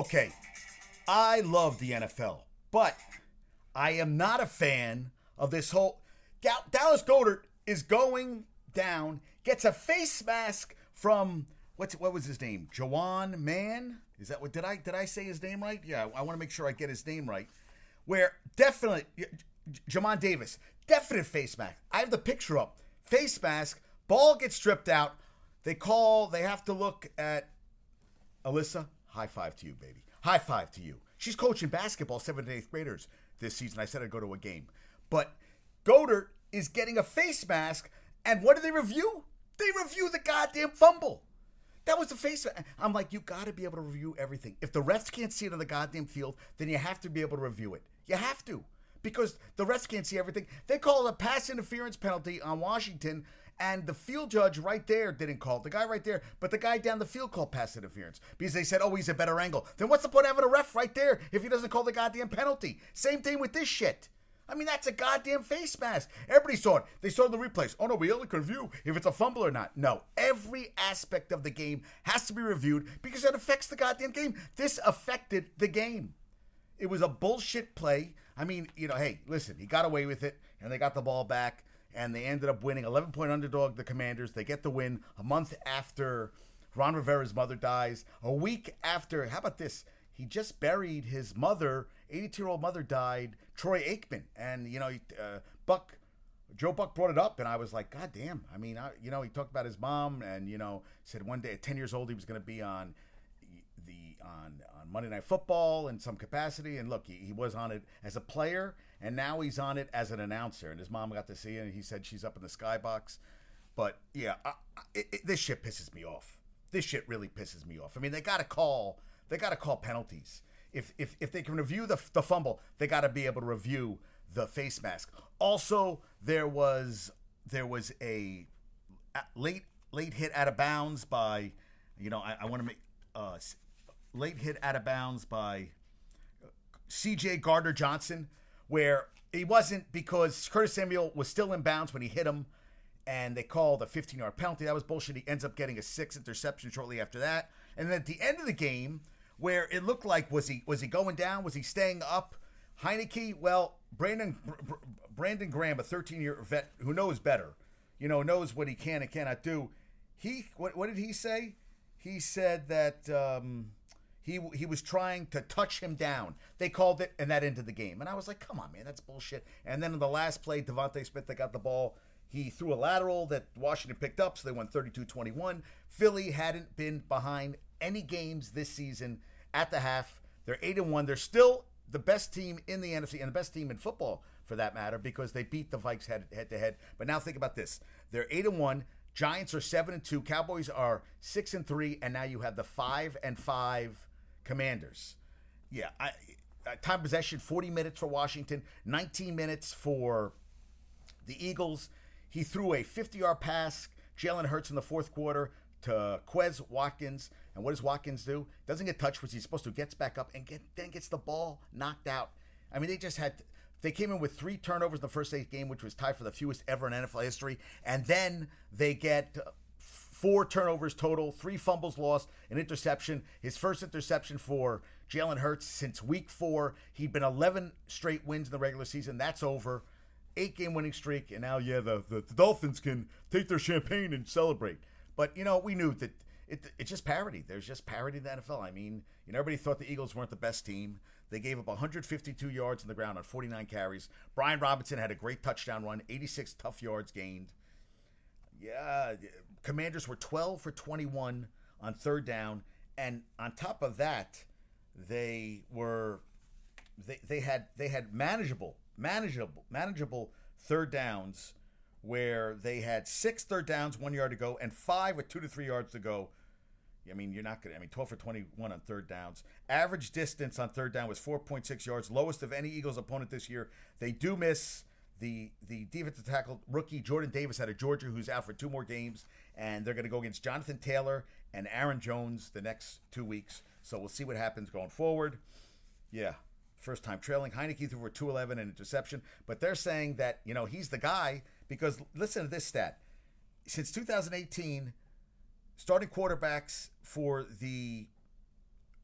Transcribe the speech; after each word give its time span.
okay, 0.00 0.32
I 1.06 1.40
love 1.40 1.78
the 1.78 1.90
NFL, 1.90 2.40
but 2.70 2.96
I 3.74 3.92
am 3.92 4.16
not 4.16 4.42
a 4.42 4.46
fan 4.46 5.10
of 5.36 5.50
this 5.50 5.70
whole. 5.72 6.00
Dallas 6.70 7.02
Goedert 7.02 7.40
is 7.66 7.82
going 7.82 8.44
down, 8.72 9.20
gets 9.44 9.66
a 9.66 9.72
face 9.72 10.24
mask 10.24 10.74
from 10.94 11.44
what's 11.76 11.94
what 12.00 12.14
was 12.14 12.24
his 12.24 12.40
name? 12.40 12.68
Jawan 12.74 13.38
Man. 13.38 13.98
Is 14.18 14.28
that 14.28 14.40
what 14.40 14.52
did 14.52 14.64
I 14.64 14.76
did 14.76 14.94
I 14.94 15.04
say 15.04 15.24
his 15.24 15.42
name 15.42 15.62
right? 15.62 15.82
Yeah, 15.86 16.06
I 16.14 16.22
want 16.22 16.36
to 16.36 16.38
make 16.38 16.50
sure 16.50 16.66
I 16.66 16.72
get 16.72 16.88
his 16.88 17.06
name 17.06 17.28
right. 17.28 17.48
Where 18.06 18.32
definitely 18.56 19.04
Jamin 19.88 20.18
Davis, 20.18 20.58
definite 20.86 21.26
face 21.26 21.58
mask. 21.58 21.76
I 21.92 21.98
have 21.98 22.10
the 22.10 22.18
picture 22.18 22.56
up. 22.56 22.78
Face 23.04 23.40
mask. 23.42 23.80
Ball 24.08 24.36
gets 24.36 24.56
stripped 24.56 24.88
out. 24.88 25.16
They 25.64 25.74
call. 25.74 26.28
They 26.28 26.40
have 26.42 26.64
to 26.64 26.72
look 26.72 27.10
at 27.18 27.50
Alyssa. 28.46 28.86
High 29.10 29.26
five 29.26 29.56
to 29.56 29.66
you, 29.66 29.74
baby. 29.74 30.04
High 30.22 30.38
five 30.38 30.70
to 30.72 30.80
you. 30.80 30.96
She's 31.18 31.36
coaching 31.36 31.68
basketball, 31.68 32.18
seventh 32.18 32.48
and 32.48 32.56
eighth 32.56 32.70
graders 32.70 33.08
this 33.38 33.56
season. 33.56 33.80
I 33.80 33.84
said 33.84 34.02
I'd 34.02 34.10
go 34.10 34.20
to 34.20 34.34
a 34.34 34.38
game, 34.38 34.66
but 35.08 35.36
Goedert 35.84 36.28
is 36.52 36.68
getting 36.68 36.98
a 36.98 37.02
face 37.02 37.46
mask. 37.48 37.90
And 38.24 38.42
what 38.42 38.56
do 38.56 38.62
they 38.62 38.70
review? 38.70 39.24
They 39.56 39.66
review 39.82 40.10
the 40.10 40.18
goddamn 40.18 40.70
fumble. 40.70 41.22
That 41.86 41.98
was 41.98 42.08
the 42.08 42.14
face. 42.14 42.46
I'm 42.78 42.92
like, 42.92 43.12
you 43.12 43.20
got 43.20 43.46
to 43.46 43.52
be 43.52 43.64
able 43.64 43.76
to 43.76 43.82
review 43.82 44.14
everything. 44.18 44.56
If 44.60 44.72
the 44.72 44.82
refs 44.82 45.10
can't 45.10 45.32
see 45.32 45.46
it 45.46 45.52
on 45.52 45.58
the 45.58 45.64
goddamn 45.64 46.06
field, 46.06 46.36
then 46.58 46.68
you 46.68 46.78
have 46.78 47.00
to 47.00 47.08
be 47.08 47.20
able 47.22 47.38
to 47.38 47.42
review 47.42 47.74
it. 47.74 47.82
You 48.06 48.16
have 48.16 48.44
to 48.44 48.64
because 49.02 49.38
the 49.56 49.64
refs 49.64 49.88
can't 49.88 50.06
see 50.06 50.18
everything. 50.18 50.46
They 50.66 50.78
call 50.78 51.06
a 51.06 51.12
pass 51.12 51.48
interference 51.48 51.96
penalty 51.96 52.40
on 52.40 52.60
Washington, 52.60 53.24
and 53.60 53.86
the 53.86 53.94
field 53.94 54.30
judge 54.30 54.58
right 54.58 54.84
there 54.86 55.12
didn't 55.12 55.38
call. 55.38 55.60
The 55.60 55.70
guy 55.70 55.84
right 55.84 56.02
there, 56.02 56.22
but 56.40 56.50
the 56.50 56.58
guy 56.58 56.78
down 56.78 56.98
the 56.98 57.06
field 57.06 57.30
called 57.30 57.52
pass 57.52 57.76
interference 57.76 58.20
because 58.38 58.54
they 58.54 58.64
said, 58.64 58.80
oh, 58.82 58.94
he's 58.94 59.08
a 59.08 59.14
better 59.14 59.38
angle. 59.38 59.66
Then 59.76 59.88
what's 59.88 60.02
the 60.02 60.08
point 60.08 60.24
of 60.24 60.34
having 60.34 60.44
a 60.44 60.52
ref 60.52 60.74
right 60.74 60.94
there 60.94 61.20
if 61.30 61.42
he 61.42 61.48
doesn't 61.48 61.68
call 61.68 61.84
the 61.84 61.92
goddamn 61.92 62.28
penalty? 62.28 62.80
Same 62.94 63.20
thing 63.20 63.38
with 63.38 63.52
this 63.52 63.68
shit. 63.68 64.08
I 64.48 64.56
mean, 64.56 64.66
that's 64.66 64.88
a 64.88 64.92
goddamn 64.92 65.44
face 65.44 65.78
mask. 65.78 66.10
Everybody 66.28 66.56
saw 66.56 66.78
it. 66.78 66.84
They 67.02 67.10
saw 67.10 67.28
the 67.28 67.38
replays. 67.38 67.76
Oh 67.78 67.86
no, 67.86 67.94
we 67.94 68.10
only 68.10 68.26
can 68.26 68.40
review 68.40 68.70
if 68.84 68.96
it's 68.96 69.06
a 69.06 69.12
fumble 69.12 69.44
or 69.44 69.52
not. 69.52 69.76
No, 69.76 70.02
every 70.16 70.72
aspect 70.76 71.30
of 71.30 71.44
the 71.44 71.50
game 71.50 71.82
has 72.02 72.26
to 72.26 72.32
be 72.32 72.42
reviewed 72.42 72.88
because 73.00 73.24
it 73.24 73.34
affects 73.34 73.68
the 73.68 73.76
goddamn 73.76 74.10
game. 74.10 74.34
This 74.56 74.80
affected 74.84 75.50
the 75.58 75.68
game. 75.68 76.14
It 76.78 76.86
was 76.86 77.02
a 77.02 77.08
bullshit 77.08 77.76
play. 77.76 78.14
I 78.36 78.44
mean, 78.44 78.68
you 78.74 78.88
know, 78.88 78.96
hey, 78.96 79.20
listen, 79.28 79.56
he 79.58 79.66
got 79.66 79.84
away 79.84 80.06
with 80.06 80.22
it, 80.24 80.40
and 80.60 80.72
they 80.72 80.78
got 80.78 80.94
the 80.94 81.02
ball 81.02 81.24
back, 81.24 81.62
and 81.94 82.14
they 82.14 82.24
ended 82.24 82.48
up 82.48 82.62
winning. 82.62 82.84
11 82.84 83.12
point 83.12 83.30
underdog, 83.30 83.76
the 83.76 83.84
Commanders. 83.84 84.32
They 84.32 84.44
get 84.44 84.62
the 84.62 84.70
win 84.70 85.00
a 85.18 85.22
month 85.22 85.54
after 85.66 86.32
Ron 86.74 86.94
Rivera's 86.94 87.34
mother 87.34 87.56
dies, 87.56 88.04
a 88.22 88.32
week 88.32 88.74
after. 88.82 89.26
How 89.26 89.38
about 89.38 89.58
this? 89.58 89.84
He 90.12 90.24
just 90.24 90.60
buried 90.60 91.06
his 91.06 91.36
mother. 91.36 91.88
82 92.10 92.42
year 92.42 92.48
old 92.48 92.60
mother 92.60 92.82
died. 92.82 93.36
Troy 93.56 93.80
Aikman, 93.80 94.22
and 94.36 94.70
you 94.70 94.78
know, 94.78 94.90
uh, 95.18 95.38
Buck. 95.66 95.96
Joe 96.56 96.72
Buck 96.72 96.96
brought 96.96 97.10
it 97.10 97.18
up, 97.18 97.38
and 97.38 97.46
I 97.46 97.54
was 97.54 97.72
like, 97.72 97.90
God 97.90 98.10
damn. 98.12 98.44
I 98.52 98.58
mean, 98.58 98.76
I, 98.76 98.90
you 99.00 99.12
know, 99.12 99.22
he 99.22 99.30
talked 99.30 99.52
about 99.52 99.66
his 99.66 99.78
mom, 99.78 100.20
and 100.20 100.48
you 100.48 100.58
know, 100.58 100.82
said 101.04 101.22
one 101.22 101.40
day 101.40 101.52
at 101.52 101.62
10 101.62 101.76
years 101.76 101.94
old 101.94 102.08
he 102.08 102.14
was 102.14 102.24
going 102.24 102.40
to 102.40 102.44
be 102.44 102.60
on 102.60 102.92
the 103.86 104.16
on 104.24 104.60
on 104.90 104.92
Monday 104.92 105.08
Night 105.14 105.24
Football 105.24 105.88
in 105.88 105.98
some 105.98 106.16
capacity. 106.16 106.78
And 106.78 106.90
look, 106.90 107.06
he, 107.06 107.14
he 107.14 107.32
was 107.32 107.54
on 107.54 107.70
it 107.70 107.82
as 108.04 108.16
a 108.16 108.20
player, 108.20 108.74
and 109.00 109.16
now 109.16 109.40
he's 109.40 109.58
on 109.58 109.78
it 109.78 109.88
as 109.92 110.10
an 110.10 110.20
announcer. 110.20 110.70
And 110.70 110.78
his 110.78 110.90
mom 110.90 111.10
got 111.10 111.26
to 111.28 111.36
see 111.36 111.56
it, 111.56 111.60
and 111.60 111.72
he 111.72 111.82
said 111.82 112.04
she's 112.04 112.24
up 112.24 112.36
in 112.36 112.42
the 112.42 112.48
skybox. 112.48 113.18
But 113.76 113.98
yeah, 114.14 114.34
I, 114.44 114.52
it, 114.94 115.26
this 115.26 115.40
shit 115.40 115.62
pisses 115.62 115.94
me 115.94 116.04
off. 116.04 116.36
This 116.70 116.84
shit 116.84 117.08
really 117.08 117.28
pisses 117.28 117.66
me 117.66 117.78
off. 117.78 117.96
I 117.96 118.00
mean, 118.00 118.12
they 118.12 118.20
got 118.20 118.38
to 118.38 118.44
call 118.44 119.00
they 119.28 119.38
got 119.38 119.50
to 119.50 119.56
call 119.56 119.76
penalties. 119.76 120.42
If, 120.72 120.92
if 120.98 121.16
if 121.20 121.32
they 121.32 121.42
can 121.42 121.56
review 121.56 121.86
the 121.86 122.00
the 122.12 122.22
fumble, 122.22 122.60
they 122.78 122.86
got 122.86 123.00
to 123.00 123.08
be 123.08 123.26
able 123.26 123.40
to 123.40 123.46
review 123.46 123.98
the 124.32 124.46
face 124.46 124.82
mask. 124.82 125.10
Also, 125.38 126.00
there 126.22 126.46
was 126.46 127.10
there 127.46 127.66
was 127.66 127.92
a 128.00 128.46
late 129.34 129.64
late 129.92 130.14
hit 130.14 130.30
out 130.34 130.46
of 130.46 130.56
bounds 130.56 131.04
by, 131.04 131.50
you 131.98 132.10
know, 132.10 132.18
I, 132.18 132.36
I 132.40 132.46
want 132.46 132.60
to 132.60 132.66
make 132.66 132.78
uh, 133.16 133.38
late 134.14 134.38
hit 134.38 134.58
out 134.62 134.76
of 134.76 134.84
bounds 134.84 135.24
by 135.24 135.68
C.J. 136.88 137.38
Gardner 137.38 137.72
Johnson, 137.72 138.28
where 138.68 139.06
he 139.32 139.44
wasn't 139.44 139.90
because 139.92 140.48
Curtis 140.48 140.72
Samuel 140.72 141.12
was 141.14 141.28
still 141.28 141.52
in 141.52 141.62
bounds 141.62 141.92
when 141.92 142.02
he 142.02 142.08
hit 142.08 142.26
him, 142.26 142.46
and 143.06 143.36
they 143.36 143.42
called 143.42 143.82
a 143.82 143.86
15 143.86 144.18
yard 144.18 144.36
penalty. 144.36 144.64
That 144.64 144.74
was 144.74 144.82
bullshit. 144.82 145.16
He 145.16 145.24
ends 145.26 145.44
up 145.44 145.56
getting 145.56 145.78
a 145.78 145.82
six 145.82 146.16
interception 146.16 146.70
shortly 146.70 147.00
after 147.00 147.18
that. 147.20 147.50
And 147.76 147.88
then 147.90 148.00
at 148.00 148.06
the 148.06 148.18
end 148.20 148.38
of 148.40 148.46
the 148.46 148.52
game, 148.52 149.00
where 149.38 149.68
it 149.70 149.84
looked 149.84 150.04
like 150.04 150.30
was 150.30 150.48
he 150.48 150.62
was 150.66 150.80
he 150.80 150.88
going 150.88 151.16
down? 151.16 151.44
Was 151.44 151.54
he 151.54 151.62
staying 151.62 152.02
up? 152.02 152.34
Heinicke, 152.82 153.38
well, 153.40 153.76
Brandon 153.92 154.36
Brandon 155.14 155.50
Graham, 155.50 155.80
a 155.80 155.82
13 155.82 156.20
year 156.20 156.38
vet 156.42 156.72
who 156.78 156.92
knows 156.92 157.18
better, 157.18 157.54
you 157.98 158.08
know, 158.08 158.22
knows 158.22 158.54
what 158.54 158.68
he 158.68 158.74
can 158.74 159.02
and 159.02 159.10
cannot 159.10 159.42
do. 159.42 159.70
He 160.16 160.46
what 160.56 160.76
what 160.76 160.88
did 160.88 160.98
he 160.98 161.12
say? 161.12 161.54
He 161.96 162.20
said 162.20 162.68
that. 162.68 163.08
Um, 163.08 163.72
he 164.22 164.38
he 164.54 164.66
was 164.66 164.82
trying 164.82 165.26
to 165.26 165.40
touch 165.42 165.80
him 165.80 165.94
down. 165.94 166.34
They 166.58 166.68
called 166.68 167.00
it, 167.00 167.12
and 167.18 167.30
that 167.30 167.44
ended 167.44 167.66
the 167.66 167.72
game. 167.72 168.00
And 168.00 168.08
I 168.08 168.14
was 168.14 168.28
like, 168.28 168.40
come 168.40 168.60
on, 168.60 168.72
man, 168.72 168.84
that's 168.84 169.00
bullshit. 169.00 169.46
And 169.64 169.82
then 169.82 169.92
in 169.92 169.98
the 169.98 170.08
last 170.08 170.42
play, 170.42 170.62
DeVonta 170.62 171.04
Smith, 171.06 171.26
they 171.26 171.34
got 171.34 171.52
the 171.52 171.58
ball. 171.58 171.96
He 172.28 172.48
threw 172.48 172.72
a 172.72 172.76
lateral 172.76 173.26
that 173.26 173.46
Washington 173.56 173.96
picked 174.00 174.20
up, 174.20 174.38
so 174.38 174.46
they 174.46 174.52
won 174.52 174.68
32-21. 174.68 175.62
Philly 175.88 176.30
hadn't 176.30 176.76
been 176.76 177.02
behind 177.08 177.56
any 177.80 178.02
games 178.02 178.50
this 178.50 178.68
season 178.68 179.18
at 179.52 179.72
the 179.72 179.80
half. 179.80 180.20
They're 180.44 180.58
eight 180.62 180.78
and 180.78 180.92
one. 180.92 181.06
They're 181.06 181.16
still 181.16 181.64
the 181.90 181.98
best 181.98 182.32
team 182.32 182.60
in 182.68 182.80
the 182.80 182.92
NFC 182.92 183.20
and 183.20 183.28
the 183.28 183.32
best 183.32 183.52
team 183.52 183.70
in 183.70 183.76
football 183.76 184.22
for 184.44 184.54
that 184.56 184.74
matter 184.74 184.98
because 184.98 185.32
they 185.32 185.42
beat 185.42 185.70
the 185.70 185.78
Vikes 185.78 186.06
head 186.06 186.24
head 186.32 186.50
to 186.50 186.58
head. 186.58 186.76
But 186.98 187.06
now 187.06 187.18
think 187.18 187.36
about 187.36 187.56
this: 187.56 187.80
they're 188.12 188.26
eight 188.30 188.46
and 188.46 188.58
one. 188.58 188.84
Giants 189.12 189.54
are 189.54 189.60
seven 189.60 189.94
and 189.94 190.04
two. 190.04 190.20
Cowboys 190.20 190.68
are 190.68 191.02
six 191.20 191.52
and 191.52 191.66
three, 191.66 191.98
and 192.00 192.12
now 192.12 192.22
you 192.22 192.40
have 192.40 192.54
the 192.54 192.64
five 192.64 193.16
and 193.24 193.38
five 193.38 194.06
Commanders. 194.50 195.14
Yeah, 195.70 195.90
I, 196.00 196.10
uh, 196.66 196.74
time 196.82 197.02
possession 197.02 197.38
40 197.38 197.70
minutes 197.70 198.00
for 198.00 198.08
Washington, 198.08 198.64
19 198.84 199.36
minutes 199.36 199.72
for 199.72 200.32
the 201.26 201.46
Eagles. 201.46 201.88
He 202.28 202.42
threw 202.42 202.74
a 202.74 202.82
50 202.82 203.18
yard 203.18 203.38
pass, 203.38 203.88
Jalen 204.18 204.46
Hurts 204.46 204.68
in 204.68 204.74
the 204.74 204.82
fourth 204.82 205.12
quarter 205.12 205.52
to 205.82 206.20
Quez 206.26 206.60
Watkins. 206.68 207.30
And 207.54 207.62
what 207.62 207.70
does 207.70 207.80
Watkins 207.80 208.24
do? 208.24 208.48
Doesn't 208.66 208.86
get 208.86 208.98
touched, 208.98 209.22
which 209.22 209.32
he's 209.32 209.44
supposed 209.44 209.62
to. 209.64 209.70
Gets 209.70 209.94
back 209.94 210.18
up 210.18 210.30
and 210.34 210.44
get, 210.44 210.62
then 210.74 210.90
gets 210.90 211.06
the 211.06 211.16
ball 211.16 211.62
knocked 211.72 212.08
out. 212.08 212.30
I 212.74 212.80
mean, 212.80 212.90
they 212.90 212.96
just 212.96 213.18
had. 213.18 213.34
They 213.82 213.92
came 213.92 214.10
in 214.10 214.18
with 214.18 214.34
three 214.34 214.56
turnovers 214.56 214.98
in 214.98 215.02
the 215.02 215.08
first 215.08 215.32
eight 215.32 215.50
game, 215.50 215.68
which 215.68 215.82
was 215.84 215.94
tied 215.94 216.16
for 216.16 216.24
the 216.24 216.32
fewest 216.32 216.64
ever 216.68 216.88
in 216.88 216.92
NFL 216.92 217.22
history. 217.22 217.58
And 217.84 218.04
then 218.04 218.48
they 218.72 218.94
get 218.94 219.38
four 220.20 220.44
turnovers 220.44 220.92
total, 220.92 221.32
three 221.32 221.56
fumbles 221.56 221.96
lost, 221.96 222.28
an 222.50 222.58
interception. 222.58 223.22
His 223.40 223.56
first 223.56 223.82
interception 223.82 224.36
for 224.36 224.82
Jalen 225.08 225.38
Hurts 225.38 225.64
since 225.64 226.02
week 226.02 226.28
four. 226.28 226.74
He'd 226.92 227.12
been 227.12 227.22
11 227.22 227.72
straight 227.86 228.26
wins 228.26 228.48
in 228.48 228.52
the 228.52 228.58
regular 228.58 228.84
season. 228.84 229.16
That's 229.16 229.42
over. 229.42 229.82
Eight 230.36 230.56
game 230.56 230.74
winning 230.74 230.92
streak. 230.92 231.30
And 231.30 231.40
now, 231.40 231.56
yeah, 231.56 231.80
the, 231.80 232.04
the, 232.06 232.20
the 232.20 232.34
Dolphins 232.34 232.80
can 232.80 233.08
take 233.30 233.48
their 233.48 233.58
champagne 233.58 234.12
and 234.12 234.28
celebrate. 234.28 234.78
But, 235.16 235.34
you 235.36 235.42
know, 235.42 235.58
we 235.58 235.74
knew 235.74 235.94
that 235.94 236.12
it, 236.46 236.70
it's 236.78 236.90
just 236.90 237.06
parity. 237.06 237.42
There's 237.48 237.66
just 237.66 237.86
parity 237.86 238.18
in 238.18 238.24
the 238.24 238.30
NFL. 238.30 238.62
I 238.62 238.72
mean, 238.72 239.02
you 239.26 239.32
know, 239.32 239.38
everybody 239.38 239.56
thought 239.56 239.78
the 239.78 239.90
Eagles 239.90 240.14
weren't 240.14 240.30
the 240.30 240.36
best 240.36 240.66
team. 240.66 241.00
They 241.30 241.40
gave 241.40 241.58
up 241.58 241.66
152 241.66 242.50
yards 242.50 242.82
on 242.82 242.88
the 242.88 242.94
ground 242.94 243.16
on 243.16 243.24
49 243.24 243.64
carries. 243.66 244.10
Brian 244.34 244.60
Robinson 244.60 244.98
had 244.98 245.10
a 245.10 245.14
great 245.14 245.42
touchdown 245.42 245.82
run, 245.84 246.02
86 246.10 246.54
tough 246.54 246.82
yards 246.82 247.10
gained. 247.10 247.46
Yeah, 248.60 249.14
Commanders 249.62 250.08
were 250.08 250.16
12 250.16 250.60
for 250.60 250.70
21 250.70 251.46
on 251.80 251.94
third 251.94 252.24
down, 252.24 252.62
and 252.96 253.22
on 253.38 253.52
top 253.52 253.82
of 253.82 253.96
that, 253.98 254.44
they 255.08 255.62
were 255.70 256.20
they, 257.06 257.18
they 257.26 257.40
had 257.40 257.66
they 257.76 257.88
had 257.88 258.12
manageable 258.12 258.76
manageable 258.96 259.64
manageable 259.70 260.30
third 260.58 260.90
downs 260.90 261.54
where 262.02 262.58
they 262.62 262.80
had 262.80 263.06
six 263.06 263.44
third 263.44 263.66
downs, 263.66 263.98
one 263.98 264.12
yard 264.12 264.30
to 264.30 264.36
go, 264.36 264.58
and 264.60 264.72
five 264.72 265.16
with 265.16 265.28
two 265.28 265.40
to 265.40 265.48
three 265.48 265.66
yards 265.66 265.92
to 265.92 265.98
go. 265.98 266.28
I 267.10 267.14
mean, 267.14 267.32
you're 267.32 267.42
not 267.42 267.62
going 267.62 267.72
to, 267.72 267.76
I 267.76 267.80
mean, 267.80 267.88
12 267.88 268.08
for 268.10 268.16
21 268.16 268.72
on 268.72 268.80
third 268.80 269.08
downs. 269.08 269.42
Average 269.68 270.12
distance 270.12 270.58
on 270.58 270.68
third 270.68 270.92
down 270.92 271.08
was 271.08 271.18
4.6 271.18 271.84
yards, 271.84 272.10
lowest 272.10 272.42
of 272.42 272.52
any 272.52 272.68
Eagles 272.68 272.98
opponent 272.98 273.30
this 273.30 273.50
year. 273.50 273.68
They 273.98 274.12
do 274.12 274.36
miss 274.36 274.84
the 275.20 275.50
the 275.68 275.86
defensive 275.90 276.24
tackle 276.24 276.60
rookie 276.70 277.00
Jordan 277.00 277.30
Davis 277.30 277.60
out 277.60 277.68
of 277.68 277.78
Georgia, 277.78 278.06
who's 278.06 278.28
out 278.28 278.44
for 278.44 278.52
two 278.52 278.68
more 278.68 278.84
games, 278.84 279.26
and 279.56 279.84
they're 279.84 279.94
going 279.94 280.04
to 280.04 280.10
go 280.10 280.18
against 280.18 280.42
Jonathan 280.42 280.78
Taylor 280.78 281.24
and 281.52 281.68
Aaron 281.72 282.00
Jones 282.00 282.50
the 282.52 282.62
next 282.62 283.00
two 283.10 283.24
weeks. 283.24 283.62
So 283.82 283.98
we'll 283.98 284.08
see 284.08 284.24
what 284.24 284.36
happens 284.36 284.70
going 284.70 284.88
forward. 284.90 285.38
Yeah, 286.10 286.34
first 286.80 287.02
time 287.04 287.20
trailing. 287.20 287.52
Heinicke 287.52 287.88
threw 287.88 288.00
for 288.00 288.10
211 288.10 288.58
and 288.58 288.70
interception, 288.70 289.22
but 289.46 289.60
they're 289.60 289.74
saying 289.74 290.16
that 290.16 290.40
you 290.44 290.54
know 290.54 290.64
he's 290.64 290.88
the 290.88 290.98
guy 290.98 291.42
because 291.68 292.00
listen 292.16 292.44
to 292.44 292.50
this 292.50 292.64
stat: 292.64 292.98
since 293.66 293.92
2018, 293.92 294.92
starting 295.76 296.08
quarterbacks 296.08 296.88
for 297.02 297.46
the 297.60 298.06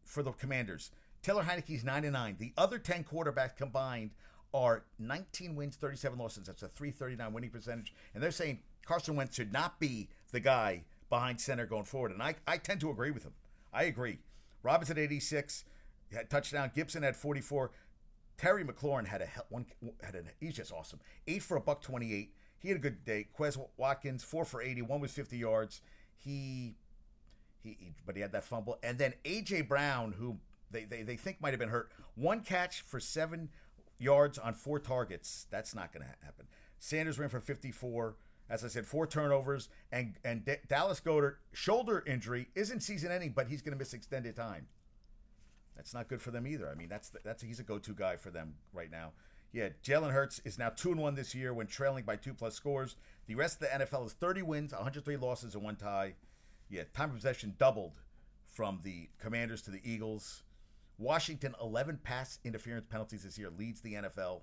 for 0.05 0.23
the 0.23 0.33
Commanders. 0.33 0.91
Taylor 1.23 1.43
Heinicke's 1.43 1.83
9 1.83 2.05
and 2.05 2.13
9. 2.13 2.37
The 2.39 2.53
other 2.57 2.79
10 2.79 3.03
quarterbacks 3.03 3.57
combined 3.57 4.13
are 4.55 4.85
19 4.99 5.55
wins, 5.55 5.77
37 5.77 6.19
losses. 6.19 6.47
That's 6.47 6.63
a 6.63 6.69
339 6.69 7.33
winning 7.33 7.51
percentage. 7.51 7.93
And 8.15 8.23
they're 8.23 8.31
saying 8.31 8.61
Carson 8.85 9.17
Wentz 9.17 9.37
should 9.37 9.53
not 9.53 9.79
be 9.79 10.09
the 10.33 10.41
guy 10.41 10.85
behind 11.11 11.41
center 11.41 11.67
going 11.67 11.85
forward. 11.85 12.13
And 12.13 12.23
I, 12.23 12.35
I 12.47 12.59
tend 12.59 12.81
to 12.81 12.91
agree 12.91 13.11
with 13.11 13.25
him. 13.25 13.35
I 13.73 13.85
agree. 13.85 14.19
Robinson 14.63 14.99
86, 14.99 15.65
had 16.13 16.31
touchdown. 16.31 16.71
Gibson 16.75 17.03
had 17.03 17.17
44. 17.17 17.71
Terry 18.39 18.65
McLaurin 18.65 19.07
had 19.07 19.23
a 19.23 19.29
one 19.49 19.65
had 20.03 20.15
a 20.15 20.23
he's 20.39 20.55
just 20.55 20.73
awesome. 20.73 21.01
Eight 21.27 21.43
for 21.43 21.57
a 21.57 21.61
buck 21.61 21.83
28. 21.83 22.33
He 22.59 22.69
had 22.69 22.77
a 22.77 22.81
good 22.81 23.05
day. 23.05 23.27
Quez 23.39 23.59
Watkins 23.77 24.23
four 24.23 24.45
for 24.45 24.61
80. 24.61 24.83
One 24.83 25.01
was 25.01 25.11
50 25.11 25.39
yards. 25.39 25.81
He, 26.17 26.77
he, 27.63 27.77
he 27.79 27.93
but 28.05 28.17
he 28.17 28.23
had 28.23 28.33
that 28.33 28.45
fumble. 28.45 28.79
And 28.83 28.99
then 28.99 29.15
AJ 29.25 29.69
Brown, 29.69 30.13
who 30.13 30.39
they, 30.71 30.85
they, 30.85 31.03
they 31.03 31.17
think 31.17 31.41
might 31.41 31.51
have 31.51 31.61
been 31.61 31.69
hurt. 31.69 31.91
One 32.15 32.41
catch 32.41 32.83
for 32.83 33.01
seven 33.01 33.49
yards 33.99 34.39
on 34.39 34.55
four 34.55 34.79
targets. 34.79 35.47
That's 35.51 35.75
not 35.75 35.93
going 35.93 36.05
to 36.05 36.25
happen. 36.25 36.47
Sanders 36.79 37.19
ran 37.19 37.29
for 37.29 37.41
54. 37.41 38.17
As 38.49 38.65
I 38.65 38.69
said, 38.69 38.87
four 38.87 39.07
turnovers. 39.07 39.69
And, 39.91 40.15
and 40.25 40.45
D- 40.45 40.55
Dallas 40.69 41.01
Goedert, 41.01 41.37
shoulder 41.53 42.05
injury, 42.07 42.49
isn't 42.55 42.81
season 42.81 43.11
ending, 43.11 43.33
but 43.35 43.49
he's 43.49 43.63
going 43.63 43.73
to 43.73 43.79
miss 43.79 43.93
extended 43.93 44.37
time. 44.37 44.69
That's 45.77 45.93
not 45.93 46.09
good 46.09 46.23
for 46.23 46.31
them 46.31 46.47
either. 46.47 46.69
I 46.71 46.75
mean, 46.75 46.89
that's 46.89 47.11
the, 47.11 47.19
that's 47.25 47.43
he's 47.43 47.61
a 47.61 47.63
go-to 47.63 47.93
guy 47.93 48.17
for 48.17 48.31
them 48.31 48.55
right 48.73 48.91
now. 48.91 49.13
Yeah, 49.53 49.69
Jalen 49.85 50.13
Hurts 50.13 50.41
is 50.45 50.59
now 50.59 50.71
two 50.71 50.91
and 50.91 51.01
one 51.01 51.15
this 51.15 51.35
year 51.35 51.55
when 51.55 51.67
trailing 51.67 52.05
by 52.05 52.17
two 52.17 52.35
plus 52.35 52.55
scores. 52.55 52.97
The 53.27 53.35
rest 53.35 53.63
of 53.63 53.69
the 53.71 53.85
NFL 53.85 54.07
is 54.07 54.13
30 54.13 54.43
wins, 54.43 54.73
103 54.73 55.17
losses, 55.17 55.55
and 55.55 55.63
one 55.63 55.77
tie. 55.77 56.15
Yeah, 56.69 56.83
time 56.95 57.11
of 57.11 57.17
possession 57.17 57.55
doubled 57.59 57.99
from 58.45 58.81
the 58.83 59.09
Commanders 59.19 59.63
to 59.63 59.71
the 59.71 59.81
Eagles. 59.85 60.43
Washington, 60.99 61.55
11 61.61 62.01
pass 62.03 62.39
interference 62.45 62.87
penalties 62.89 63.25
this 63.25 63.39
year, 63.39 63.51
leads 63.51 63.81
the 63.81 63.95
NFL. 63.95 64.41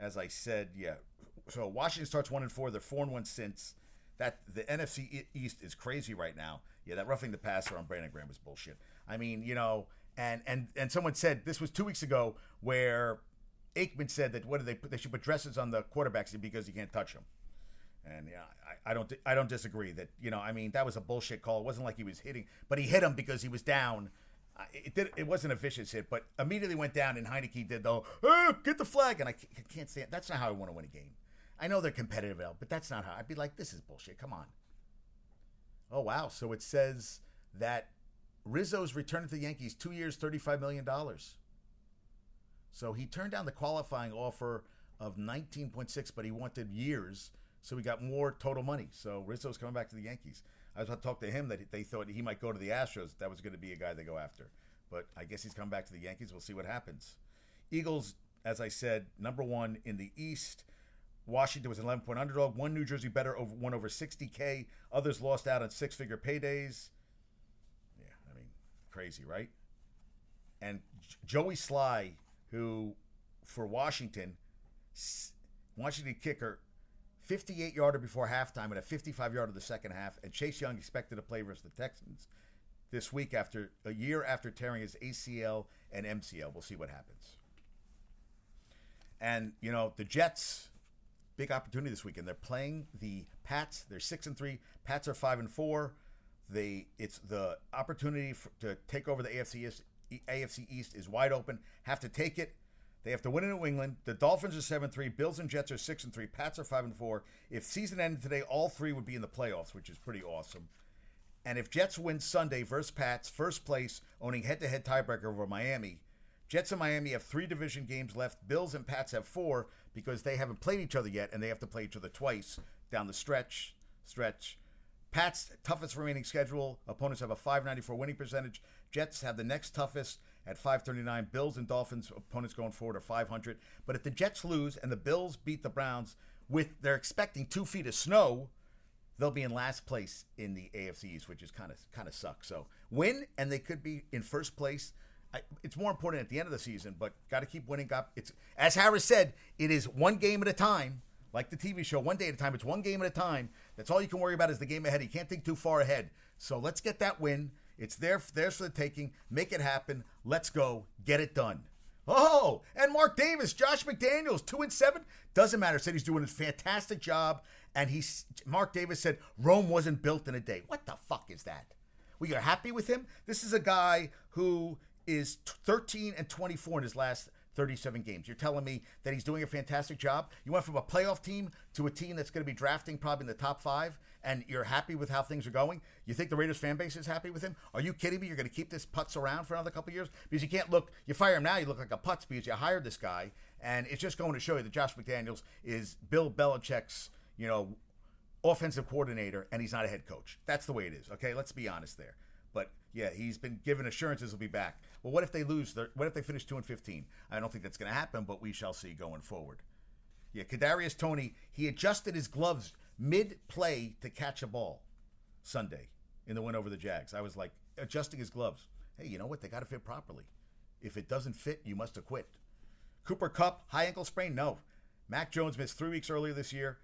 As 0.00 0.16
I 0.16 0.28
said, 0.28 0.70
yeah. 0.76 0.94
So 1.48 1.66
Washington 1.66 2.06
starts 2.06 2.30
one 2.30 2.42
and 2.42 2.52
four. 2.52 2.70
They're 2.70 2.80
four 2.80 3.02
and 3.02 3.12
one 3.12 3.24
since. 3.24 3.74
That 4.18 4.38
the 4.52 4.62
NFC 4.64 5.26
East 5.32 5.58
is 5.62 5.74
crazy 5.74 6.12
right 6.12 6.36
now. 6.36 6.60
Yeah, 6.84 6.96
that 6.96 7.06
roughing 7.06 7.30
the 7.30 7.38
passer 7.38 7.78
on 7.78 7.84
Brandon 7.84 8.10
Graham 8.10 8.28
was 8.28 8.38
bullshit. 8.38 8.76
I 9.08 9.16
mean, 9.16 9.42
you 9.42 9.54
know, 9.54 9.86
and 10.16 10.42
and 10.46 10.68
and 10.76 10.90
someone 10.90 11.14
said 11.14 11.42
this 11.44 11.60
was 11.60 11.70
two 11.70 11.84
weeks 11.84 12.02
ago 12.02 12.34
where 12.60 13.20
Aikman 13.76 14.10
said 14.10 14.32
that 14.32 14.44
what 14.44 14.58
do 14.58 14.64
they 14.64 14.74
put? 14.74 14.90
They 14.90 14.96
should 14.96 15.12
put 15.12 15.22
dresses 15.22 15.56
on 15.56 15.70
the 15.70 15.84
quarterbacks 15.94 16.38
because 16.40 16.66
you 16.66 16.74
can't 16.74 16.92
touch 16.92 17.14
them. 17.14 17.22
And 18.04 18.26
yeah, 18.28 18.42
I, 18.66 18.90
I 18.90 18.94
don't 18.94 19.12
I 19.24 19.34
don't 19.34 19.48
disagree 19.48 19.92
that 19.92 20.08
you 20.20 20.30
know 20.30 20.40
I 20.40 20.52
mean 20.52 20.72
that 20.72 20.84
was 20.84 20.96
a 20.96 21.00
bullshit 21.00 21.42
call. 21.42 21.60
It 21.60 21.64
wasn't 21.64 21.84
like 21.84 21.96
he 21.96 22.04
was 22.04 22.18
hitting, 22.18 22.46
but 22.68 22.78
he 22.78 22.84
hit 22.84 23.02
him 23.02 23.14
because 23.14 23.42
he 23.42 23.48
was 23.48 23.62
down 23.62 24.10
it 24.72 24.94
did. 24.94 25.10
It 25.16 25.26
wasn't 25.26 25.52
a 25.52 25.56
vicious 25.56 25.92
hit, 25.92 26.10
but 26.10 26.24
immediately 26.38 26.74
went 26.74 26.94
down, 26.94 27.16
and 27.16 27.26
Heinicke 27.26 27.68
did 27.68 27.82
the 27.82 28.02
oh, 28.22 28.56
get 28.64 28.78
the 28.78 28.84
flag, 28.84 29.20
and 29.20 29.28
I 29.28 29.34
can't 29.72 29.88
stand. 29.88 30.08
That's 30.10 30.28
not 30.28 30.38
how 30.38 30.48
I 30.48 30.52
want 30.52 30.70
to 30.70 30.76
win 30.76 30.84
a 30.84 30.88
game. 30.88 31.10
I 31.60 31.68
know 31.68 31.80
they're 31.80 31.90
competitive, 31.90 32.40
but 32.58 32.68
that's 32.68 32.90
not 32.90 33.04
how. 33.04 33.14
I'd 33.18 33.28
be 33.28 33.34
like, 33.34 33.56
this 33.56 33.72
is 33.72 33.80
bullshit. 33.80 34.18
Come 34.18 34.32
on. 34.32 34.44
Oh 35.90 36.00
wow! 36.00 36.28
So 36.28 36.52
it 36.52 36.62
says 36.62 37.20
that 37.58 37.88
Rizzo's 38.44 38.94
returning 38.94 39.28
to 39.28 39.34
the 39.34 39.42
Yankees, 39.42 39.74
two 39.74 39.92
years, 39.92 40.16
thirty-five 40.16 40.60
million 40.60 40.84
dollars. 40.84 41.36
So 42.70 42.92
he 42.92 43.06
turned 43.06 43.32
down 43.32 43.46
the 43.46 43.52
qualifying 43.52 44.12
offer 44.12 44.64
of 45.00 45.18
nineteen 45.18 45.70
point 45.70 45.90
six, 45.90 46.10
but 46.10 46.24
he 46.24 46.30
wanted 46.30 46.70
years, 46.70 47.30
so 47.62 47.76
he 47.76 47.82
got 47.82 48.02
more 48.02 48.36
total 48.38 48.62
money. 48.62 48.88
So 48.92 49.24
Rizzo's 49.26 49.56
coming 49.56 49.74
back 49.74 49.88
to 49.90 49.96
the 49.96 50.02
Yankees. 50.02 50.42
I 50.78 50.84
talked 50.84 51.20
to 51.22 51.30
him 51.30 51.48
that 51.48 51.60
they 51.72 51.82
thought 51.82 52.08
he 52.08 52.22
might 52.22 52.40
go 52.40 52.52
to 52.52 52.58
the 52.58 52.68
Astros. 52.68 53.10
That 53.18 53.30
was 53.30 53.40
going 53.40 53.52
to 53.52 53.58
be 53.58 53.72
a 53.72 53.76
guy 53.76 53.94
they 53.94 54.04
go 54.04 54.16
after. 54.16 54.48
But 54.90 55.06
I 55.16 55.24
guess 55.24 55.42
he's 55.42 55.52
coming 55.52 55.70
back 55.70 55.86
to 55.86 55.92
the 55.92 55.98
Yankees. 55.98 56.30
We'll 56.30 56.40
see 56.40 56.54
what 56.54 56.64
happens. 56.64 57.16
Eagles, 57.70 58.14
as 58.44 58.60
I 58.60 58.68
said, 58.68 59.06
number 59.18 59.42
one 59.42 59.78
in 59.84 59.96
the 59.96 60.10
East. 60.16 60.64
Washington 61.26 61.68
was 61.68 61.78
an 61.78 61.84
11 61.84 62.04
point 62.04 62.18
underdog. 62.18 62.56
One 62.56 62.72
New 62.72 62.84
Jersey 62.84 63.08
better 63.08 63.36
over 63.38 63.54
won 63.54 63.74
over 63.74 63.88
60k. 63.88 64.66
Others 64.92 65.20
lost 65.20 65.46
out 65.46 65.62
on 65.62 65.70
six 65.70 65.94
figure 65.94 66.16
paydays. 66.16 66.88
Yeah, 68.00 68.06
I 68.30 68.34
mean, 68.36 68.46
crazy, 68.90 69.24
right? 69.26 69.50
And 70.62 70.80
Joey 71.26 71.54
Slye, 71.54 72.12
who 72.50 72.94
for 73.44 73.66
Washington, 73.66 74.36
Washington 75.76 76.16
kicker, 76.22 76.60
58 77.28 77.74
yarder 77.74 77.98
before 77.98 78.26
halftime 78.26 78.70
and 78.70 78.78
a 78.78 78.82
55 78.82 79.34
yarder 79.34 79.52
the 79.52 79.60
second 79.60 79.90
half. 79.90 80.18
And 80.24 80.32
Chase 80.32 80.62
Young 80.62 80.78
expected 80.78 81.16
to 81.16 81.22
play 81.22 81.42
versus 81.42 81.62
the 81.62 81.82
Texans 81.82 82.26
this 82.90 83.12
week 83.12 83.34
after 83.34 83.70
a 83.84 83.92
year 83.92 84.24
after 84.24 84.50
tearing 84.50 84.80
his 84.80 84.96
ACL 85.02 85.66
and 85.92 86.06
MCL. 86.06 86.54
We'll 86.54 86.62
see 86.62 86.74
what 86.74 86.88
happens. 86.88 87.36
And 89.20 89.52
you 89.60 89.70
know 89.70 89.92
the 89.96 90.04
Jets, 90.04 90.70
big 91.36 91.52
opportunity 91.52 91.90
this 91.90 92.02
weekend. 92.04 92.26
They're 92.26 92.34
playing 92.34 92.86
the 92.98 93.26
Pats. 93.44 93.84
They're 93.90 94.00
six 94.00 94.26
and 94.26 94.36
three. 94.36 94.58
Pats 94.84 95.06
are 95.06 95.14
five 95.14 95.38
and 95.38 95.50
four. 95.50 95.92
They 96.48 96.86
it's 96.98 97.18
the 97.18 97.58
opportunity 97.74 98.32
for, 98.32 98.50
to 98.60 98.78
take 98.88 99.06
over 99.06 99.22
the 99.22 99.28
AFC 99.28 99.66
East. 99.66 99.82
AFC 100.28 100.66
East 100.70 100.94
is 100.94 101.10
wide 101.10 101.32
open. 101.32 101.58
Have 101.82 102.00
to 102.00 102.08
take 102.08 102.38
it. 102.38 102.54
They 103.04 103.10
have 103.10 103.22
to 103.22 103.30
win 103.30 103.44
in 103.44 103.50
New 103.50 103.66
England. 103.66 103.96
The 104.04 104.14
Dolphins 104.14 104.56
are 104.56 104.62
seven 104.62 104.90
three. 104.90 105.08
Bills 105.08 105.38
and 105.38 105.48
Jets 105.48 105.70
are 105.70 105.78
six 105.78 106.04
and 106.04 106.12
three. 106.12 106.26
Pats 106.26 106.58
are 106.58 106.64
five 106.64 106.84
and 106.84 106.94
four. 106.94 107.24
If 107.50 107.64
season 107.64 108.00
ended 108.00 108.22
today, 108.22 108.42
all 108.42 108.68
three 108.68 108.92
would 108.92 109.06
be 109.06 109.14
in 109.14 109.22
the 109.22 109.28
playoffs, 109.28 109.74
which 109.74 109.88
is 109.88 109.98
pretty 109.98 110.22
awesome. 110.22 110.68
And 111.44 111.58
if 111.58 111.70
Jets 111.70 111.98
win 111.98 112.20
Sunday 112.20 112.62
versus 112.62 112.90
Pats, 112.90 113.28
first 113.28 113.64
place, 113.64 114.00
owning 114.20 114.42
head 114.42 114.60
to 114.60 114.68
head 114.68 114.84
tiebreaker 114.84 115.26
over 115.26 115.46
Miami. 115.46 116.00
Jets 116.48 116.72
and 116.72 116.78
Miami 116.78 117.10
have 117.10 117.22
three 117.22 117.46
division 117.46 117.84
games 117.84 118.16
left. 118.16 118.46
Bills 118.48 118.74
and 118.74 118.86
Pats 118.86 119.12
have 119.12 119.26
four 119.26 119.68
because 119.94 120.22
they 120.22 120.36
haven't 120.36 120.60
played 120.60 120.80
each 120.80 120.96
other 120.96 121.08
yet, 121.08 121.30
and 121.32 121.42
they 121.42 121.48
have 121.48 121.60
to 121.60 121.66
play 121.66 121.84
each 121.84 121.96
other 121.96 122.08
twice 122.08 122.58
down 122.90 123.06
the 123.06 123.12
stretch. 123.12 123.74
Stretch. 124.04 124.58
Pats 125.10 125.50
toughest 125.62 125.96
remaining 125.96 126.24
schedule. 126.24 126.78
Opponents 126.86 127.20
have 127.20 127.30
a 127.30 127.36
594 127.36 127.96
winning 127.96 128.16
percentage. 128.16 128.62
Jets 128.90 129.22
have 129.22 129.36
the 129.36 129.44
next 129.44 129.74
toughest 129.74 130.18
at 130.48 130.56
539. 130.56 131.28
Bills 131.30 131.56
and 131.56 131.68
Dolphins 131.68 132.10
opponents 132.16 132.54
going 132.54 132.72
forward 132.72 132.96
are 132.96 133.00
500. 133.00 133.58
But 133.86 133.96
if 133.96 134.02
the 134.02 134.10
Jets 134.10 134.44
lose 134.44 134.76
and 134.76 134.90
the 134.90 134.96
Bills 134.96 135.36
beat 135.36 135.62
the 135.62 135.68
Browns 135.68 136.16
with 136.48 136.80
they're 136.80 136.94
expecting 136.94 137.46
two 137.46 137.64
feet 137.64 137.86
of 137.86 137.94
snow, 137.94 138.48
they'll 139.18 139.30
be 139.30 139.42
in 139.42 139.52
last 139.52 139.86
place 139.86 140.24
in 140.38 140.54
the 140.54 140.70
AFCs, 140.74 141.28
which 141.28 141.42
is 141.42 141.50
kind 141.50 141.70
of 141.70 141.78
kind 141.92 142.08
of 142.08 142.14
sucks. 142.14 142.48
So 142.48 142.66
win 142.90 143.26
and 143.36 143.52
they 143.52 143.58
could 143.58 143.82
be 143.82 144.04
in 144.12 144.22
first 144.22 144.56
place. 144.56 144.92
I, 145.34 145.40
it's 145.62 145.76
more 145.76 145.90
important 145.90 146.22
at 146.22 146.30
the 146.30 146.38
end 146.38 146.46
of 146.46 146.52
the 146.52 146.58
season, 146.58 146.94
but 146.98 147.12
got 147.30 147.40
to 147.40 147.46
keep 147.46 147.68
winning. 147.68 147.86
Got 147.86 148.08
it's 148.16 148.32
as 148.56 148.74
Harris 148.74 149.04
said, 149.04 149.34
it 149.58 149.70
is 149.70 149.86
one 149.86 150.16
game 150.16 150.40
at 150.42 150.48
a 150.48 150.54
time. 150.54 151.02
Like 151.34 151.50
the 151.50 151.58
TV 151.58 151.84
show, 151.84 152.00
one 152.00 152.16
day 152.16 152.28
at 152.28 152.34
a 152.34 152.36
time. 152.38 152.54
It's 152.54 152.64
one 152.64 152.80
game 152.80 153.02
at 153.02 153.06
a 153.06 153.10
time. 153.10 153.50
That's 153.76 153.90
all 153.90 154.00
you 154.00 154.08
can 154.08 154.18
worry 154.18 154.32
about 154.32 154.50
is 154.50 154.58
the 154.58 154.66
game 154.66 154.86
ahead. 154.86 155.02
You 155.02 155.08
can't 155.08 155.28
think 155.28 155.44
too 155.44 155.54
far 155.54 155.82
ahead. 155.82 156.08
So 156.38 156.58
let's 156.58 156.80
get 156.80 157.00
that 157.00 157.20
win. 157.20 157.50
It's 157.78 157.96
there, 157.96 158.20
there's 158.34 158.56
for 158.56 158.64
the 158.64 158.70
taking. 158.70 159.12
Make 159.30 159.52
it 159.52 159.60
happen. 159.60 160.04
Let's 160.24 160.50
go. 160.50 160.84
Get 161.04 161.20
it 161.20 161.34
done. 161.34 161.62
Oh, 162.08 162.62
and 162.74 162.92
Mark 162.92 163.16
Davis, 163.16 163.52
Josh 163.52 163.84
McDaniels, 163.84 164.44
two 164.44 164.62
and 164.62 164.72
seven. 164.72 165.02
Doesn't 165.34 165.60
matter. 165.60 165.78
Said 165.78 165.92
he's 165.92 166.02
doing 166.02 166.24
a 166.24 166.26
fantastic 166.26 167.00
job. 167.00 167.42
And 167.74 167.90
he's 167.90 168.24
Mark 168.46 168.72
Davis 168.72 169.00
said 169.00 169.18
Rome 169.38 169.68
wasn't 169.68 170.02
built 170.02 170.26
in 170.26 170.34
a 170.34 170.40
day. 170.40 170.62
What 170.66 170.86
the 170.86 170.96
fuck 171.08 171.26
is 171.28 171.42
that? 171.44 171.66
We 172.18 172.34
are 172.34 172.40
happy 172.40 172.72
with 172.72 172.88
him. 172.88 173.06
This 173.26 173.44
is 173.44 173.52
a 173.52 173.60
guy 173.60 174.10
who 174.30 174.78
is 175.06 175.38
13 175.64 176.14
and 176.16 176.28
24 176.28 176.80
in 176.80 176.82
his 176.82 176.96
last 176.96 177.30
37 177.58 178.02
games. 178.02 178.28
You're 178.28 178.36
telling 178.36 178.64
me 178.64 178.82
that 179.02 179.12
he's 179.12 179.24
doing 179.24 179.42
a 179.42 179.46
fantastic 179.46 179.98
job. 179.98 180.30
You 180.44 180.52
went 180.52 180.64
from 180.64 180.76
a 180.76 180.80
playoff 180.80 181.20
team 181.20 181.50
to 181.74 181.88
a 181.88 181.90
team 181.90 182.14
that's 182.14 182.30
going 182.30 182.42
to 182.42 182.46
be 182.46 182.54
drafting 182.54 182.96
probably 182.96 183.24
in 183.24 183.26
the 183.26 183.34
top 183.34 183.60
five, 183.60 183.98
and 184.22 184.44
you're 184.46 184.62
happy 184.62 184.94
with 184.94 185.10
how 185.10 185.22
things 185.22 185.44
are 185.44 185.50
going. 185.50 185.80
You 186.06 186.14
think 186.14 186.30
the 186.30 186.36
Raiders 186.36 186.56
fan 186.56 186.76
base 186.76 186.94
is 186.94 187.04
happy 187.04 187.30
with 187.30 187.42
him? 187.42 187.56
Are 187.74 187.80
you 187.80 187.92
kidding 187.92 188.20
me? 188.20 188.28
You're 188.28 188.36
going 188.36 188.48
to 188.48 188.54
keep 188.54 188.70
this 188.70 188.86
putz 188.86 189.16
around 189.16 189.46
for 189.46 189.54
another 189.54 189.72
couple 189.72 189.92
years 189.92 190.08
because 190.30 190.40
you 190.40 190.48
can't 190.48 190.70
look. 190.70 190.92
You 191.06 191.14
fire 191.14 191.34
him 191.34 191.42
now, 191.42 191.56
you 191.56 191.66
look 191.66 191.80
like 191.80 191.90
a 191.90 191.98
putz 191.98 192.28
because 192.28 192.46
you 192.46 192.52
hired 192.52 192.84
this 192.84 192.96
guy, 192.96 193.32
and 193.60 193.88
it's 193.88 194.00
just 194.00 194.18
going 194.18 194.34
to 194.34 194.40
show 194.40 194.56
you 194.56 194.62
that 194.62 194.72
Josh 194.72 194.94
McDaniels 194.94 195.42
is 195.64 195.96
Bill 196.08 196.30
Belichick's, 196.30 197.10
you 197.36 197.48
know, 197.48 197.74
offensive 198.44 198.88
coordinator, 198.88 199.48
and 199.50 199.60
he's 199.60 199.72
not 199.72 199.84
a 199.84 199.88
head 199.88 200.06
coach. 200.06 200.38
That's 200.46 200.64
the 200.64 200.72
way 200.72 200.86
it 200.86 200.92
is. 200.92 201.10
Okay, 201.10 201.34
let's 201.34 201.50
be 201.50 201.68
honest 201.68 201.98
there. 201.98 202.14
But 202.54 202.70
yeah, 202.94 203.10
he's 203.10 203.36
been 203.36 203.58
given 203.64 203.84
assurances 203.84 204.30
he'll 204.30 204.38
be 204.38 204.46
back. 204.46 204.80
Well, 205.02 205.12
what 205.12 205.24
if 205.24 205.32
they 205.32 205.44
lose? 205.44 205.74
What 205.94 206.06
if 206.06 206.14
they 206.14 206.22
finish 206.22 206.44
two 206.44 206.56
and 206.56 206.64
fifteen? 206.64 207.06
I 207.30 207.40
don't 207.40 207.50
think 207.52 207.62
that's 207.62 207.76
going 207.76 207.90
to 207.90 207.94
happen, 207.94 208.24
but 208.24 208.42
we 208.42 208.52
shall 208.52 208.72
see 208.72 208.94
going 208.94 209.20
forward. 209.20 209.58
Yeah, 210.32 210.44
Kadarius 210.44 210.96
Toney 210.96 211.34
he 211.52 211.68
adjusted 211.68 212.14
his 212.14 212.28
gloves 212.28 212.72
mid 212.98 213.38
play 213.48 213.94
to 214.00 214.10
catch 214.10 214.42
a 214.42 214.46
ball 214.46 214.82
Sunday 215.42 215.88
in 216.26 216.34
the 216.34 216.42
win 216.42 216.56
over 216.56 216.68
the 216.68 216.76
Jags. 216.76 217.14
I 217.14 217.20
was 217.20 217.36
like 217.36 217.52
adjusting 217.78 218.18
his 218.18 218.30
gloves. 218.30 218.66
Hey, 218.98 219.06
you 219.06 219.18
know 219.18 219.26
what? 219.26 219.40
They 219.40 219.48
got 219.48 219.60
to 219.60 219.66
fit 219.66 219.84
properly. 219.84 220.24
If 220.82 220.96
it 220.96 221.08
doesn't 221.08 221.34
fit, 221.36 221.62
you 221.64 221.76
must 221.76 221.94
have 221.94 222.06
quit. 222.06 222.28
Cooper 223.04 223.28
Kupp 223.28 223.64
high 223.68 223.84
ankle 223.84 224.04
sprain? 224.04 224.34
No. 224.34 224.58
Mac 225.08 225.32
Jones 225.32 225.56
missed 225.56 225.78
three 225.78 225.88
weeks 225.88 226.10
earlier 226.10 226.34
this 226.34 226.52
year. 226.52 226.78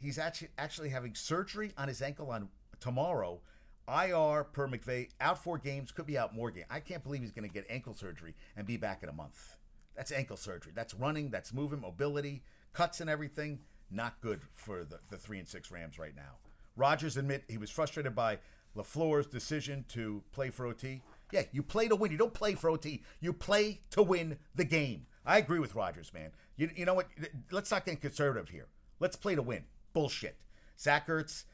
He's 0.00 0.18
actually 0.18 0.50
actually 0.58 0.90
having 0.90 1.14
surgery 1.14 1.72
on 1.76 1.88
his 1.88 2.02
ankle 2.02 2.30
on 2.30 2.48
tomorrow 2.78 3.40
IR 3.88 4.44
per 4.44 4.68
McVay, 4.68 5.08
out 5.20 5.42
four 5.42 5.58
games, 5.58 5.92
could 5.92 6.06
be 6.06 6.18
out 6.18 6.34
more 6.34 6.50
games. 6.50 6.66
I 6.70 6.80
can't 6.80 7.02
believe 7.02 7.20
he's 7.20 7.32
going 7.32 7.48
to 7.48 7.52
get 7.52 7.66
ankle 7.68 7.94
surgery 7.94 8.34
and 8.56 8.66
be 8.66 8.76
back 8.76 9.02
in 9.02 9.08
a 9.08 9.12
month. 9.12 9.56
That's 9.96 10.12
ankle 10.12 10.36
surgery. 10.36 10.72
That's 10.74 10.94
running, 10.94 11.30
that's 11.30 11.52
moving, 11.52 11.80
mobility, 11.80 12.42
cuts 12.72 13.00
and 13.00 13.10
everything. 13.10 13.60
Not 13.90 14.20
good 14.20 14.40
for 14.54 14.84
the, 14.84 14.98
the 15.10 15.16
three 15.16 15.38
and 15.38 15.46
six 15.46 15.70
Rams 15.70 15.98
right 15.98 16.16
now. 16.16 16.38
Rodgers 16.76 17.16
admit 17.16 17.44
he 17.48 17.58
was 17.58 17.70
frustrated 17.70 18.14
by 18.14 18.38
LaFleur's 18.76 19.26
decision 19.26 19.84
to 19.88 20.22
play 20.32 20.50
for 20.50 20.66
OT. 20.66 21.02
Yeah, 21.32 21.42
you 21.52 21.62
play 21.62 21.88
to 21.88 21.96
win. 21.96 22.10
You 22.10 22.18
don't 22.18 22.34
play 22.34 22.54
for 22.54 22.70
OT. 22.70 23.02
You 23.20 23.32
play 23.32 23.80
to 23.90 24.02
win 24.02 24.38
the 24.54 24.64
game. 24.64 25.06
I 25.24 25.38
agree 25.38 25.58
with 25.58 25.74
Rodgers, 25.74 26.12
man. 26.12 26.30
You, 26.56 26.70
you 26.76 26.84
know 26.84 26.94
what? 26.94 27.08
Let's 27.50 27.70
not 27.70 27.86
get 27.86 28.00
conservative 28.00 28.48
here. 28.48 28.66
Let's 29.00 29.16
play 29.16 29.34
to 29.34 29.42
win. 29.42 29.64
Bullshit. 29.92 30.36
Zach 30.78 31.06
Ertz 31.08 31.44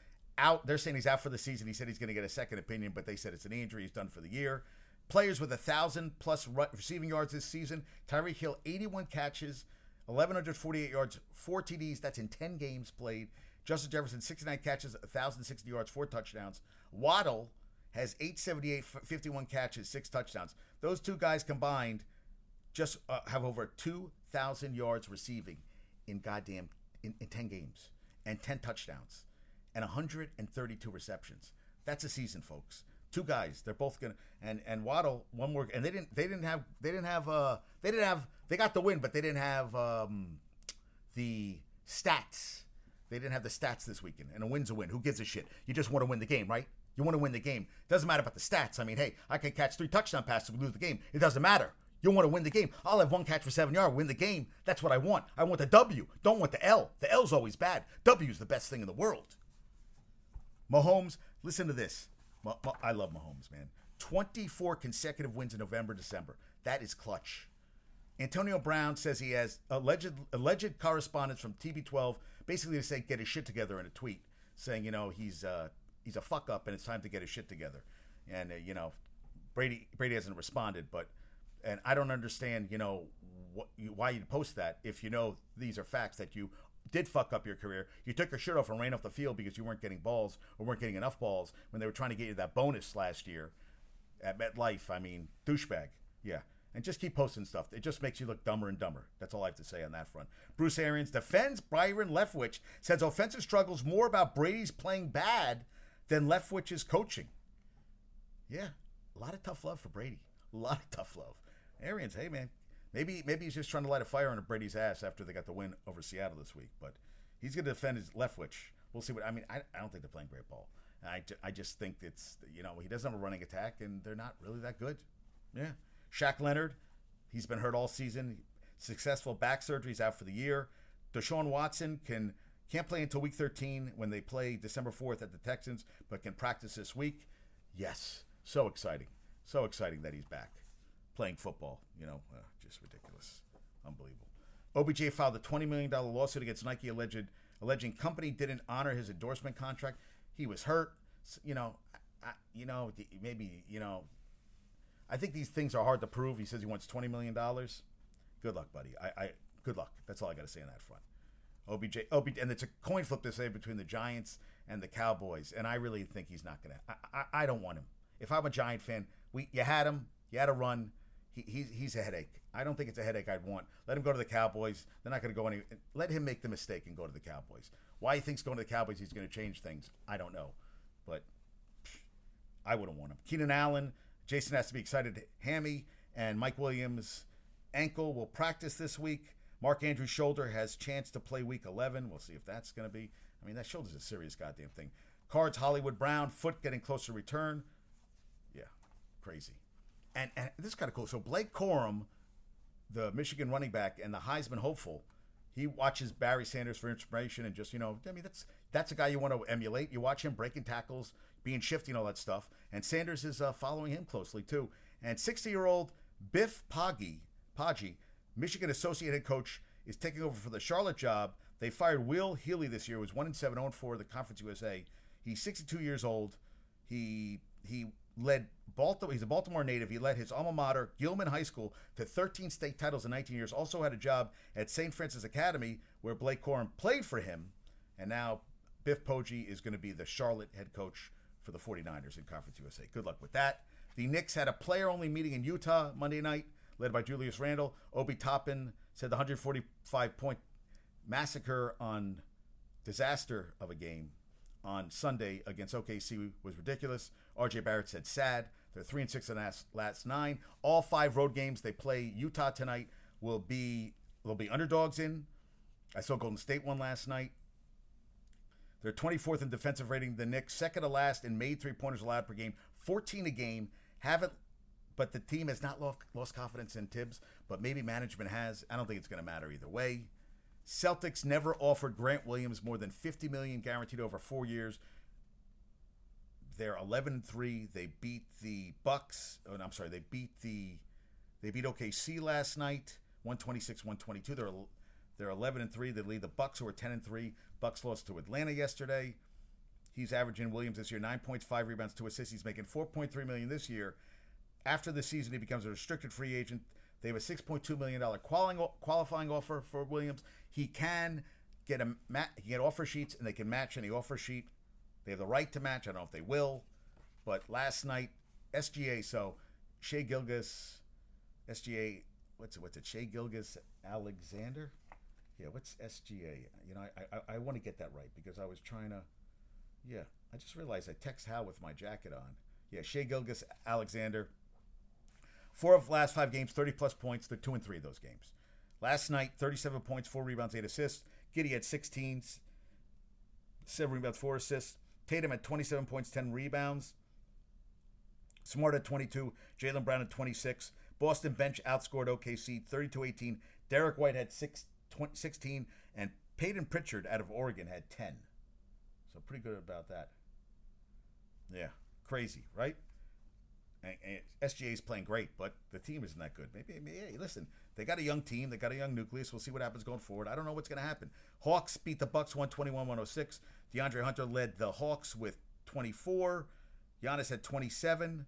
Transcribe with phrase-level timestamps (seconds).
[0.41, 0.67] out.
[0.67, 1.67] They're saying he's out for the season.
[1.67, 3.83] He said he's going to get a second opinion, but they said it's an injury.
[3.83, 4.65] He's done for the year.
[5.09, 9.65] Players with a thousand plus receiving yards this season: Tyreek Hill, 81 catches,
[10.07, 12.01] 1148 yards, four TDs.
[12.01, 13.29] That's in 10 games played.
[13.65, 16.63] Justin Jefferson, 69 catches, 1,060 yards, four touchdowns.
[16.93, 17.51] Waddle
[17.91, 20.55] has 878, 51 catches, six touchdowns.
[20.81, 22.05] Those two guys combined
[22.73, 25.59] just uh, have over 2,000 yards receiving
[26.07, 26.69] in goddamn
[27.03, 27.91] in, in 10 games
[28.25, 29.25] and 10 touchdowns
[29.75, 31.53] and 132 receptions.
[31.85, 32.85] That's a season, folks.
[33.11, 33.63] Two guys.
[33.65, 36.91] They're both gonna and and Waddle one more and they didn't they didn't have they
[36.91, 40.39] didn't have uh they didn't have they got the win, but they didn't have um
[41.15, 41.59] the
[41.89, 42.63] stats.
[43.09, 44.31] They didn't have the stats this weekend.
[44.35, 44.89] And a win's a win.
[44.89, 45.47] Who gives a shit?
[45.67, 46.69] You just want to win the game, right?
[46.97, 47.67] You want to win the game.
[47.89, 48.79] Doesn't matter about the stats.
[48.79, 51.01] I mean, hey, I can catch three touchdown passes and lose the game.
[51.13, 51.73] It doesn't matter.
[52.03, 52.71] You want to win the game.
[52.85, 54.47] I'll have one catch for seven yards, win the game.
[54.65, 55.25] That's what I want.
[55.37, 56.07] I want the W.
[56.23, 56.91] Don't want the L.
[57.01, 57.85] The L's always bad.
[58.05, 59.37] W is the best thing in the world.
[60.73, 62.09] Mahomes, listen to this.
[62.83, 63.69] I love Mahomes, man.
[63.99, 66.37] 24 consecutive wins in November, December.
[66.65, 67.49] That is clutch.
[68.19, 73.29] Antonio Brown says he has alleged alleged correspondence from TB12, basically to say get his
[73.29, 74.21] shit together in a tweet,
[74.57, 75.69] saying you know he's uh,
[76.03, 77.83] he's a fuck up and it's time to get his shit together.
[78.31, 78.93] And uh, you know,
[79.55, 81.09] Brady Brady hasn't responded, but
[81.65, 83.05] and I don't understand you know
[83.55, 86.51] what, you, why you'd post that if you know these are facts that you
[86.91, 87.87] did fuck up your career.
[88.05, 90.39] You took your shirt off and ran off the field because you weren't getting balls
[90.59, 93.27] or weren't getting enough balls when they were trying to get you that bonus last
[93.27, 93.51] year
[94.23, 94.91] at MetLife.
[94.91, 95.89] I mean, douchebag.
[96.23, 96.41] Yeah.
[96.75, 97.73] And just keep posting stuff.
[97.73, 99.07] It just makes you look dumber and dumber.
[99.19, 100.29] That's all I have to say on that front.
[100.57, 105.65] Bruce Arians defends Byron Leftwich, says offensive struggles more about Brady's playing bad
[106.09, 107.27] than Leftwich's coaching.
[108.49, 108.69] Yeah,
[109.17, 110.21] a lot of tough love for Brady.
[110.53, 111.35] A lot of tough love.
[111.83, 112.51] Arians, hey man,
[112.93, 115.47] Maybe maybe he's just trying to light a fire under Brady's ass after they got
[115.47, 116.71] the win over Seattle this week.
[116.81, 116.95] But
[117.41, 118.73] he's going to defend his Leftwich.
[118.93, 119.45] We'll see what I mean.
[119.49, 120.69] I, I don't think they're playing great ball.
[121.07, 124.17] I, I just think it's you know he doesn't have a running attack and they're
[124.17, 124.97] not really that good.
[125.57, 125.73] Yeah,
[126.13, 126.75] Shaq Leonard,
[127.33, 128.39] he's been hurt all season.
[128.79, 130.69] Successful back surgeries out for the year.
[131.15, 132.35] Deshaun Watson can
[132.71, 136.35] can't play until week 13 when they play December 4th at the Texans, but can
[136.35, 137.27] practice this week.
[137.75, 139.09] Yes, so exciting,
[139.45, 140.51] so exciting that he's back
[141.21, 141.81] playing football.
[142.01, 143.41] You know, uh, just ridiculous,
[143.85, 144.29] unbelievable.
[144.77, 147.27] OBJ filed a $20 million lawsuit against Nike, alleged
[147.61, 149.99] alleging company didn't honor his endorsement contract.
[150.37, 150.93] He was hurt.
[151.45, 151.75] You know,
[152.23, 154.05] I, you know, maybe you know.
[155.11, 156.39] I think these things are hard to prove.
[156.39, 157.35] He says he wants $20 million.
[157.35, 158.91] Good luck, buddy.
[159.03, 159.31] I, I
[159.65, 159.91] good luck.
[160.07, 161.03] That's all I got to say on that front.
[161.69, 165.53] OBJ, OBJ, and it's a coin flip to say between the Giants and the Cowboys,
[165.53, 166.81] and I really think he's not gonna.
[166.89, 167.85] I, I, I don't want him.
[168.21, 170.93] If I'm a Giant fan, we you had him, you had a run,
[171.35, 172.40] he, he's, he's a headache.
[172.55, 173.67] I don't think it's a headache I'd want.
[173.87, 174.87] Let him go to the Cowboys.
[175.03, 175.63] They're not going to go any.
[175.95, 177.71] Let him make the mistake and go to the Cowboys.
[178.01, 180.51] Why he thinks going to the Cowboys he's going to change things, I don't know.
[181.07, 181.23] But
[182.67, 183.19] I wouldn't want him.
[183.27, 183.93] Keenan Allen,
[184.27, 185.23] Jason has to be excited.
[185.41, 187.25] Hammy and Mike Williams'
[187.75, 189.37] ankle will practice this week.
[189.63, 192.09] Mark Andrews' shoulder has chance to play week 11.
[192.09, 193.11] We'll see if that's going to be.
[193.43, 194.91] I mean, that shoulder's a serious goddamn thing.
[195.29, 197.63] Cards, Hollywood Brown, foot getting closer to return.
[198.55, 198.65] Yeah,
[199.23, 199.53] crazy
[200.15, 201.07] and, and this is kind of cool.
[201.07, 202.03] So Blake Corum,
[202.93, 205.05] the Michigan running back and the Heisman hopeful,
[205.55, 208.95] he watches Barry Sanders for inspiration and just you know, I mean that's that's a
[208.95, 209.93] guy you want to emulate.
[209.93, 212.49] You watch him breaking tackles, being shifty, and all that stuff.
[212.73, 214.69] And Sanders is uh, following him closely too.
[215.03, 215.93] And 60-year-old
[216.33, 217.21] Biff Poggi,
[217.59, 217.95] Poggi,
[218.37, 221.33] Michigan associate coach, is taking over for the Charlotte job.
[221.59, 222.99] They fired Will Healy this year.
[222.99, 224.85] Was one in seven, 0 4 the Conference USA.
[225.23, 226.37] He's 62 years old.
[226.89, 229.13] He he led Baltimore.
[229.13, 229.91] He's a Baltimore native.
[229.91, 233.53] He led his alma mater, Gilman High School, to 13 state titles in 19 years.
[233.53, 234.95] Also had a job at St.
[234.95, 237.51] Francis Academy, where Blake Corum played for him.
[237.99, 238.41] And now
[238.85, 241.13] Biff Poggi is going to be the Charlotte head coach
[241.43, 242.85] for the 49ers in Conference USA.
[242.93, 243.63] Good luck with that.
[243.97, 246.47] The Knicks had a player-only meeting in Utah Monday night,
[246.79, 247.75] led by Julius Randle.
[247.93, 250.39] Obi Toppin said the 145-point
[251.07, 252.23] massacre on
[252.85, 254.11] disaster of a game
[254.65, 257.11] on Sunday against OKC was ridiculous.
[257.41, 258.47] RJ Barrett said sad.
[258.75, 260.39] They're three and six in the last nine.
[260.63, 262.89] All five road games they play Utah tonight
[263.21, 265.27] will be will be underdogs in.
[265.97, 267.33] I saw Golden State one last night.
[268.83, 270.17] They're 24th in defensive rating.
[270.17, 273.69] The Knicks, second to last in made three pointers allowed per game, 14 a game.
[273.99, 274.33] Haven't,
[274.97, 278.65] but the team has not lost, lost confidence in Thibs, but maybe management has.
[278.71, 280.05] I don't think it's going to matter either way.
[280.67, 284.79] Celtics never offered Grant Williams more than 50 million guaranteed over four years.
[286.61, 287.69] They're 11 3.
[287.73, 289.39] They beat the Bucks.
[289.51, 289.89] Oh, no, I'm sorry.
[289.89, 290.77] They beat the
[291.41, 294.37] they beat OKC last night, 126-122.
[294.37, 294.51] They're
[295.17, 295.91] they're 11 and 3.
[295.93, 297.33] They lead the Bucks who are 10 and 3.
[297.63, 299.15] Bucks lost to Atlanta yesterday.
[299.97, 302.31] He's averaging Williams this year 9.5 rebounds, 2 assists.
[302.31, 303.95] He's making 4.3 million this year.
[304.67, 306.61] After the season, he becomes a restricted free agent.
[307.01, 310.23] They have a 6.2 million dollar qualifying offer for Williams.
[310.51, 311.25] He can
[311.67, 311.87] get a
[312.37, 314.45] he can get offer sheets, and they can match any offer sheet.
[315.11, 315.89] They have the right to match.
[315.89, 316.63] I don't know if they will,
[317.25, 318.11] but last night
[318.55, 319.05] SGA.
[319.05, 319.35] So
[319.81, 320.79] Shai Gilgeous,
[321.51, 322.03] SGA.
[322.37, 322.63] What's it?
[322.63, 322.87] What's it?
[322.87, 324.71] Shea Gilgis Alexander.
[325.37, 326.45] Yeah, what's SGA?
[326.69, 329.03] You know, I, I, I want to get that right because I was trying to.
[329.85, 330.03] Yeah,
[330.33, 332.37] I just realized I text Hal with my jacket on.
[332.71, 334.29] Yeah, Shea Gilgis Alexander.
[335.53, 337.27] Four of last five games, 30 plus points.
[337.27, 338.31] They're two and three of those games.
[338.81, 341.03] Last night, 37 points, four rebounds, eight assists.
[341.35, 342.23] Giddey had 16,
[343.67, 344.77] seven rebounds, four assists.
[345.11, 346.95] Tatum had 27 points, 10 rebounds.
[348.45, 349.33] Smart at 22.
[349.61, 350.71] Jaylen Brown at 26.
[351.01, 353.41] Boston bench outscored OKC 32 18.
[353.69, 355.67] Derrick White had six, 20, 16.
[355.97, 358.19] And Payton Pritchard out of Oregon had 10.
[359.13, 360.11] So pretty good about that.
[361.53, 361.69] Yeah,
[362.07, 362.77] crazy, right?
[363.83, 366.51] And, and SGA is playing great, but the team isn't that good.
[366.55, 367.49] Maybe, maybe hey, listen,
[367.81, 369.33] they got a young team, they got a young nucleus.
[369.33, 370.29] We'll see what happens going forward.
[370.29, 371.09] I don't know what's going to happen.
[371.39, 373.41] Hawks beat the Bucks 121-106.
[373.75, 376.47] DeAndre Hunter led the Hawks with 24.
[377.03, 378.27] Giannis had 27.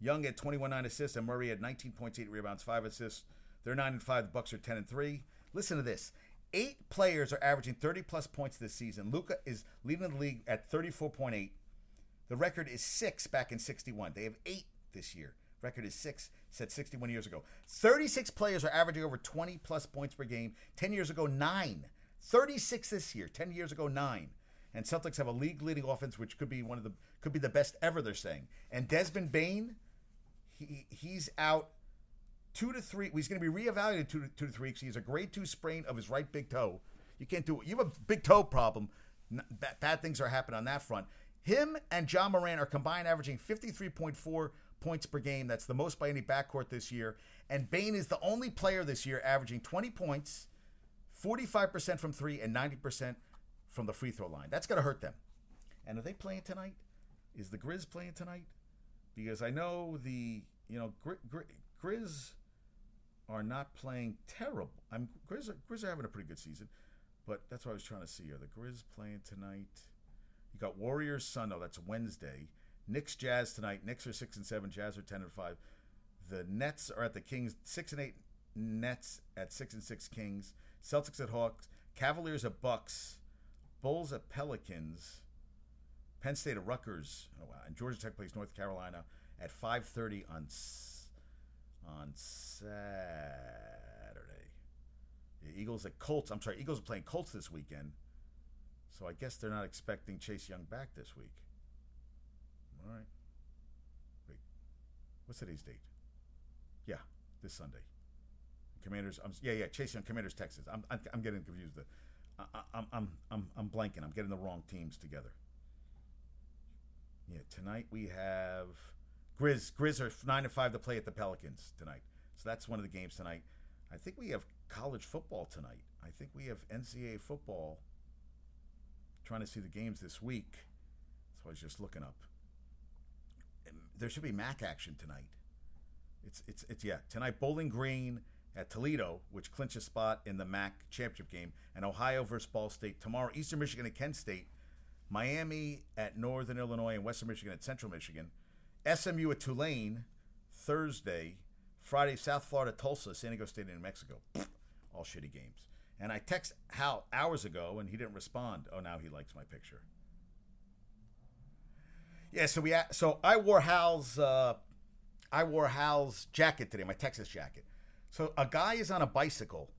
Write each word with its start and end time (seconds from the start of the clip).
Young 0.00 0.22
had 0.22 0.38
21 0.38 0.70
9 0.70 0.86
assists, 0.86 1.14
and 1.14 1.26
Murray 1.26 1.50
had 1.50 1.60
19 1.60 1.92
points, 1.92 2.18
8 2.18 2.30
rebounds, 2.30 2.62
5 2.62 2.86
assists. 2.86 3.24
They're 3.64 3.74
9 3.74 3.92
and 3.92 4.02
5. 4.02 4.24
The 4.24 4.30
Bucks 4.30 4.54
are 4.54 4.58
10 4.58 4.78
and 4.78 4.88
3. 4.88 5.24
Listen 5.52 5.76
to 5.76 5.82
this. 5.82 6.12
Eight 6.54 6.88
players 6.88 7.34
are 7.34 7.42
averaging 7.42 7.74
30 7.74 8.00
plus 8.00 8.26
points 8.26 8.56
this 8.56 8.72
season. 8.72 9.10
Luka 9.10 9.36
is 9.44 9.64
leading 9.84 10.08
the 10.08 10.16
league 10.16 10.42
at 10.46 10.72
34.8. 10.72 11.50
The 12.30 12.36
record 12.36 12.66
is 12.66 12.80
six 12.80 13.26
back 13.26 13.52
in 13.52 13.58
61. 13.58 14.12
They 14.14 14.24
have 14.24 14.38
eight 14.46 14.64
this 14.94 15.14
year. 15.14 15.34
Record 15.62 15.84
is 15.84 15.94
six, 15.94 16.30
set 16.50 16.70
61 16.70 17.10
years 17.10 17.26
ago. 17.26 17.42
36 17.68 18.30
players 18.30 18.64
are 18.64 18.70
averaging 18.70 19.04
over 19.04 19.16
20 19.16 19.58
plus 19.58 19.86
points 19.86 20.14
per 20.14 20.24
game. 20.24 20.54
10 20.76 20.92
years 20.92 21.10
ago, 21.10 21.26
nine. 21.26 21.86
36 22.22 22.90
this 22.90 23.14
year. 23.14 23.28
10 23.28 23.52
years 23.52 23.72
ago, 23.72 23.88
nine. 23.88 24.30
And 24.74 24.84
Celtics 24.84 25.16
have 25.16 25.26
a 25.26 25.32
league 25.32 25.62
leading 25.62 25.84
offense, 25.84 26.18
which 26.18 26.38
could 26.38 26.48
be 26.48 26.62
one 26.62 26.78
of 26.78 26.84
the 26.84 26.92
could 27.20 27.32
be 27.32 27.38
the 27.38 27.48
best 27.48 27.76
ever. 27.82 28.00
They're 28.00 28.14
saying. 28.14 28.46
And 28.70 28.86
Desmond 28.86 29.32
Bane, 29.32 29.74
he 30.58 30.86
he's 30.90 31.28
out 31.38 31.70
two 32.54 32.72
to 32.72 32.80
three. 32.80 33.10
He's 33.12 33.28
going 33.28 33.40
to 33.40 33.52
be 33.52 33.64
reevaluated 33.64 34.08
two 34.08 34.20
to, 34.20 34.28
two 34.36 34.46
to 34.46 34.52
three 34.52 34.68
weeks. 34.68 34.80
He 34.80 34.86
has 34.86 34.96
a 34.96 35.00
grade 35.00 35.32
two 35.32 35.44
sprain 35.44 35.84
of 35.88 35.96
his 35.96 36.08
right 36.08 36.30
big 36.30 36.48
toe. 36.48 36.80
You 37.18 37.26
can't 37.26 37.44
do 37.44 37.60
it. 37.60 37.66
You 37.66 37.76
have 37.76 37.86
a 37.86 37.90
big 38.06 38.22
toe 38.22 38.44
problem. 38.44 38.88
Bad 39.80 40.02
things 40.02 40.20
are 40.20 40.28
happening 40.28 40.58
on 40.58 40.64
that 40.64 40.82
front. 40.82 41.06
Him 41.42 41.76
and 41.90 42.12
Ja 42.12 42.28
Morant 42.28 42.60
are 42.60 42.66
combined 42.66 43.08
averaging 43.08 43.38
53.4 43.38 44.50
points 44.80 45.06
per 45.06 45.18
game. 45.18 45.46
That's 45.46 45.66
the 45.66 45.74
most 45.74 45.98
by 45.98 46.08
any 46.08 46.22
backcourt 46.22 46.68
this 46.68 46.90
year. 46.90 47.16
And 47.48 47.70
Bane 47.70 47.94
is 47.94 48.06
the 48.06 48.18
only 48.20 48.50
player 48.50 48.84
this 48.84 49.06
year 49.06 49.20
averaging 49.24 49.60
20 49.60 49.90
points, 49.90 50.46
45% 51.22 51.98
from 51.98 52.12
three, 52.12 52.40
and 52.40 52.54
90% 52.54 53.16
from 53.70 53.86
the 53.86 53.92
free 53.92 54.10
throw 54.10 54.28
line. 54.28 54.48
That's 54.50 54.66
going 54.66 54.78
to 54.78 54.82
hurt 54.82 55.00
them. 55.00 55.14
And 55.86 55.98
are 55.98 56.02
they 56.02 56.12
playing 56.12 56.42
tonight? 56.42 56.74
Is 57.34 57.50
the 57.50 57.58
Grizz 57.58 57.88
playing 57.88 58.12
tonight? 58.14 58.44
Because 59.14 59.42
I 59.42 59.50
know 59.50 59.98
the, 60.02 60.42
you 60.68 60.78
know, 60.78 60.92
Grizz 61.82 62.32
are 63.28 63.42
not 63.42 63.74
playing 63.74 64.16
terrible. 64.26 64.70
I'm 64.90 65.08
Grizz, 65.30 65.52
Grizz 65.70 65.84
are 65.84 65.88
having 65.88 66.04
a 66.04 66.08
pretty 66.08 66.28
good 66.28 66.38
season, 66.38 66.68
but 67.26 67.42
that's 67.48 67.64
what 67.64 67.72
I 67.72 67.74
was 67.74 67.84
trying 67.84 68.02
to 68.02 68.08
see. 68.08 68.24
Are 68.32 68.38
the 68.38 68.46
Grizz 68.46 68.84
playing 68.94 69.20
tonight? 69.28 69.68
You 70.52 70.60
got 70.60 70.76
Warriors 70.76 71.24
Sun. 71.24 71.52
that's 71.60 71.78
Wednesday. 71.78 72.48
Knicks 72.90 73.14
Jazz 73.14 73.52
tonight. 73.52 73.80
Knicks 73.84 74.06
are 74.06 74.12
six 74.12 74.36
and 74.36 74.44
seven. 74.44 74.70
Jazz 74.70 74.98
are 74.98 75.02
ten 75.02 75.22
and 75.22 75.32
five. 75.32 75.56
The 76.28 76.44
Nets 76.48 76.90
are 76.90 77.04
at 77.04 77.14
the 77.14 77.20
Kings 77.20 77.56
six 77.64 77.92
and 77.92 78.00
eight. 78.00 78.14
Nets 78.56 79.20
at 79.36 79.52
six 79.52 79.74
and 79.74 79.82
six. 79.82 80.08
Kings. 80.08 80.54
Celtics 80.82 81.20
at 81.20 81.30
Hawks. 81.30 81.68
Cavaliers 81.94 82.44
at 82.44 82.60
Bucks. 82.60 83.18
Bulls 83.82 84.12
at 84.12 84.28
Pelicans. 84.28 85.20
Penn 86.20 86.36
State 86.36 86.56
at 86.56 86.66
Rutgers. 86.66 87.28
Oh, 87.40 87.46
wow. 87.48 87.62
And 87.66 87.76
Georgia 87.76 87.98
Tech 87.98 88.16
plays 88.16 88.34
North 88.34 88.54
Carolina 88.54 89.04
at 89.40 89.50
five 89.50 89.84
thirty 89.86 90.24
on 90.30 90.46
on 91.86 92.12
Saturday. 92.14 92.70
The 95.42 95.58
Eagles 95.58 95.86
at 95.86 95.98
Colts. 95.98 96.30
I'm 96.30 96.42
sorry, 96.42 96.58
Eagles 96.60 96.78
are 96.78 96.82
playing 96.82 97.04
Colts 97.04 97.32
this 97.32 97.50
weekend. 97.50 97.92
So 98.98 99.06
I 99.06 99.14
guess 99.14 99.36
they're 99.36 99.50
not 99.50 99.64
expecting 99.64 100.18
Chase 100.18 100.48
Young 100.48 100.64
back 100.70 100.94
this 100.94 101.16
week. 101.16 101.30
All 102.84 102.92
right. 102.92 103.06
Wait. 104.28 104.38
What's 105.26 105.38
today's 105.38 105.62
date? 105.62 105.80
Yeah, 106.86 106.96
this 107.42 107.52
Sunday. 107.52 107.78
Commanders. 108.82 109.20
I'm, 109.24 109.32
yeah, 109.42 109.52
yeah. 109.52 109.66
Chase 109.66 109.94
Young, 109.94 110.02
Commanders, 110.02 110.34
Texas. 110.34 110.64
I'm, 110.72 110.84
I'm, 110.90 111.00
I'm 111.12 111.20
getting 111.20 111.42
confused. 111.42 111.76
The, 111.76 111.84
I, 112.38 112.60
I'm, 112.92 113.08
I'm, 113.30 113.46
I'm, 113.56 113.68
blanking. 113.68 114.02
I'm 114.02 114.10
getting 114.10 114.30
the 114.30 114.36
wrong 114.36 114.62
teams 114.68 114.96
together. 114.96 115.32
Yeah, 117.30 117.40
tonight 117.54 117.86
we 117.90 118.08
have 118.08 118.66
Grizz. 119.38 119.72
Grizz 119.72 120.00
are 120.00 120.12
nine 120.26 120.42
to 120.44 120.48
five 120.48 120.72
to 120.72 120.78
play 120.78 120.96
at 120.96 121.04
the 121.04 121.12
Pelicans 121.12 121.74
tonight. 121.78 122.02
So 122.36 122.48
that's 122.48 122.68
one 122.68 122.78
of 122.78 122.82
the 122.82 122.98
games 122.98 123.16
tonight. 123.16 123.42
I 123.92 123.96
think 123.96 124.16
we 124.18 124.30
have 124.30 124.44
college 124.68 125.04
football 125.04 125.46
tonight. 125.52 125.84
I 126.02 126.08
think 126.18 126.30
we 126.34 126.46
have 126.46 126.58
NCAA 126.68 127.20
football 127.20 127.78
trying 129.24 129.40
to 129.40 129.46
see 129.46 129.60
the 129.60 129.68
games 129.68 130.00
this 130.00 130.22
week. 130.22 130.54
So 131.42 131.48
I 131.48 131.50
was 131.50 131.60
just 131.60 131.80
looking 131.80 132.02
up. 132.02 132.16
There 134.00 134.08
should 134.08 134.22
be 134.22 134.32
MAC 134.32 134.62
action 134.62 134.96
tonight. 134.98 135.26
It's 136.26 136.42
it's 136.48 136.64
it's 136.68 136.82
yeah 136.82 136.96
tonight. 137.10 137.38
Bowling 137.38 137.68
Green 137.68 138.20
at 138.56 138.70
Toledo, 138.70 139.20
which 139.30 139.52
clinches 139.52 139.84
spot 139.84 140.22
in 140.24 140.38
the 140.38 140.44
MAC 140.44 140.72
championship 140.90 141.30
game, 141.30 141.52
and 141.76 141.84
Ohio 141.84 142.24
versus 142.24 142.46
Ball 142.46 142.70
State 142.70 143.00
tomorrow. 143.00 143.30
Eastern 143.34 143.58
Michigan 143.58 143.84
at 143.84 143.94
Kent 143.94 144.16
State, 144.16 144.48
Miami 145.10 145.82
at 145.98 146.16
Northern 146.16 146.58
Illinois, 146.58 146.94
and 146.94 147.04
Western 147.04 147.28
Michigan 147.28 147.52
at 147.52 147.62
Central 147.62 147.92
Michigan. 147.92 148.30
SMU 148.92 149.30
at 149.30 149.38
Tulane 149.38 150.04
Thursday. 150.52 151.36
Friday, 151.82 152.16
South 152.16 152.44
Florida, 152.44 152.72
Tulsa, 152.72 153.14
San 153.14 153.30
Diego 153.30 153.46
State, 153.46 153.66
and 153.66 153.74
New 153.74 153.80
Mexico. 153.80 154.16
All 154.94 155.04
shitty 155.04 155.32
games. 155.32 155.66
And 155.98 156.10
I 156.12 156.18
text 156.18 156.54
Hal 156.68 157.04
hours 157.12 157.44
ago, 157.44 157.78
and 157.80 157.88
he 157.88 157.96
didn't 157.96 158.14
respond. 158.14 158.64
Oh, 158.74 158.80
now 158.80 158.98
he 159.02 159.08
likes 159.08 159.34
my 159.34 159.42
picture. 159.44 159.80
Yeah, 162.32 162.46
so 162.46 162.60
we 162.60 162.74
so 162.92 163.18
I 163.24 163.36
wore 163.36 163.60
Hal's 163.60 164.18
uh, 164.18 164.54
I 165.32 165.44
wore 165.44 165.68
Hal's 165.68 166.26
jacket 166.32 166.70
today, 166.70 166.84
my 166.84 166.92
Texas 166.92 167.28
jacket. 167.28 167.64
So 168.10 168.32
a 168.36 168.46
guy 168.46 168.74
is 168.74 168.90
on 168.90 169.02
a 169.02 169.06
bicycle, 169.06 169.70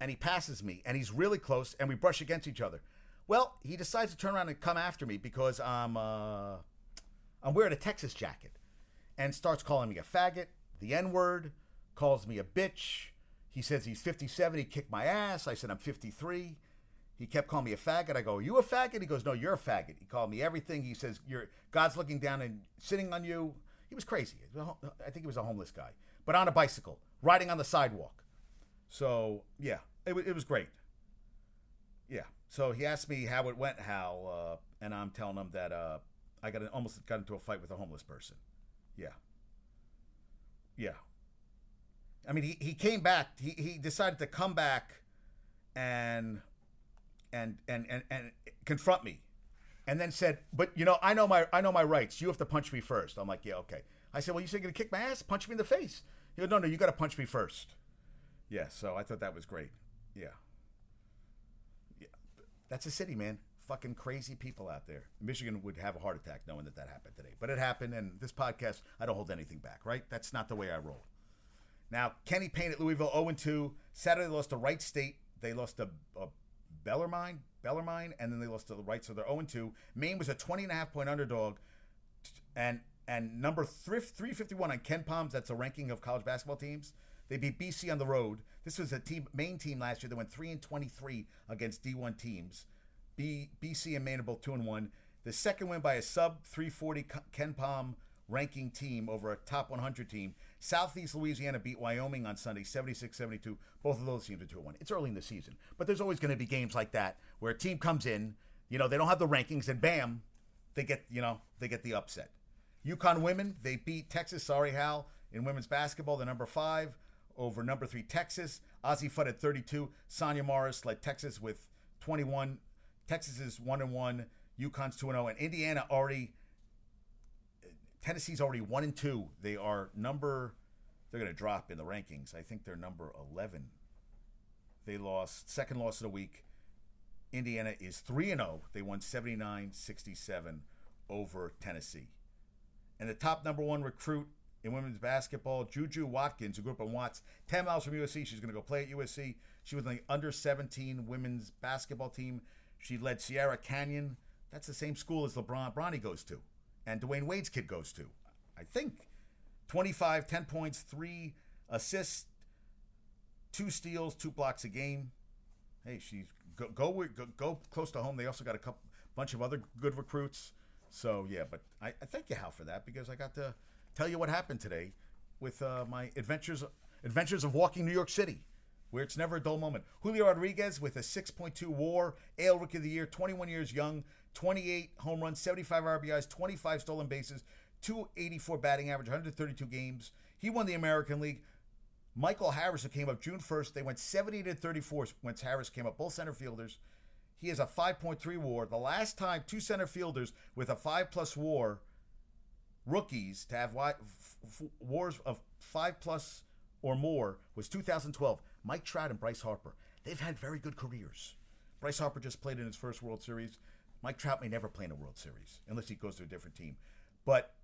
and 0.00 0.10
he 0.10 0.16
passes 0.16 0.62
me, 0.62 0.82
and 0.84 0.96
he's 0.96 1.12
really 1.12 1.38
close, 1.38 1.74
and 1.78 1.88
we 1.88 1.94
brush 1.94 2.20
against 2.20 2.46
each 2.46 2.60
other. 2.60 2.80
Well, 3.26 3.56
he 3.62 3.76
decides 3.76 4.12
to 4.12 4.16
turn 4.16 4.34
around 4.34 4.48
and 4.48 4.60
come 4.60 4.76
after 4.76 5.06
me 5.06 5.16
because 5.16 5.60
I'm 5.60 5.96
uh, 5.96 6.56
I'm 7.42 7.54
wearing 7.54 7.72
a 7.72 7.76
Texas 7.76 8.14
jacket, 8.14 8.58
and 9.16 9.34
starts 9.34 9.62
calling 9.62 9.88
me 9.88 9.98
a 9.98 10.02
faggot, 10.02 10.46
the 10.80 10.94
N 10.94 11.12
word, 11.12 11.52
calls 11.94 12.26
me 12.26 12.38
a 12.38 12.44
bitch, 12.44 13.10
he 13.54 13.62
says 13.62 13.84
he's 13.84 14.02
57. 14.02 14.58
He 14.58 14.64
kicked 14.64 14.90
my 14.90 15.04
ass. 15.04 15.46
I 15.46 15.54
said 15.54 15.70
I'm 15.70 15.78
53. 15.78 16.56
He 17.18 17.26
kept 17.26 17.48
calling 17.48 17.64
me 17.64 17.72
a 17.72 17.76
faggot. 17.76 18.16
I 18.16 18.22
go, 18.22 18.36
Are 18.36 18.42
you 18.42 18.56
a 18.58 18.62
faggot? 18.62 19.00
He 19.00 19.06
goes, 19.06 19.24
No, 19.24 19.32
you're 19.32 19.54
a 19.54 19.58
faggot. 19.58 19.94
He 19.98 20.04
called 20.06 20.30
me 20.30 20.42
everything. 20.42 20.82
He 20.82 20.94
says, 20.94 21.20
You're 21.28 21.48
God's 21.70 21.96
looking 21.96 22.18
down 22.18 22.42
and 22.42 22.60
sitting 22.78 23.12
on 23.12 23.24
you. 23.24 23.54
He 23.88 23.94
was 23.94 24.04
crazy. 24.04 24.36
I 24.58 25.10
think 25.10 25.24
he 25.24 25.26
was 25.26 25.36
a 25.36 25.42
homeless 25.42 25.70
guy, 25.70 25.90
but 26.26 26.34
on 26.34 26.48
a 26.48 26.52
bicycle, 26.52 26.98
riding 27.22 27.50
on 27.50 27.58
the 27.58 27.64
sidewalk. 27.64 28.22
So, 28.88 29.42
yeah, 29.58 29.78
it, 30.06 30.14
it 30.16 30.34
was 30.34 30.44
great. 30.44 30.68
Yeah. 32.08 32.22
So 32.48 32.72
he 32.72 32.86
asked 32.86 33.08
me 33.08 33.24
how 33.24 33.48
it 33.48 33.56
went, 33.56 33.80
Hal, 33.80 34.30
uh, 34.32 34.84
and 34.84 34.94
I'm 34.94 35.10
telling 35.10 35.36
him 35.36 35.48
that 35.52 35.72
uh, 35.72 35.98
I 36.42 36.50
got 36.50 36.62
almost 36.68 37.04
got 37.06 37.18
into 37.18 37.34
a 37.34 37.40
fight 37.40 37.60
with 37.60 37.70
a 37.70 37.76
homeless 37.76 38.02
person. 38.02 38.36
Yeah. 38.96 39.08
Yeah. 40.76 40.92
I 42.28 42.32
mean, 42.32 42.44
he, 42.44 42.56
he 42.60 42.74
came 42.74 43.00
back. 43.00 43.38
He, 43.40 43.50
he 43.50 43.78
decided 43.78 44.18
to 44.20 44.26
come 44.26 44.54
back 44.54 44.92
and 45.74 46.40
and 47.34 47.56
and 47.68 47.86
and 47.90 48.02
and 48.10 48.30
confront 48.64 49.04
me, 49.04 49.20
and 49.86 50.00
then 50.00 50.10
said, 50.10 50.38
"But 50.52 50.70
you 50.76 50.84
know, 50.84 50.98
I 51.02 51.12
know 51.12 51.26
my 51.26 51.46
I 51.52 51.60
know 51.60 51.72
my 51.72 51.82
rights. 51.82 52.20
You 52.20 52.28
have 52.28 52.38
to 52.38 52.46
punch 52.46 52.72
me 52.72 52.80
first. 52.80 53.18
I'm 53.18 53.28
like, 53.28 53.44
"Yeah, 53.44 53.56
okay." 53.56 53.82
I 54.14 54.20
said, 54.20 54.34
"Well, 54.34 54.40
you 54.40 54.46
said 54.46 54.58
you're 54.58 54.70
gonna 54.70 54.72
kick 54.72 54.92
my 54.92 55.00
ass? 55.00 55.22
Punch 55.22 55.48
me 55.48 55.52
in 55.54 55.58
the 55.58 55.64
face." 55.64 56.02
He 56.36 56.40
goes, 56.40 56.50
"No, 56.50 56.58
no, 56.58 56.66
you 56.66 56.76
got 56.76 56.86
to 56.86 56.92
punch 56.92 57.18
me 57.18 57.24
first. 57.24 57.74
Yeah. 58.48 58.68
So 58.68 58.94
I 58.94 59.02
thought 59.02 59.20
that 59.20 59.34
was 59.34 59.44
great. 59.44 59.70
Yeah. 60.14 60.28
Yeah. 62.00 62.06
That's 62.68 62.86
a 62.86 62.90
city, 62.90 63.14
man. 63.14 63.38
Fucking 63.66 63.94
crazy 63.94 64.34
people 64.36 64.68
out 64.68 64.86
there. 64.86 65.04
Michigan 65.20 65.62
would 65.62 65.78
have 65.78 65.96
a 65.96 65.98
heart 65.98 66.16
attack 66.16 66.42
knowing 66.46 66.66
that 66.66 66.76
that 66.76 66.88
happened 66.88 67.16
today, 67.16 67.34
but 67.40 67.50
it 67.50 67.58
happened. 67.58 67.94
And 67.94 68.20
this 68.20 68.32
podcast, 68.32 68.82
I 69.00 69.06
don't 69.06 69.14
hold 69.16 69.30
anything 69.30 69.58
back. 69.58 69.80
Right? 69.84 70.04
That's 70.08 70.32
not 70.32 70.48
the 70.48 70.54
way 70.54 70.70
I 70.70 70.78
roll. 70.78 71.04
Now, 71.90 72.12
Kenny 72.24 72.48
Payne 72.48 72.72
at 72.72 72.80
Louisville 72.80 73.10
0 73.12 73.30
2. 73.32 73.72
Saturday 73.92 74.28
lost 74.28 74.50
to 74.50 74.56
Wright 74.56 74.82
State. 74.82 75.16
They 75.40 75.52
lost 75.52 75.80
uh, 75.80 75.86
Bellarmine, 76.84 77.40
Bellarmine, 77.62 78.14
and 78.18 78.32
then 78.32 78.40
they 78.40 78.46
lost 78.46 78.68
to 78.68 78.74
the 78.74 78.82
Wright, 78.82 79.04
so 79.04 79.12
they're 79.12 79.26
0 79.26 79.42
2. 79.42 79.72
Maine 79.94 80.18
was 80.18 80.28
a 80.28 80.34
20 80.34 80.64
and 80.64 80.72
a 80.72 80.74
half 80.74 80.92
point 80.92 81.08
underdog. 81.08 81.56
And 82.54 82.80
and 83.06 83.40
number 83.40 83.64
351 83.64 84.70
on 84.70 84.78
KenPom's, 84.78 85.32
that's 85.32 85.50
a 85.50 85.54
ranking 85.54 85.90
of 85.90 86.00
college 86.00 86.24
basketball 86.24 86.56
teams. 86.56 86.92
They 87.28 87.36
beat 87.36 87.58
BC 87.58 87.90
on 87.90 87.98
the 87.98 88.06
road. 88.06 88.40
This 88.64 88.78
was 88.78 88.92
a 88.92 88.98
team 88.98 89.26
Maine 89.34 89.58
team 89.58 89.80
last 89.80 90.02
year 90.02 90.10
that 90.10 90.16
went 90.16 90.30
3 90.30 90.52
and 90.52 90.62
23 90.62 91.26
against 91.48 91.82
D1 91.82 92.18
teams. 92.18 92.66
B, 93.16 93.50
BC 93.62 93.96
and 93.96 94.04
Maine 94.04 94.20
are 94.20 94.24
both 94.24 94.42
2 94.42 94.54
and 94.54 94.66
1. 94.66 94.90
The 95.24 95.32
second 95.32 95.68
win 95.68 95.80
by 95.80 95.94
a 95.94 96.02
sub 96.02 96.42
340 96.44 97.06
KenPom 97.32 97.94
ranking 98.28 98.70
team 98.70 99.08
over 99.08 99.32
a 99.32 99.36
top 99.36 99.70
100 99.70 100.08
team. 100.08 100.34
Southeast 100.64 101.14
Louisiana 101.14 101.58
beat 101.58 101.78
Wyoming 101.78 102.24
on 102.24 102.38
Sunday 102.38 102.64
76 102.64 103.14
72. 103.14 103.58
Both 103.82 104.00
of 104.00 104.06
those 104.06 104.26
teams 104.26 104.42
are 104.42 104.46
2 104.46 104.60
1. 104.60 104.76
It's 104.80 104.90
early 104.90 105.10
in 105.10 105.14
the 105.14 105.20
season, 105.20 105.56
but 105.76 105.86
there's 105.86 106.00
always 106.00 106.18
going 106.18 106.30
to 106.30 106.38
be 106.38 106.46
games 106.46 106.74
like 106.74 106.92
that 106.92 107.18
where 107.38 107.52
a 107.52 107.58
team 107.58 107.76
comes 107.76 108.06
in, 108.06 108.34
you 108.70 108.78
know, 108.78 108.88
they 108.88 108.96
don't 108.96 109.08
have 109.08 109.18
the 109.18 109.28
rankings, 109.28 109.68
and 109.68 109.78
bam, 109.78 110.22
they 110.74 110.82
get, 110.82 111.04
you 111.10 111.20
know, 111.20 111.38
they 111.60 111.68
get 111.68 111.82
the 111.82 111.92
upset. 111.92 112.30
UConn 112.86 113.20
women, 113.20 113.56
they 113.62 113.76
beat 113.76 114.08
Texas, 114.08 114.42
sorry, 114.42 114.70
Hal, 114.70 115.06
in 115.32 115.44
women's 115.44 115.66
basketball, 115.66 116.16
the 116.16 116.24
number 116.24 116.46
five 116.46 116.96
over 117.36 117.62
number 117.62 117.84
three 117.84 118.02
Texas. 118.02 118.62
Azzi 118.82 119.12
Fudd 119.12 119.28
at 119.28 119.40
32. 119.40 119.90
Sonya 120.08 120.44
Morris 120.44 120.86
led 120.86 121.02
Texas 121.02 121.42
with 121.42 121.66
21. 122.00 122.58
Texas 123.06 123.38
is 123.38 123.60
1 123.60 123.82
and 123.82 123.92
1. 123.92 124.24
UConn's 124.58 124.96
2 124.96 125.06
0. 125.06 125.28
And 125.28 125.38
Indiana 125.38 125.84
already 125.90 126.32
Tennessee's 128.04 128.40
already 128.40 128.60
one 128.60 128.84
and 128.84 128.94
two. 128.94 129.28
They 129.40 129.56
are 129.56 129.88
number. 129.96 130.54
They're 131.10 131.20
going 131.20 131.32
to 131.32 131.36
drop 131.36 131.70
in 131.70 131.78
the 131.78 131.84
rankings. 131.84 132.34
I 132.34 132.42
think 132.42 132.64
they're 132.64 132.76
number 132.76 133.10
eleven. 133.32 133.68
They 134.84 134.98
lost 134.98 135.48
second 135.48 135.78
loss 135.78 136.00
of 136.00 136.02
the 136.02 136.08
week. 136.10 136.44
Indiana 137.32 137.74
is 137.80 137.98
3 137.98 138.30
and 138.32 138.40
0. 138.40 138.60
They 138.74 138.82
won 138.82 139.00
79-67 139.00 140.58
over 141.08 141.54
Tennessee. 141.58 142.10
And 143.00 143.08
the 143.08 143.14
top 143.14 143.44
number 143.44 143.62
1 143.62 143.82
recruit 143.82 144.28
in 144.62 144.72
women's 144.72 144.98
basketball, 144.98 145.64
Juju 145.64 146.06
Watkins, 146.06 146.56
who 146.56 146.62
grew 146.62 146.72
up 146.72 146.80
in 146.80 146.92
Watts, 146.92 147.22
10 147.48 147.64
miles 147.64 147.84
from 147.84 147.94
USC. 147.94 148.26
She's 148.26 148.38
going 148.38 148.52
to 148.52 148.54
go 148.54 148.60
play 148.60 148.82
at 148.82 148.90
USC. 148.90 149.34
She 149.64 149.74
was 149.74 149.86
on 149.86 149.94
the 149.94 150.02
under 150.08 150.30
17 150.30 151.06
women's 151.08 151.50
basketball 151.50 152.10
team. 152.10 152.42
She 152.78 152.98
led 152.98 153.20
Sierra 153.20 153.56
Canyon. 153.56 154.16
That's 154.52 154.66
the 154.66 154.74
same 154.74 154.94
school 154.94 155.24
as 155.24 155.34
LeBron 155.34 155.74
Bronny 155.74 156.00
goes 156.00 156.22
to 156.24 156.40
and 156.86 157.00
Dwyane 157.00 157.24
Wade's 157.24 157.48
kid 157.48 157.66
goes 157.66 157.92
to. 157.94 158.06
I 158.58 158.62
think 158.62 159.08
25, 159.68 160.26
10 160.26 160.44
points, 160.44 160.80
three 160.80 161.34
assists, 161.68 162.26
two 163.52 163.70
steals, 163.70 164.14
two 164.14 164.30
blocks 164.30 164.64
a 164.64 164.68
game. 164.68 165.10
Hey, 165.84 165.98
she's 165.98 166.26
go 166.56 166.68
go 166.68 166.92
go, 167.16 167.26
go 167.36 167.58
close 167.70 167.90
to 167.92 168.02
home. 168.02 168.16
They 168.16 168.26
also 168.26 168.44
got 168.44 168.54
a 168.54 168.58
couple 168.58 168.80
bunch 169.16 169.34
of 169.34 169.42
other 169.42 169.62
good 169.80 169.96
recruits. 169.96 170.52
So 170.90 171.26
yeah, 171.28 171.44
but 171.50 171.60
I, 171.82 171.88
I 171.88 172.06
thank 172.06 172.30
you 172.30 172.36
Hal 172.36 172.50
for 172.50 172.64
that 172.64 172.86
because 172.86 173.10
I 173.10 173.16
got 173.16 173.34
to 173.34 173.54
tell 173.94 174.08
you 174.08 174.18
what 174.18 174.28
happened 174.28 174.60
today 174.60 174.92
with 175.40 175.60
uh, 175.62 175.84
my 175.88 176.10
adventures 176.16 176.64
adventures 177.04 177.44
of 177.44 177.54
walking 177.54 177.84
New 177.84 177.92
York 177.92 178.08
City, 178.08 178.40
where 178.90 179.02
it's 179.02 179.16
never 179.16 179.36
a 179.36 179.40
dull 179.40 179.58
moment. 179.58 179.84
Julio 180.00 180.26
Rodriguez 180.26 180.80
with 180.80 180.96
a 180.96 181.00
6.2 181.00 181.66
WAR, 181.68 182.14
AL 182.38 182.58
Rookie 182.58 182.78
of 182.78 182.82
the 182.82 182.90
Year, 182.90 183.06
21 183.06 183.48
years 183.48 183.72
young, 183.72 184.04
28 184.34 184.90
home 184.98 185.20
runs, 185.20 185.40
75 185.40 185.84
RBIs, 185.84 186.28
25 186.28 186.80
stolen 186.80 187.06
bases, 187.06 187.44
284 187.82 188.58
batting 188.58 188.90
average, 188.90 189.08
132 189.08 189.64
games. 189.66 190.12
He 190.38 190.50
won 190.50 190.66
the 190.66 190.74
American 190.74 191.20
League. 191.20 191.42
Michael 192.16 192.52
Harris, 192.52 192.82
who 192.82 192.88
came 192.88 193.08
up 193.08 193.20
June 193.20 193.40
1st, 193.40 193.72
they 193.72 193.82
went 193.82 193.98
70 193.98 194.44
to 194.44 194.54
34 194.54 195.08
when 195.22 195.34
Harris 195.42 195.70
came 195.70 195.86
up, 195.86 195.98
both 195.98 196.12
center 196.12 196.32
fielders. 196.32 196.78
He 197.40 197.48
has 197.48 197.58
a 197.58 197.66
5.3 197.66 198.38
war. 198.38 198.66
The 198.66 198.76
last 198.76 199.18
time 199.18 199.42
two 199.46 199.60
center 199.60 199.86
fielders 199.86 200.32
with 200.54 200.70
a 200.70 200.76
5 200.76 201.10
plus 201.10 201.36
war, 201.36 201.80
rookies 202.86 203.44
to 203.46 203.56
have 203.56 203.74
wars 204.80 205.18
of 205.26 205.38
5 205.58 206.00
plus 206.00 206.42
or 206.82 206.94
more, 206.94 207.38
was 207.56 207.68
2012. 207.68 208.40
Mike 208.62 208.84
Trout 208.84 209.10
and 209.10 209.20
Bryce 209.20 209.42
Harper. 209.42 209.74
They've 210.04 210.20
had 210.20 210.38
very 210.38 210.58
good 210.58 210.76
careers. 210.76 211.34
Bryce 211.80 211.98
Harper 211.98 212.20
just 212.20 212.40
played 212.40 212.58
in 212.58 212.66
his 212.66 212.76
first 212.76 213.02
World 213.02 213.22
Series. 213.22 213.58
Mike 214.04 214.18
Trout 214.18 214.42
may 214.42 214.48
never 214.48 214.68
play 214.68 214.84
in 214.84 214.90
a 214.90 214.94
World 214.94 215.16
Series 215.16 215.60
unless 215.66 215.88
he 215.88 215.94
goes 215.94 216.16
to 216.16 216.24
a 216.24 216.26
different 216.26 216.54
team. 216.54 216.76
But 217.24 217.54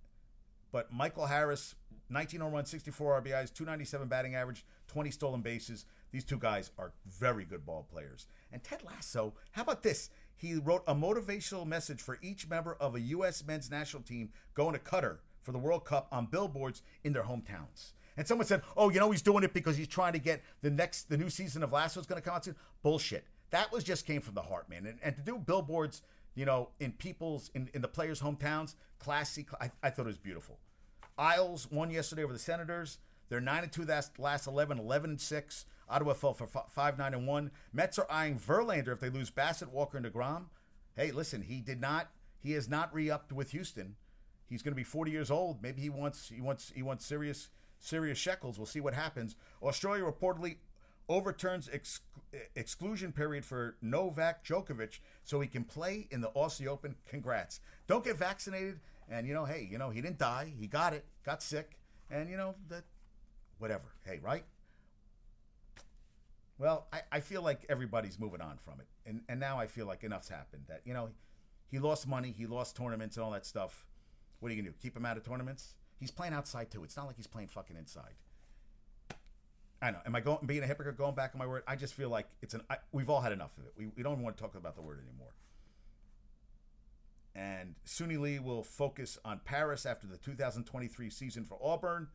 but 0.71 0.91
Michael 0.91 1.27
Harris, 1.27 1.75
19 2.09 2.39
home 2.39 2.53
runs, 2.53 2.69
64 2.69 3.21
RBIs, 3.21 3.53
297 3.53 4.07
batting 4.07 4.35
average, 4.35 4.65
20 4.87 5.11
stolen 5.11 5.41
bases. 5.41 5.85
These 6.11 6.23
two 6.23 6.39
guys 6.39 6.71
are 6.79 6.93
very 7.05 7.45
good 7.45 7.63
ball 7.65 7.85
players. 7.91 8.25
And 8.51 8.63
Ted 8.63 8.81
Lasso, 8.83 9.33
how 9.51 9.61
about 9.61 9.83
this? 9.83 10.09
He 10.35 10.55
wrote 10.55 10.83
a 10.87 10.95
motivational 10.95 11.67
message 11.67 12.01
for 12.01 12.17
each 12.23 12.49
member 12.49 12.75
of 12.79 12.95
a 12.95 13.01
U.S. 13.01 13.45
men's 13.45 13.69
national 13.69 14.01
team 14.01 14.29
going 14.55 14.73
to 14.73 14.79
Qatar 14.79 15.17
for 15.43 15.51
the 15.51 15.59
World 15.59 15.85
Cup 15.85 16.07
on 16.11 16.25
billboards 16.25 16.81
in 17.03 17.13
their 17.13 17.23
hometowns. 17.23 17.91
And 18.17 18.27
someone 18.27 18.47
said, 18.47 18.63
"Oh, 18.75 18.89
you 18.89 18.99
know, 18.99 19.11
he's 19.11 19.21
doing 19.21 19.43
it 19.43 19.53
because 19.53 19.77
he's 19.77 19.87
trying 19.87 20.13
to 20.13 20.19
get 20.19 20.41
the 20.61 20.71
next, 20.71 21.09
the 21.09 21.17
new 21.17 21.29
season 21.29 21.61
of 21.61 21.71
Lasso 21.71 21.99
is 21.99 22.07
going 22.07 22.19
to 22.19 22.25
come 22.25 22.35
out 22.35 22.45
soon." 22.45 22.55
Bullshit. 22.81 23.27
That 23.51 23.71
was 23.71 23.83
just 23.83 24.07
came 24.07 24.21
from 24.21 24.33
the 24.33 24.41
heart, 24.41 24.69
man. 24.69 24.85
And, 24.85 24.97
and 25.03 25.15
to 25.17 25.21
do 25.21 25.37
billboards 25.37 26.01
you 26.35 26.45
know, 26.45 26.69
in 26.79 26.91
people's 26.93 27.49
in, 27.53 27.69
in 27.73 27.81
the 27.81 27.87
players' 27.87 28.21
hometowns. 28.21 28.75
Classy. 28.99 29.45
I, 29.59 29.71
I 29.83 29.89
thought 29.89 30.03
it 30.03 30.07
was 30.07 30.17
beautiful. 30.17 30.59
Isles 31.17 31.69
won 31.71 31.91
yesterday 31.91 32.23
over 32.23 32.33
the 32.33 32.39
Senators. 32.39 32.99
They're 33.29 33.41
nine 33.41 33.63
and 33.63 33.71
two. 33.71 33.85
That's 33.85 34.11
last 34.19 34.47
11, 34.47 34.77
11 34.79 35.11
and 35.11 35.21
six. 35.21 35.65
Ottawa 35.89 36.13
fell 36.13 36.33
for 36.33 36.47
five 36.47 36.97
nine 36.97 37.13
and 37.13 37.27
one. 37.27 37.51
Mets 37.73 37.99
are 37.99 38.07
eyeing 38.09 38.39
Verlander 38.39 38.89
if 38.89 38.99
they 38.99 39.09
lose 39.09 39.29
Bassitt, 39.29 39.69
Walker, 39.69 39.97
and 39.97 40.05
Degrom. 40.05 40.45
Hey, 40.95 41.11
listen, 41.11 41.41
he 41.41 41.61
did 41.61 41.79
not. 41.79 42.11
He 42.39 42.53
has 42.53 42.67
not 42.67 42.93
re-upped 42.93 43.31
with 43.31 43.51
Houston. 43.51 43.95
He's 44.49 44.61
going 44.61 44.73
to 44.73 44.75
be 44.75 44.83
40 44.83 45.11
years 45.11 45.31
old. 45.31 45.61
Maybe 45.61 45.81
he 45.81 45.89
wants 45.89 46.29
he 46.29 46.41
wants 46.41 46.71
he 46.75 46.81
wants 46.81 47.05
serious 47.05 47.49
serious 47.79 48.17
shekels. 48.17 48.57
We'll 48.57 48.65
see 48.65 48.81
what 48.81 48.93
happens. 48.93 49.35
Australia 49.61 50.03
reportedly 50.03 50.57
overturns 51.11 51.69
ex- 51.71 51.99
exclusion 52.55 53.11
period 53.11 53.45
for 53.45 53.75
Novak 53.81 54.45
Djokovic 54.45 54.99
so 55.23 55.39
he 55.39 55.47
can 55.47 55.63
play 55.63 56.07
in 56.09 56.21
the 56.21 56.29
Aussie 56.29 56.67
Open. 56.67 56.95
Congrats. 57.07 57.59
Don't 57.87 58.03
get 58.03 58.17
vaccinated. 58.17 58.79
And, 59.09 59.27
you 59.27 59.33
know, 59.33 59.45
hey, 59.45 59.67
you 59.69 59.77
know, 59.77 59.89
he 59.89 60.01
didn't 60.01 60.17
die. 60.17 60.53
He 60.57 60.67
got 60.67 60.93
it, 60.93 61.05
got 61.25 61.43
sick. 61.43 61.77
And, 62.09 62.29
you 62.29 62.37
know, 62.37 62.55
that, 62.69 62.83
whatever. 63.59 63.93
Hey, 64.05 64.19
right? 64.21 64.45
Well, 66.57 66.87
I, 66.93 67.01
I 67.11 67.19
feel 67.19 67.41
like 67.41 67.65
everybody's 67.67 68.19
moving 68.19 68.39
on 68.39 68.57
from 68.57 68.79
it. 68.79 68.87
And, 69.05 69.21
and 69.27 69.39
now 69.39 69.59
I 69.59 69.67
feel 69.67 69.85
like 69.85 70.03
enough's 70.03 70.29
happened. 70.29 70.63
That, 70.69 70.81
you 70.85 70.93
know, 70.93 71.09
he 71.67 71.79
lost 71.79 72.07
money, 72.07 72.31
he 72.31 72.45
lost 72.45 72.77
tournaments 72.77 73.17
and 73.17 73.25
all 73.25 73.31
that 73.31 73.45
stuff. 73.45 73.85
What 74.39 74.49
are 74.49 74.55
you 74.55 74.61
going 74.61 74.71
to 74.71 74.77
do? 74.77 74.81
Keep 74.81 74.95
him 74.95 75.05
out 75.05 75.17
of 75.17 75.25
tournaments? 75.25 75.75
He's 75.99 76.11
playing 76.11 76.33
outside, 76.33 76.71
too. 76.71 76.83
It's 76.83 76.95
not 76.95 77.07
like 77.07 77.17
he's 77.17 77.27
playing 77.27 77.49
fucking 77.49 77.75
inside. 77.75 78.13
I 79.81 79.91
know. 79.91 79.99
Am 80.05 80.15
I 80.15 80.19
going 80.19 80.45
being 80.45 80.63
a 80.63 80.67
hypocrite? 80.67 80.97
Going 80.97 81.15
back 81.15 81.31
on 81.33 81.39
my 81.39 81.47
word? 81.47 81.63
I 81.67 81.75
just 81.75 81.93
feel 81.93 82.09
like 82.09 82.27
it's 82.41 82.53
an. 82.53 82.61
I, 82.69 82.77
we've 82.91 83.09
all 83.09 83.21
had 83.21 83.31
enough 83.31 83.57
of 83.57 83.65
it. 83.65 83.73
We, 83.77 83.87
we 83.95 84.03
don't 84.03 84.21
want 84.21 84.37
to 84.37 84.41
talk 84.41 84.55
about 84.55 84.75
the 84.75 84.81
word 84.81 84.99
anymore. 84.99 85.33
And 87.33 87.75
Suni 87.85 88.19
Lee 88.19 88.39
will 88.39 88.61
focus 88.63 89.17
on 89.23 89.39
Paris 89.45 89.85
after 89.85 90.05
the 90.05 90.17
2023 90.17 91.09
season 91.09 91.45
for 91.45 91.57
Auburn. 91.63 92.09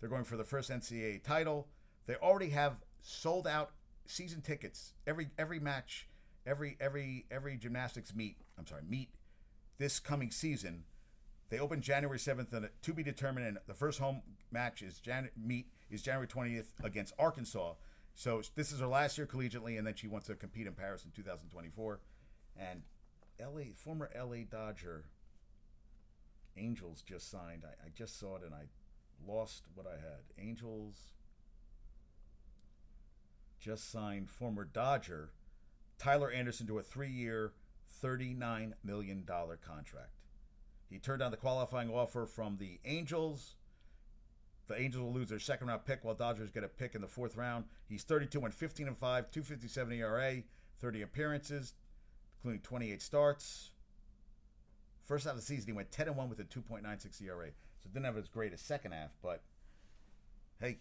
They're 0.00 0.08
going 0.08 0.24
for 0.24 0.36
the 0.36 0.44
first 0.44 0.70
NCAA 0.70 1.22
title. 1.22 1.68
They 2.06 2.16
already 2.16 2.48
have 2.50 2.76
sold 3.00 3.46
out 3.46 3.72
season 4.06 4.40
tickets 4.40 4.92
every 5.06 5.30
every 5.38 5.58
match 5.58 6.08
every 6.46 6.76
every 6.80 7.26
every 7.30 7.56
gymnastics 7.56 8.14
meet. 8.14 8.36
I'm 8.58 8.66
sorry, 8.66 8.82
meet 8.88 9.10
this 9.78 9.98
coming 9.98 10.30
season. 10.30 10.84
They 11.54 11.60
open 11.60 11.80
January 11.82 12.18
7th 12.18 12.52
and 12.52 12.68
to 12.82 12.92
be 12.92 13.04
determined. 13.04 13.46
And 13.46 13.58
the 13.68 13.74
first 13.74 14.00
home 14.00 14.22
match 14.50 14.82
is 14.82 14.98
Jan- 14.98 15.30
meet 15.40 15.68
is 15.88 16.02
January 16.02 16.26
20th 16.26 16.66
against 16.82 17.14
Arkansas. 17.16 17.74
So 18.16 18.42
this 18.56 18.72
is 18.72 18.80
her 18.80 18.88
last 18.88 19.16
year 19.16 19.26
collegiately, 19.28 19.78
and 19.78 19.86
then 19.86 19.94
she 19.94 20.08
wants 20.08 20.26
to 20.26 20.34
compete 20.34 20.66
in 20.66 20.72
Paris 20.72 21.04
in 21.04 21.12
2024. 21.12 22.00
And 22.58 22.82
LA 23.40 23.66
former 23.72 24.10
LA 24.18 24.38
Dodger 24.50 25.04
Angels 26.56 27.02
just 27.02 27.30
signed. 27.30 27.62
I, 27.64 27.86
I 27.86 27.90
just 27.94 28.18
saw 28.18 28.34
it 28.34 28.42
and 28.42 28.52
I 28.52 28.64
lost 29.24 29.62
what 29.76 29.86
I 29.86 29.92
had. 29.92 30.24
Angels 30.44 30.96
just 33.60 33.92
signed 33.92 34.28
former 34.28 34.64
Dodger 34.64 35.30
Tyler 35.98 36.32
Anderson 36.32 36.66
to 36.66 36.78
a 36.78 36.82
three-year, 36.82 37.52
$39 38.02 38.72
million 38.82 39.24
contract. 39.24 40.23
He 40.94 41.00
turned 41.00 41.18
down 41.18 41.32
the 41.32 41.36
qualifying 41.36 41.90
offer 41.90 42.24
from 42.24 42.56
the 42.58 42.78
Angels. 42.84 43.56
The 44.68 44.80
Angels 44.80 45.02
will 45.02 45.12
lose 45.12 45.28
their 45.28 45.40
second 45.40 45.66
round 45.66 45.84
pick 45.84 46.04
while 46.04 46.14
Dodgers 46.14 46.52
get 46.52 46.62
a 46.62 46.68
pick 46.68 46.94
in 46.94 47.00
the 47.00 47.08
fourth 47.08 47.36
round. 47.36 47.64
He's 47.88 48.04
32 48.04 48.40
and 48.44 48.54
15 48.54 48.86
and 48.86 48.96
5, 48.96 49.30
257 49.32 49.92
ERA, 49.92 50.44
30 50.78 51.02
appearances, 51.02 51.74
including 52.38 52.60
28 52.60 53.02
starts. 53.02 53.72
First 55.02 55.24
half 55.24 55.32
of 55.32 55.40
the 55.40 55.44
season, 55.44 55.66
he 55.66 55.72
went 55.72 55.90
10 55.90 56.06
and 56.06 56.16
1 56.16 56.28
with 56.28 56.38
a 56.38 56.44
2.96 56.44 57.20
ERA. 57.22 57.48
So 57.82 57.88
didn't 57.92 58.04
have 58.04 58.16
as 58.16 58.28
great 58.28 58.52
a 58.52 58.58
second 58.58 58.92
half, 58.92 59.10
but 59.20 59.42
hey, 60.60 60.78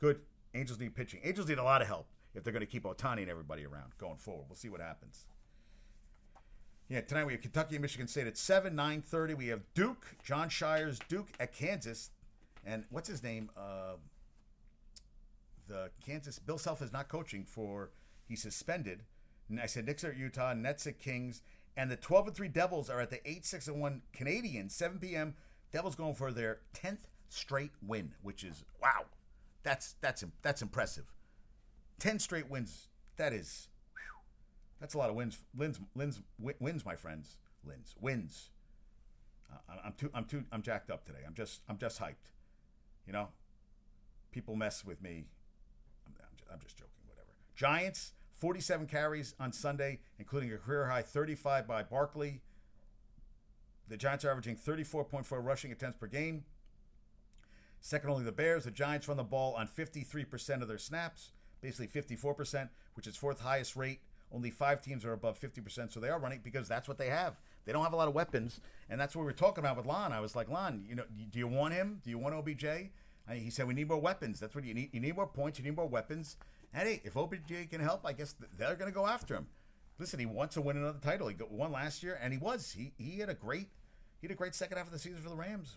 good. 0.00 0.22
Angels 0.54 0.80
need 0.80 0.96
pitching. 0.96 1.20
Angels 1.22 1.48
need 1.48 1.58
a 1.58 1.62
lot 1.62 1.82
of 1.82 1.86
help 1.86 2.08
if 2.34 2.42
they're 2.42 2.52
going 2.52 2.66
to 2.66 2.66
keep 2.66 2.82
Ohtani 2.82 3.22
and 3.22 3.30
everybody 3.30 3.64
around 3.64 3.96
going 3.96 4.16
forward. 4.16 4.46
We'll 4.48 4.56
see 4.56 4.68
what 4.68 4.80
happens. 4.80 5.24
Yeah, 6.90 7.02
tonight 7.02 7.26
we 7.26 7.34
have 7.34 7.42
Kentucky 7.42 7.74
and 7.76 7.82
Michigan 7.82 8.08
State 8.08 8.26
at 8.26 8.38
7, 8.38 8.74
9.30. 8.74 9.36
We 9.36 9.48
have 9.48 9.60
Duke, 9.74 10.06
Jon 10.24 10.48
Scheyer's 10.48 10.98
Duke 11.06 11.28
at 11.38 11.52
Kansas. 11.52 12.08
And 12.64 12.84
what's 12.88 13.10
his 13.10 13.22
name? 13.22 13.50
Uh, 13.54 13.96
the 15.66 15.90
Kansas, 16.04 16.38
Bill 16.38 16.56
Self 16.56 16.80
is 16.80 16.90
not 16.90 17.10
coaching 17.10 17.44
for, 17.44 17.90
he's 18.26 18.40
suspended. 18.40 19.02
And 19.50 19.60
I 19.60 19.66
said 19.66 19.84
Knicks 19.84 20.02
are 20.02 20.12
at 20.12 20.16
Utah, 20.16 20.54
Nets 20.54 20.86
at 20.86 20.98
Kings. 20.98 21.42
And 21.76 21.90
the 21.90 21.96
12 21.96 22.28
and 22.28 22.36
3 22.36 22.48
Devils 22.48 22.88
are 22.88 23.02
at 23.02 23.10
the 23.10 23.20
8 23.28 23.44
6 23.44 23.68
and 23.68 23.80
1 23.82 24.02
Canadiens, 24.16 24.70
7 24.70 24.98
p.m. 24.98 25.34
Devils 25.70 25.94
going 25.94 26.14
for 26.14 26.32
their 26.32 26.60
10th 26.74 27.00
straight 27.28 27.72
win, 27.86 28.14
which 28.22 28.44
is, 28.44 28.64
wow, 28.80 29.04
that's, 29.62 29.94
that's, 30.00 30.24
that's 30.40 30.62
impressive. 30.62 31.04
10 31.98 32.18
straight 32.18 32.48
wins. 32.48 32.88
That 33.18 33.34
is, 33.34 33.68
that's 34.80 34.94
a 34.94 34.98
lot 34.98 35.10
of 35.10 35.16
wins. 35.16 35.38
Lins, 35.56 35.80
Lins, 35.96 36.20
wins, 36.38 36.84
my 36.84 36.94
friends. 36.94 37.36
Lins, 37.66 37.94
wins. 38.00 38.50
Uh, 39.52 39.76
I'm 39.84 39.92
too, 39.94 40.10
I'm 40.14 40.24
too, 40.24 40.44
I'm 40.52 40.62
jacked 40.62 40.90
up 40.90 41.04
today. 41.04 41.20
I'm 41.26 41.34
just, 41.34 41.62
I'm 41.68 41.78
just 41.78 42.00
hyped. 42.00 42.32
You 43.06 43.12
know, 43.12 43.28
people 44.30 44.56
mess 44.56 44.84
with 44.84 45.02
me. 45.02 45.26
I'm, 46.06 46.12
I'm, 46.20 46.36
just, 46.36 46.52
I'm 46.52 46.60
just 46.60 46.76
joking, 46.76 46.92
whatever. 47.06 47.28
Giants, 47.56 48.12
47 48.34 48.86
carries 48.86 49.34
on 49.40 49.52
Sunday, 49.52 50.00
including 50.18 50.52
a 50.52 50.58
career 50.58 50.86
high 50.86 51.02
35 51.02 51.66
by 51.66 51.82
Barkley. 51.82 52.42
The 53.88 53.96
Giants 53.96 54.24
are 54.24 54.30
averaging 54.30 54.56
34.4 54.56 55.42
rushing 55.42 55.72
attempts 55.72 55.96
per 55.96 56.06
game. 56.06 56.44
Second 57.80 58.10
only 58.10 58.24
the 58.24 58.32
Bears. 58.32 58.64
The 58.64 58.70
Giants 58.70 59.08
run 59.08 59.16
the 59.16 59.24
ball 59.24 59.54
on 59.54 59.66
53% 59.66 60.60
of 60.60 60.68
their 60.68 60.78
snaps 60.78 61.32
basically 61.60 61.88
54%, 62.00 62.68
which 62.94 63.06
is 63.06 63.16
fourth 63.16 63.40
highest 63.40 63.76
rate. 63.76 64.00
Only 64.32 64.50
five 64.50 64.82
teams 64.82 65.04
are 65.04 65.12
above 65.12 65.40
50%, 65.40 65.92
so 65.92 66.00
they 66.00 66.10
are 66.10 66.18
running 66.18 66.40
because 66.42 66.68
that's 66.68 66.86
what 66.86 66.98
they 66.98 67.08
have. 67.08 67.40
They 67.64 67.72
don't 67.72 67.82
have 67.82 67.92
a 67.92 67.96
lot 67.96 68.08
of 68.08 68.14
weapons, 68.14 68.60
and 68.90 69.00
that's 69.00 69.16
what 69.16 69.22
we 69.22 69.26
were 69.26 69.32
talking 69.32 69.64
about 69.64 69.76
with 69.76 69.86
Lon. 69.86 70.12
I 70.12 70.20
was 70.20 70.36
like, 70.36 70.48
Lon, 70.50 70.84
you 70.88 70.94
know, 70.94 71.04
do 71.30 71.38
you 71.38 71.48
want 71.48 71.74
him? 71.74 72.00
Do 72.04 72.10
you 72.10 72.18
want 72.18 72.34
OBJ? 72.34 72.64
He 73.30 73.50
said, 73.50 73.66
we 73.66 73.74
need 73.74 73.88
more 73.88 74.00
weapons. 74.00 74.40
That's 74.40 74.54
what 74.54 74.64
you 74.64 74.72
need. 74.72 74.90
You 74.92 75.00
need 75.00 75.14
more 75.16 75.26
points. 75.26 75.58
You 75.58 75.64
need 75.64 75.76
more 75.76 75.86
weapons. 75.88 76.36
And 76.72 76.88
hey, 76.88 77.02
if 77.04 77.16
OBJ 77.16 77.70
can 77.70 77.80
help, 77.80 78.06
I 78.06 78.12
guess 78.12 78.34
they're 78.56 78.74
going 78.74 78.90
to 78.90 78.94
go 78.94 79.06
after 79.06 79.34
him. 79.34 79.48
Listen, 79.98 80.20
he 80.20 80.26
wants 80.26 80.54
to 80.54 80.60
win 80.60 80.76
another 80.76 81.00
title. 81.02 81.28
He 81.28 81.36
won 81.50 81.72
last 81.72 82.02
year, 82.02 82.18
and 82.22 82.32
he 82.32 82.38
was. 82.38 82.72
He 82.72 82.92
he 82.98 83.18
had 83.18 83.28
a 83.28 83.34
great 83.34 83.68
he 84.20 84.26
had 84.26 84.30
a 84.30 84.36
great 84.36 84.54
second 84.54 84.78
half 84.78 84.86
of 84.86 84.92
the 84.92 84.98
season 84.98 85.20
for 85.20 85.28
the 85.28 85.36
Rams. 85.36 85.76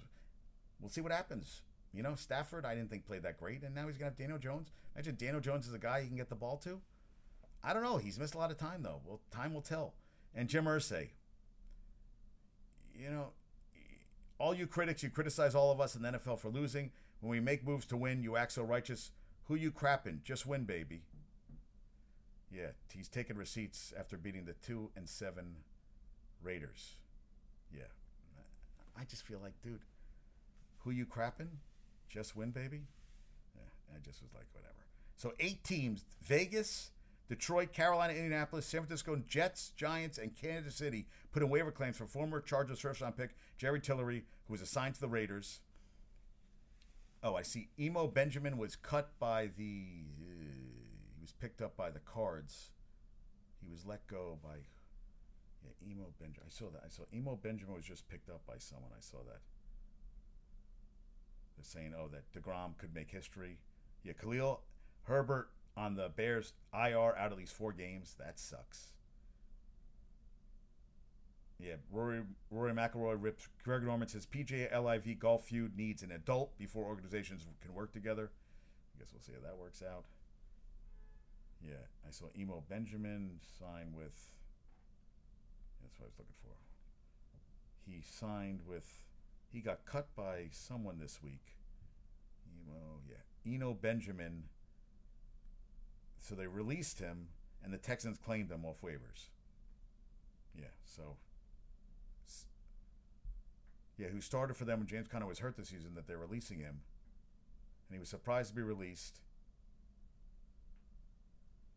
We'll 0.80 0.90
see 0.90 1.02
what 1.02 1.12
happens. 1.12 1.62
You 1.94 2.04
know, 2.04 2.16
Stafford, 2.16 2.66
I 2.66 2.76
didn't 2.76 2.90
think 2.90 3.06
played 3.06 3.24
that 3.24 3.40
great, 3.40 3.64
and 3.64 3.74
now 3.74 3.88
he's 3.88 3.98
gonna 3.98 4.12
have 4.12 4.18
Daniel 4.18 4.38
Jones. 4.38 4.72
Imagine 4.96 5.16
Daniel 5.16 5.42
Jones 5.42 5.68
is 5.68 5.74
a 5.74 5.80
guy 5.80 6.02
he 6.02 6.08
can 6.08 6.18
get 6.18 6.30
the 6.30 6.36
ball 6.36 6.58
to. 6.58 6.80
I 7.64 7.74
don't 7.74 7.84
know. 7.84 7.98
He's 7.98 8.18
missed 8.18 8.36
a 8.36 8.38
lot 8.38 8.52
of 8.52 8.58
time 8.58 8.84
though. 8.84 9.02
Well, 9.06 9.20
time 9.32 9.54
will 9.54 9.62
tell. 9.62 9.94
And 10.34 10.48
Jim 10.48 10.66
Irsay, 10.66 11.10
you 12.96 13.10
know, 13.10 13.30
all 14.40 14.54
you 14.54 14.66
critics, 14.66 15.04
you 15.04 15.10
criticize 15.10 15.54
all 15.54 15.72
of 15.72 15.80
us 15.80 15.96
in 15.96 16.02
the 16.02 16.12
NFL 16.14 16.40
for 16.40 16.50
losing. 16.50 16.92
When 17.20 17.30
we 17.30 17.40
make 17.40 17.66
moves 17.66 17.86
to 17.88 17.98
win, 17.98 18.24
you 18.24 18.38
act 18.38 18.54
so 18.54 18.64
righteous. 18.64 19.12
Who 19.48 19.56
you 19.56 19.72
crapping? 19.72 20.24
Just 20.24 20.48
win, 20.48 20.64
baby. 20.64 21.02
Yeah, 22.52 22.72
he's 22.94 23.08
taking 23.08 23.38
receipts 23.38 23.94
after 23.98 24.18
beating 24.18 24.46
the 24.46 24.54
two 24.54 24.90
and 24.96 25.08
seven 25.08 25.56
Raiders. 26.44 26.96
Yeah, 27.74 27.84
I 29.00 29.06
just 29.06 29.26
feel 29.26 29.40
like, 29.42 29.54
dude, 29.62 29.82
who 30.80 30.92
you 30.92 31.06
crapping? 31.06 31.48
Just 32.10 32.36
win, 32.36 32.52
baby? 32.52 32.82
Yeah, 33.56 33.96
I 33.96 34.00
just 34.04 34.22
was 34.22 34.34
like, 34.34 34.48
whatever. 34.54 34.74
So 35.16 35.34
eight 35.40 35.64
teams 35.64 36.04
Vegas, 36.24 36.92
Detroit, 37.32 37.72
Carolina, 37.72 38.12
Indianapolis, 38.12 38.66
San 38.66 38.82
Francisco, 38.82 39.16
Jets, 39.26 39.72
Giants, 39.78 40.18
and 40.18 40.36
Kansas 40.36 40.76
City 40.76 41.06
put 41.32 41.42
in 41.42 41.48
waiver 41.48 41.72
claims 41.72 41.96
for 41.96 42.06
former 42.06 42.42
Chargers 42.42 42.82
first 42.82 43.00
round 43.00 43.16
pick 43.16 43.38
Jerry 43.58 43.80
Tillery, 43.80 44.26
who 44.48 44.52
was 44.52 44.60
assigned 44.60 44.96
to 44.96 45.00
the 45.00 45.08
Raiders. 45.08 45.62
Oh, 47.24 47.36
I 47.36 47.44
see. 47.44 47.70
Eno 47.80 48.08
Benjamin 48.08 48.58
was 48.58 48.76
cut 48.76 49.18
by 49.18 49.50
the. 49.58 49.86
Uh, 50.20 50.44
he 51.16 51.22
was 51.22 51.32
picked 51.32 51.62
up 51.62 51.78
by 51.78 51.90
the 51.90 52.00
Cards. 52.00 52.72
He 53.64 53.72
was 53.72 53.86
let 53.86 54.06
go 54.08 54.38
by. 54.44 54.56
Yeah, 55.64 55.90
Eno 55.90 56.08
Benjamin. 56.20 56.48
I 56.48 56.50
saw 56.50 56.70
that. 56.72 56.82
I 56.86 56.90
saw 56.90 57.04
Eno 57.14 57.40
Benjamin 57.42 57.76
was 57.76 57.86
just 57.86 58.10
picked 58.10 58.30
up 58.30 58.46
by 58.46 58.58
someone. 58.58 58.92
I 58.92 59.00
saw 59.00 59.20
that. 59.20 59.40
They're 61.56 61.64
saying, 61.64 61.94
oh, 61.98 62.10
that 62.10 62.30
DeGrom 62.34 62.78
could 62.78 62.94
make 62.94 63.10
history. 63.10 63.60
Yeah, 64.04 64.14
Khalil 64.20 64.60
Herbert 65.04 65.48
on 65.76 65.96
the 65.96 66.10
Bears 66.10 66.54
IR 66.74 67.16
out 67.18 67.32
of 67.32 67.38
these 67.38 67.52
four 67.52 67.72
games. 67.74 68.16
That 68.20 68.40
sucks. 68.40 68.94
Yeah, 71.60 71.76
Rory 71.92 72.22
Rory 72.50 72.74
McIlroy 72.74 73.18
rips. 73.20 73.48
Greg 73.64 73.84
Norman 73.84 74.08
says 74.08 74.26
PGA 74.26 74.72
LIV 74.74 75.20
golf 75.20 75.46
feud 75.46 75.78
needs 75.78 76.02
an 76.02 76.12
adult 76.12 76.58
before 76.58 76.86
organizations 76.86 77.46
can 77.62 77.74
work 77.74 77.94
together. 77.94 78.32
I 78.96 79.00
guess 79.00 79.10
we'll 79.14 79.22
see 79.22 79.34
how 79.34 79.48
that 79.48 79.58
works 79.58 79.84
out. 79.84 80.06
Yeah, 81.64 81.86
I 82.08 82.12
saw 82.12 82.26
Eno 82.36 82.64
Benjamin 82.68 83.40
sign 83.60 83.94
with. 83.96 84.32
That's 85.82 86.00
what 86.00 86.06
I 86.06 86.10
was 86.10 86.18
looking 86.18 86.34
for. 86.42 86.56
He 87.86 88.02
signed 88.02 88.62
with 88.68 88.88
he 89.52 89.60
got 89.60 89.86
cut 89.86 90.08
by 90.16 90.48
someone 90.52 90.98
this 91.00 91.20
week. 91.22 91.58
Eno, 92.48 93.02
yeah, 93.08 93.54
Eno 93.54 93.74
Benjamin. 93.74 94.44
So 96.22 96.36
they 96.36 96.48
released 96.48 97.00
him, 97.00 97.28
and 97.64 97.74
the 97.74 97.78
Texans 97.78 98.18
claimed 98.18 98.52
him 98.52 98.64
off 98.64 98.82
waivers. 98.82 99.30
Yeah, 100.56 100.66
so 100.86 101.18
yeah, 104.02 104.08
who 104.08 104.22
started 104.22 104.56
for 104.56 104.66
them 104.66 104.80
when 104.80 104.88
James 104.88 105.08
Conner 105.08 105.28
was 105.28 105.40
hurt 105.40 105.56
this 105.58 105.70
season? 105.70 105.92
That 105.96 106.08
they're 106.08 106.18
releasing 106.18 106.60
him, 106.60 106.82
and 107.88 107.96
he 107.96 108.00
was 108.00 108.10
surprised 108.10 108.50
to 108.50 108.56
be 108.56 108.62
released. 108.64 109.20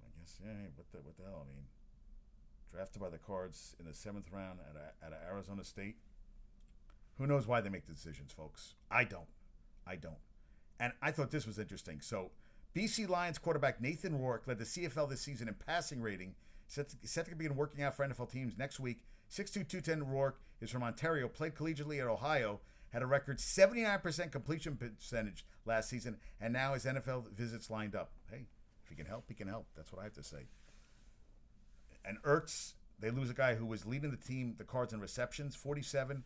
I 0.03 0.09
guess 0.19 0.39
yeah. 0.43 0.69
What 0.75 0.91
the 0.91 0.99
what 0.99 1.17
the 1.19 1.25
hell? 1.25 1.45
I 1.45 1.49
mean, 1.49 1.65
drafted 2.73 3.03
by 3.03 3.11
the 3.11 3.19
Cards 3.19 3.77
in 3.79 3.87
the 3.87 3.93
seventh 3.93 4.33
round 4.33 4.59
at 4.61 4.95
at 5.07 5.21
Arizona 5.29 5.65
State. 5.65 5.97
Who 7.19 7.27
knows 7.27 7.47
why 7.47 7.61
they 7.61 7.69
make 7.69 7.87
the 7.87 7.93
decisions, 7.93 8.33
folks? 8.33 8.75
I 8.91 9.05
don't. 9.05 9.29
I 9.87 9.97
don't. 9.97 10.19
And 10.81 10.93
I 11.01 11.11
thought 11.13 11.31
this 11.31 11.47
was 11.47 11.59
interesting. 11.59 12.01
So, 12.01 12.31
BC 12.75 13.09
Lions 13.09 13.39
quarterback 13.39 13.81
Nathan 13.81 14.19
Rourke 14.19 14.47
led 14.47 14.59
the 14.59 14.65
CFL 14.65 15.09
this 15.09 15.21
season 15.21 15.49
in 15.49 15.55
passing 15.55 16.03
rating, 16.03 16.35
set 16.67 16.89
to, 16.91 16.97
set 17.09 17.27
to 17.27 17.35
begin 17.37 17.57
working 17.57 17.83
out 17.83 17.95
for 17.95 18.07
NFL 18.07 18.31
teams 18.31 18.59
next 18.59 18.81
week. 18.81 19.03
6'2", 19.31 19.69
210 19.69 20.07
Rourke 20.07 20.41
is 20.61 20.71
from 20.71 20.83
Ontario, 20.83 21.29
played 21.29 21.55
collegiately 21.55 22.01
at 22.01 22.07
Ohio, 22.07 22.61
had 22.91 23.03
a 23.03 23.07
record 23.07 23.39
79% 23.39 24.33
completion 24.33 24.77
percentage 24.77 25.45
last 25.65 25.89
season, 25.89 26.17
and 26.41 26.53
now 26.53 26.75
his 26.75 26.85
NFL 26.85 27.31
visits 27.33 27.71
lined 27.71 27.95
up. 27.95 28.13
Hey, 28.31 28.47
if 28.83 28.89
he 28.89 28.97
can 28.97 29.07
help, 29.07 29.25
he 29.29 29.35
can 29.35 29.49
help. 29.49 29.67
That's 29.77 29.93
what 29.93 30.01
I 30.01 30.05
have 30.05 30.15
to 30.15 30.23
say. 30.23 30.47
And 32.05 32.21
Ertz, 32.23 32.75
they 32.99 33.11
lose 33.11 33.31
a 33.31 33.35
guy 33.35 33.55
who 33.55 33.67
was 33.67 33.87
leading 33.87 34.11
the 34.11 34.17
team, 34.17 34.55
the 34.59 34.65
Cards 34.65 34.93
in 34.93 35.01
receptions, 35.01 35.57
47 35.57 36.25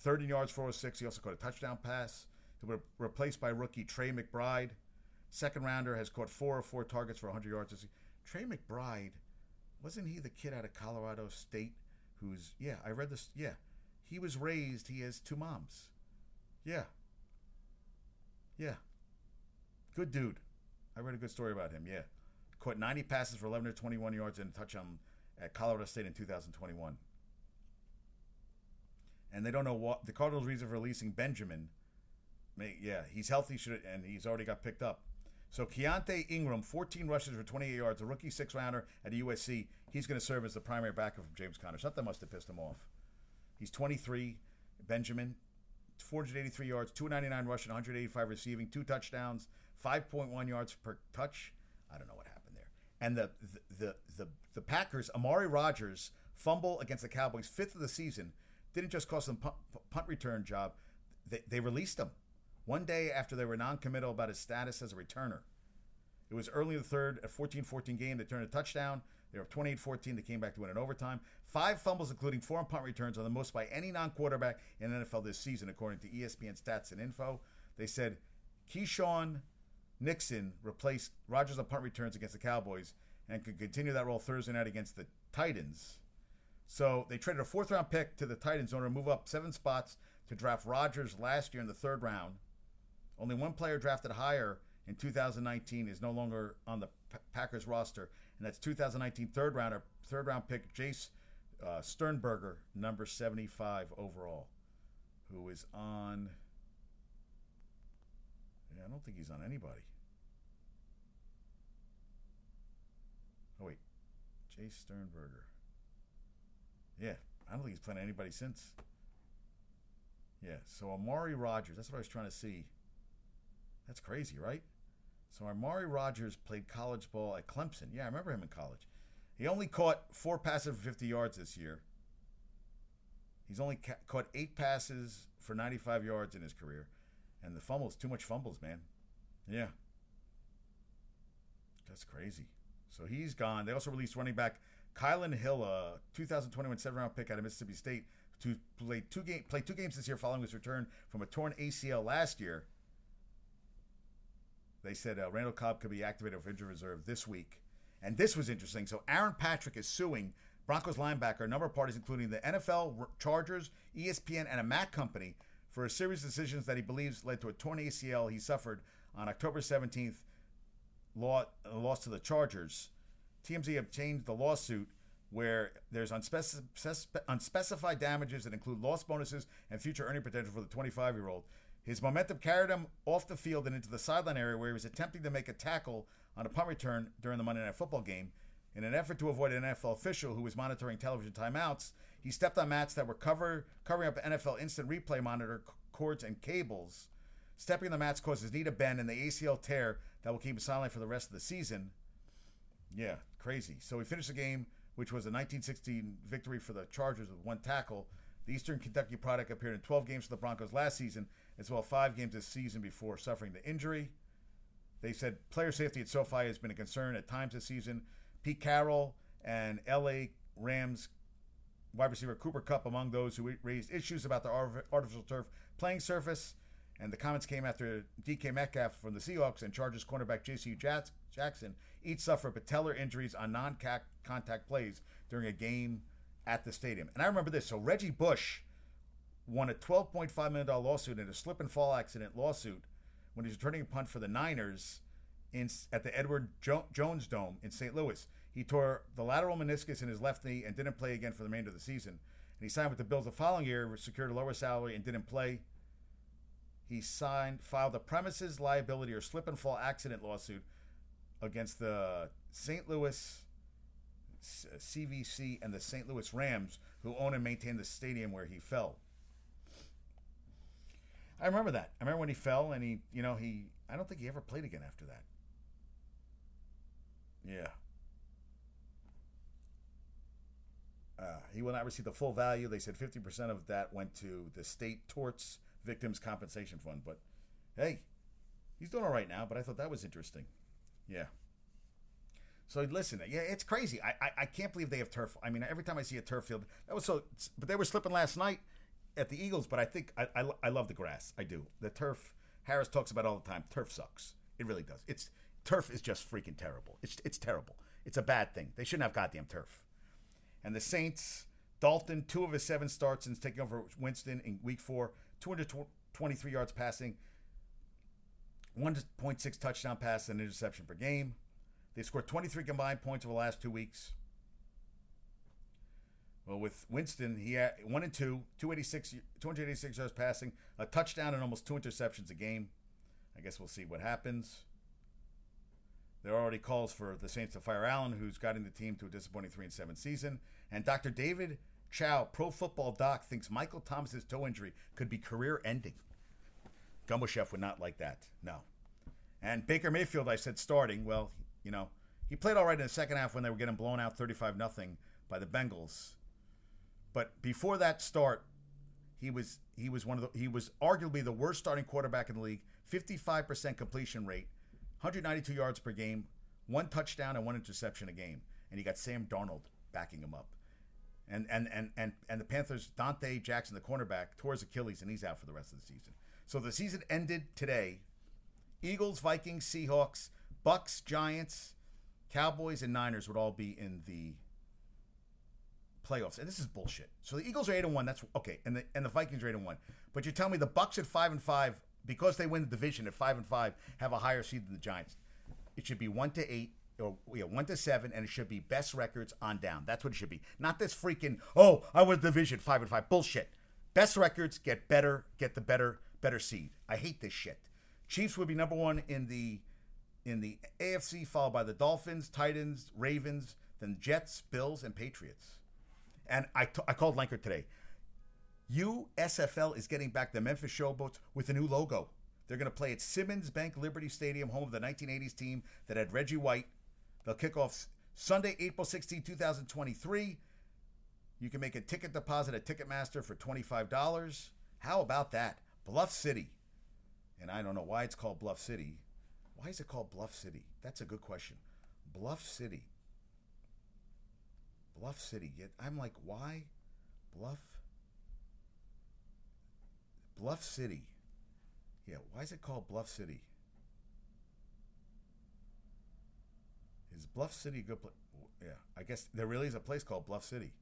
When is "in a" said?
241.18-241.34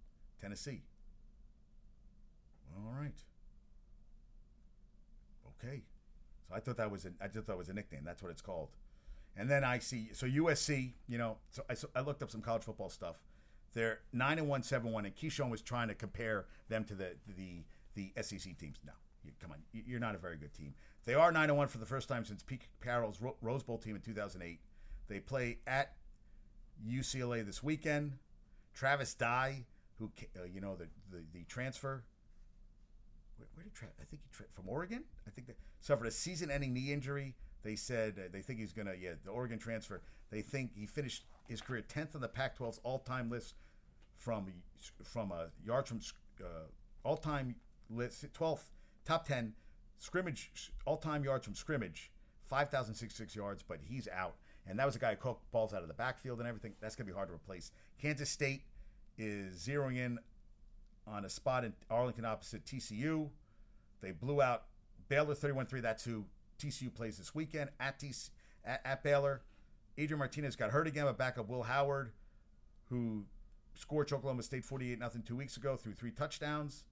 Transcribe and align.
Tennessee. 0.41 0.83
All 2.77 2.93
right. 3.01 3.13
Okay. 5.65 5.83
So 6.49 6.55
I 6.55 6.61
thought 6.61 6.77
that 6.77 6.91
was 6.91 7.05
a, 7.05 7.11
I 7.21 7.29
just 7.29 7.47
thought 7.47 7.59
was 7.59 7.69
a 7.69 7.75
nickname. 7.75 8.03
That's 8.05 8.23
what 8.23 8.31
it's 8.31 8.43
called. 8.43 8.69
And 9.37 9.51
then 9.51 9.65
I 9.65 9.79
see 9.79 10.11
so 10.13 10.27
USC. 10.27 10.93
You 11.07 11.19
know, 11.19 11.37
so 11.51 11.63
I, 11.69 11.75
so 11.75 11.89
I 11.95 12.01
looked 12.01 12.23
up 12.23 12.31
some 12.31 12.41
college 12.41 12.63
football 12.63 12.89
stuff. 12.89 13.21
They're 13.79 14.01
nine 14.13 14.39
and 14.39 14.49
one, 14.49 14.65
seven 14.65 14.91
one, 14.91 15.07
and 15.07 15.15
Keyshawn 15.15 15.51
was 15.51 15.63
trying 15.63 15.87
to 15.87 15.95
compare 15.95 16.47
them 16.69 16.83
to 16.87 16.97
the 16.97 17.13
the 17.37 17.63
the 17.95 18.13
SEC 18.21 18.59
teams. 18.59 18.81
No, 18.85 18.91
you, 19.25 19.31
come 19.41 19.53
on, 19.53 19.59
you're 19.71 20.01
not 20.01 20.17
a 20.17 20.19
very 20.19 20.37
good 20.37 20.53
team. 20.53 20.75
They 21.05 21.15
are 21.15 21.31
nine 21.31 21.49
and 21.49 21.57
one 21.57 21.69
for 21.69 21.79
the 21.79 21.87
first 21.87 22.09
time 22.09 22.25
since 22.25 22.43
Pete 22.43 22.63
Carroll's 22.83 23.21
Rose 23.41 23.63
Bowl 23.63 23.79
team 23.79 23.95
in 23.95 24.03
2008. 24.03 24.59
They 25.07 25.21
play 25.21 25.59
at 25.69 25.93
UCLA 26.85 27.47
this 27.47 27.63
weekend. 27.63 28.15
Travis 28.75 29.15
Dye, 29.15 29.65
who 30.01 30.11
uh, 30.37 30.43
you 30.53 30.61
know 30.61 30.75
the, 30.75 30.89
the 31.13 31.23
the 31.33 31.45
transfer. 31.45 32.03
Where, 33.37 33.47
where 33.55 33.63
did 33.63 33.75
Travis? 33.75 33.95
I 34.03 34.05
think 34.07 34.23
he 34.23 34.29
tra- 34.37 34.47
from 34.51 34.69
Oregon. 34.69 35.05
I 35.25 35.31
think 35.31 35.47
they 35.47 35.55
suffered 35.79 36.09
a 36.09 36.11
season-ending 36.11 36.75
knee 36.75 36.93
injury. 36.93 37.37
They 37.63 37.77
said 37.77 38.15
uh, 38.19 38.23
they 38.33 38.43
think 38.43 38.59
he's 38.59 38.73
gonna 38.73 38.95
yeah 39.01 39.13
the 39.25 39.31
Oregon 39.31 39.61
transfer. 39.61 40.03
They 40.31 40.43
think 40.43 40.73
he 40.75 40.85
finished 40.85 41.27
his 41.47 41.61
career 41.61 41.83
10th 41.89 42.17
on 42.17 42.21
the 42.21 42.29
Pac-12's 42.29 42.81
all-time 42.83 43.31
list 43.31 43.55
from 44.19 44.47
from 45.03 45.33
a 45.33 45.47
yards 45.65 45.89
from 45.89 46.01
uh, 46.41 46.67
all-time 47.05 47.55
list 47.89 48.25
12th 48.35 48.65
top 49.05 49.27
10 49.27 49.55
scrimmage 49.99 50.51
all-time 50.85 51.25
yards 51.25 51.45
from 51.45 51.55
scrimmage 51.55 52.11
5,066 52.49 53.37
yards, 53.37 53.63
but 53.63 53.79
he's 53.83 54.09
out. 54.09 54.37
And 54.67 54.79
that 54.79 54.87
was 54.87 54.97
a 54.97 54.99
guy 54.99 55.11
who 55.11 55.17
caught 55.17 55.39
balls 55.51 55.73
out 55.73 55.83
of 55.83 55.89
the 55.89 55.95
backfield 55.95 56.39
and 56.41 56.49
everything. 56.49 56.75
That's 56.81 56.97
going 56.97 57.07
to 57.07 57.13
be 57.13 57.17
hard 57.17 57.29
to 57.29 57.35
replace. 57.35 57.71
Kansas 58.01 58.29
State 58.29 58.63
is 59.17 59.57
zeroing 59.57 59.97
in 59.97 60.19
on 61.07 61.25
a 61.25 61.29
spot 61.29 61.65
in 61.65 61.73
Arlington 61.91 62.25
opposite 62.25 62.65
TCU. 62.65 63.29
They 64.01 64.13
blew 64.13 64.43
out 64.43 64.65
Baylor 65.09 65.35
31 65.35 65.67
3. 65.67 65.81
That's 65.81 66.05
who 66.05 66.25
TCU 66.59 66.93
plays 66.93 67.19
this 67.19 67.35
weekend 67.35 67.71
at, 67.81 67.99
TC, 67.99 68.31
at, 68.65 68.81
at 68.85 69.03
Baylor. 69.03 69.43
Adrian 69.97 70.19
Martinez 70.19 70.55
got 70.55 70.71
hurt 70.71 70.87
again, 70.87 71.07
but 71.07 71.19
backup 71.19 71.49
Will 71.49 71.63
Howard, 71.63 72.13
who 72.89 73.25
scored 73.79 74.13
Oklahoma 74.13 74.43
State 74.43 74.65
48 74.65 74.99
0 74.99 75.11
two 75.25 75.37
weeks 75.37 75.57
ago 75.57 75.77
through 75.77 75.95
three 75.95 76.11
touchdowns. 76.11 76.85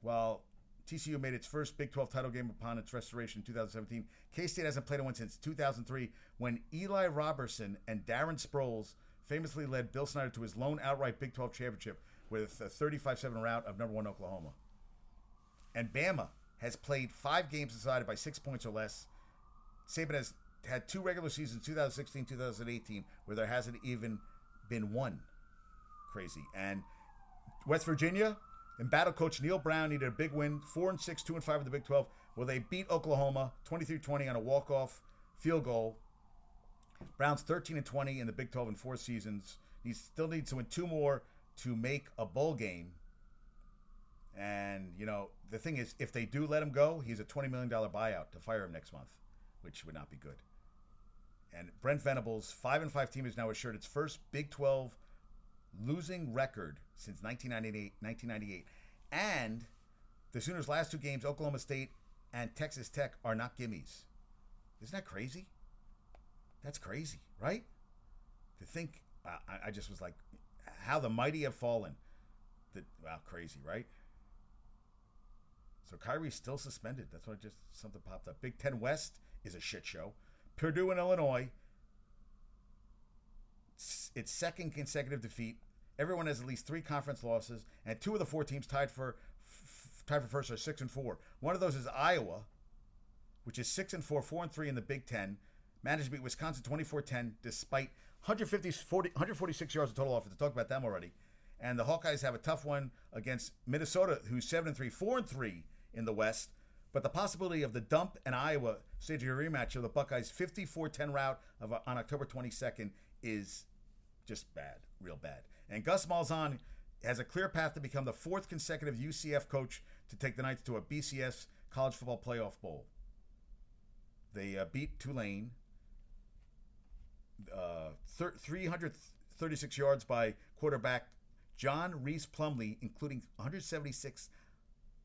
While 0.00 0.42
TCU 0.86 1.20
made 1.20 1.34
its 1.34 1.46
first 1.46 1.76
Big 1.76 1.92
12 1.92 2.10
title 2.10 2.30
game 2.30 2.50
upon 2.50 2.78
its 2.78 2.92
restoration 2.92 3.40
in 3.40 3.46
2017, 3.46 4.04
K 4.34 4.46
State 4.46 4.64
hasn't 4.64 4.86
played 4.86 5.00
a 5.00 5.04
one 5.04 5.14
since 5.14 5.36
2003 5.36 6.10
when 6.38 6.60
Eli 6.72 7.06
Roberson 7.06 7.76
and 7.86 8.06
Darren 8.06 8.44
Sproles 8.44 8.94
famously 9.26 9.66
led 9.66 9.92
Bill 9.92 10.06
Snyder 10.06 10.30
to 10.30 10.42
his 10.42 10.56
lone 10.56 10.80
outright 10.82 11.18
Big 11.18 11.34
12 11.34 11.52
championship 11.52 12.00
with 12.30 12.60
a 12.60 12.68
35 12.68 13.18
7 13.18 13.40
rout 13.40 13.66
of 13.66 13.78
number 13.78 13.94
one 13.94 14.06
Oklahoma. 14.06 14.50
And 15.74 15.92
Bama 15.92 16.28
has 16.58 16.76
played 16.76 17.10
five 17.10 17.50
games 17.50 17.72
decided 17.72 18.06
by 18.06 18.14
six 18.14 18.38
points 18.38 18.64
or 18.64 18.70
less. 18.70 19.06
Saban 19.88 20.14
has 20.14 20.32
had 20.64 20.86
two 20.86 21.00
regular 21.00 21.28
seasons, 21.28 21.66
2016, 21.66 22.24
2018, 22.24 23.04
where 23.24 23.36
there 23.36 23.46
hasn't 23.46 23.78
even 23.82 24.18
been 24.68 24.92
one. 24.92 25.20
Crazy. 26.12 26.42
And 26.54 26.82
West 27.66 27.86
Virginia 27.86 28.36
and 28.78 28.90
battle 28.90 29.12
coach 29.12 29.40
Neal 29.40 29.58
Brown 29.58 29.90
needed 29.90 30.08
a 30.08 30.10
big 30.10 30.32
win, 30.32 30.60
four 30.74 30.90
and 30.90 31.00
six, 31.00 31.22
two 31.22 31.34
and 31.34 31.44
five 31.44 31.56
of 31.56 31.64
the 31.64 31.70
Big 31.70 31.84
12. 31.84 32.06
Well, 32.36 32.46
they 32.46 32.60
beat 32.60 32.90
Oklahoma 32.90 33.52
23-20 33.68 34.28
on 34.28 34.36
a 34.36 34.40
walk-off 34.40 35.00
field 35.38 35.64
goal. 35.64 35.96
Brown's 37.18 37.42
13 37.42 37.76
and 37.76 37.86
20 37.86 38.20
in 38.20 38.26
the 38.26 38.32
Big 38.32 38.50
12 38.50 38.68
in 38.68 38.74
four 38.74 38.96
seasons. 38.96 39.58
He 39.82 39.92
still 39.92 40.28
needs 40.28 40.50
to 40.50 40.56
win 40.56 40.66
two 40.66 40.86
more 40.86 41.22
to 41.58 41.76
make 41.76 42.06
a 42.18 42.24
bowl 42.24 42.54
game. 42.54 42.92
And 44.36 44.92
you 44.98 45.04
know 45.04 45.28
the 45.50 45.58
thing 45.58 45.76
is, 45.76 45.94
if 45.98 46.12
they 46.12 46.24
do 46.24 46.46
let 46.46 46.62
him 46.62 46.70
go, 46.70 47.02
he's 47.04 47.20
a 47.20 47.24
$20 47.24 47.50
million 47.50 47.68
buyout 47.68 48.30
to 48.32 48.38
fire 48.38 48.64
him 48.64 48.72
next 48.72 48.92
month, 48.92 49.08
which 49.60 49.84
would 49.84 49.94
not 49.94 50.10
be 50.10 50.16
good. 50.16 50.36
And 51.52 51.70
Brent 51.80 52.00
Venables, 52.02 52.50
five 52.50 52.82
and 52.82 52.90
five 52.90 53.10
team, 53.10 53.26
is 53.26 53.36
now 53.36 53.50
assured 53.50 53.74
its 53.74 53.86
first 53.86 54.20
Big 54.30 54.50
12 54.50 54.96
losing 55.84 56.32
record 56.32 56.78
since 56.96 57.22
1998. 57.22 57.92
1998. 58.00 58.66
And 59.10 59.66
the 60.32 60.40
Sooners' 60.40 60.68
last 60.68 60.90
two 60.90 60.98
games, 60.98 61.24
Oklahoma 61.24 61.58
State 61.58 61.90
and 62.32 62.54
Texas 62.56 62.88
Tech, 62.88 63.14
are 63.24 63.34
not 63.34 63.56
gimmies. 63.58 64.04
Isn't 64.82 64.96
that 64.96 65.04
crazy? 65.04 65.46
That's 66.64 66.78
crazy, 66.78 67.18
right? 67.40 67.64
To 68.60 68.64
think, 68.64 69.02
I, 69.26 69.68
I 69.68 69.70
just 69.70 69.90
was 69.90 70.00
like, 70.00 70.14
how 70.84 70.98
the 70.98 71.10
mighty 71.10 71.42
have 71.42 71.54
fallen. 71.54 71.96
That 72.74 72.84
wow, 73.04 73.18
crazy, 73.24 73.60
right? 73.64 73.86
So 75.90 75.96
Kyrie's 75.96 76.34
still 76.34 76.56
suspended. 76.56 77.08
That's 77.12 77.26
why 77.26 77.34
just 77.34 77.56
something 77.72 78.00
popped 78.08 78.28
up. 78.28 78.40
Big 78.40 78.58
Ten 78.58 78.80
West 78.80 79.18
is 79.44 79.54
a 79.54 79.60
shit 79.60 79.84
show. 79.84 80.14
Purdue 80.56 80.90
and 80.90 80.98
Illinois. 80.98 81.48
Its 84.14 84.30
second 84.30 84.74
consecutive 84.74 85.20
defeat. 85.20 85.56
Everyone 85.98 86.26
has 86.26 86.40
at 86.40 86.46
least 86.46 86.66
three 86.66 86.80
conference 86.80 87.22
losses, 87.24 87.64
and 87.84 88.00
two 88.00 88.12
of 88.12 88.18
the 88.18 88.26
four 88.26 88.44
teams 88.44 88.66
tied 88.66 88.90
for 88.90 89.16
f- 89.46 90.02
tied 90.06 90.22
for 90.22 90.28
first 90.28 90.50
are 90.50 90.56
six 90.56 90.80
and 90.80 90.90
four. 90.90 91.18
One 91.40 91.54
of 91.54 91.60
those 91.60 91.74
is 91.74 91.86
Iowa, 91.86 92.44
which 93.44 93.58
is 93.58 93.68
six 93.68 93.92
and 93.92 94.04
four, 94.04 94.22
four 94.22 94.42
and 94.42 94.52
three 94.52 94.68
in 94.68 94.74
the 94.74 94.80
Big 94.80 95.06
Ten. 95.06 95.38
Managed 95.82 96.06
to 96.06 96.12
beat 96.12 96.22
Wisconsin 96.22 96.62
24-10 96.62 97.32
despite 97.42 97.90
150, 98.24 98.70
40, 98.70 99.10
146 99.10 99.74
yards 99.74 99.90
of 99.90 99.96
total 99.96 100.16
offense. 100.16 100.36
Talk 100.36 100.52
about 100.52 100.68
them 100.68 100.84
already. 100.84 101.10
And 101.60 101.76
the 101.78 101.84
Hawkeyes 101.84 102.22
have 102.22 102.34
a 102.34 102.38
tough 102.38 102.64
one 102.64 102.92
against 103.12 103.52
Minnesota, 103.66 104.20
who's 104.28 104.48
seven 104.48 104.68
and 104.68 104.76
three, 104.76 104.90
four 104.90 105.18
and 105.18 105.26
three 105.26 105.64
in 105.92 106.04
the 106.04 106.12
West. 106.12 106.50
But 106.92 107.02
the 107.02 107.08
possibility 107.08 107.62
of 107.62 107.72
the 107.72 107.80
dump 107.80 108.18
and 108.26 108.34
Iowa 108.34 108.76
staging 108.98 109.28
a 109.28 109.32
rematch 109.32 109.76
of 109.76 109.82
the 109.82 109.88
Buckeyes 109.88 110.30
54-10 110.30 111.12
route 111.12 111.40
of, 111.60 111.72
on 111.86 111.98
October 111.98 112.26
22nd 112.26 112.90
is 113.22 113.64
just 114.26 114.52
bad, 114.54 114.76
real 115.00 115.16
bad. 115.16 115.40
And 115.70 115.84
Gus 115.84 116.06
Malzahn 116.06 116.58
has 117.02 117.18
a 117.18 117.24
clear 117.24 117.48
path 117.48 117.74
to 117.74 117.80
become 117.80 118.04
the 118.04 118.12
fourth 118.12 118.48
consecutive 118.48 118.96
UCF 118.96 119.48
coach 119.48 119.82
to 120.10 120.16
take 120.16 120.36
the 120.36 120.42
Knights 120.42 120.62
to 120.62 120.76
a 120.76 120.82
BCS 120.82 121.46
College 121.70 121.94
Football 121.94 122.22
Playoff 122.24 122.60
Bowl. 122.60 122.84
They 124.34 124.56
uh, 124.56 124.66
beat 124.70 124.98
Tulane, 124.98 125.50
uh, 127.54 127.90
336 128.16 129.78
yards 129.78 130.04
by 130.04 130.34
quarterback 130.56 131.08
John 131.56 132.02
Rhys 132.02 132.26
Plumlee, 132.26 132.76
including 132.80 133.22
176 133.36 134.30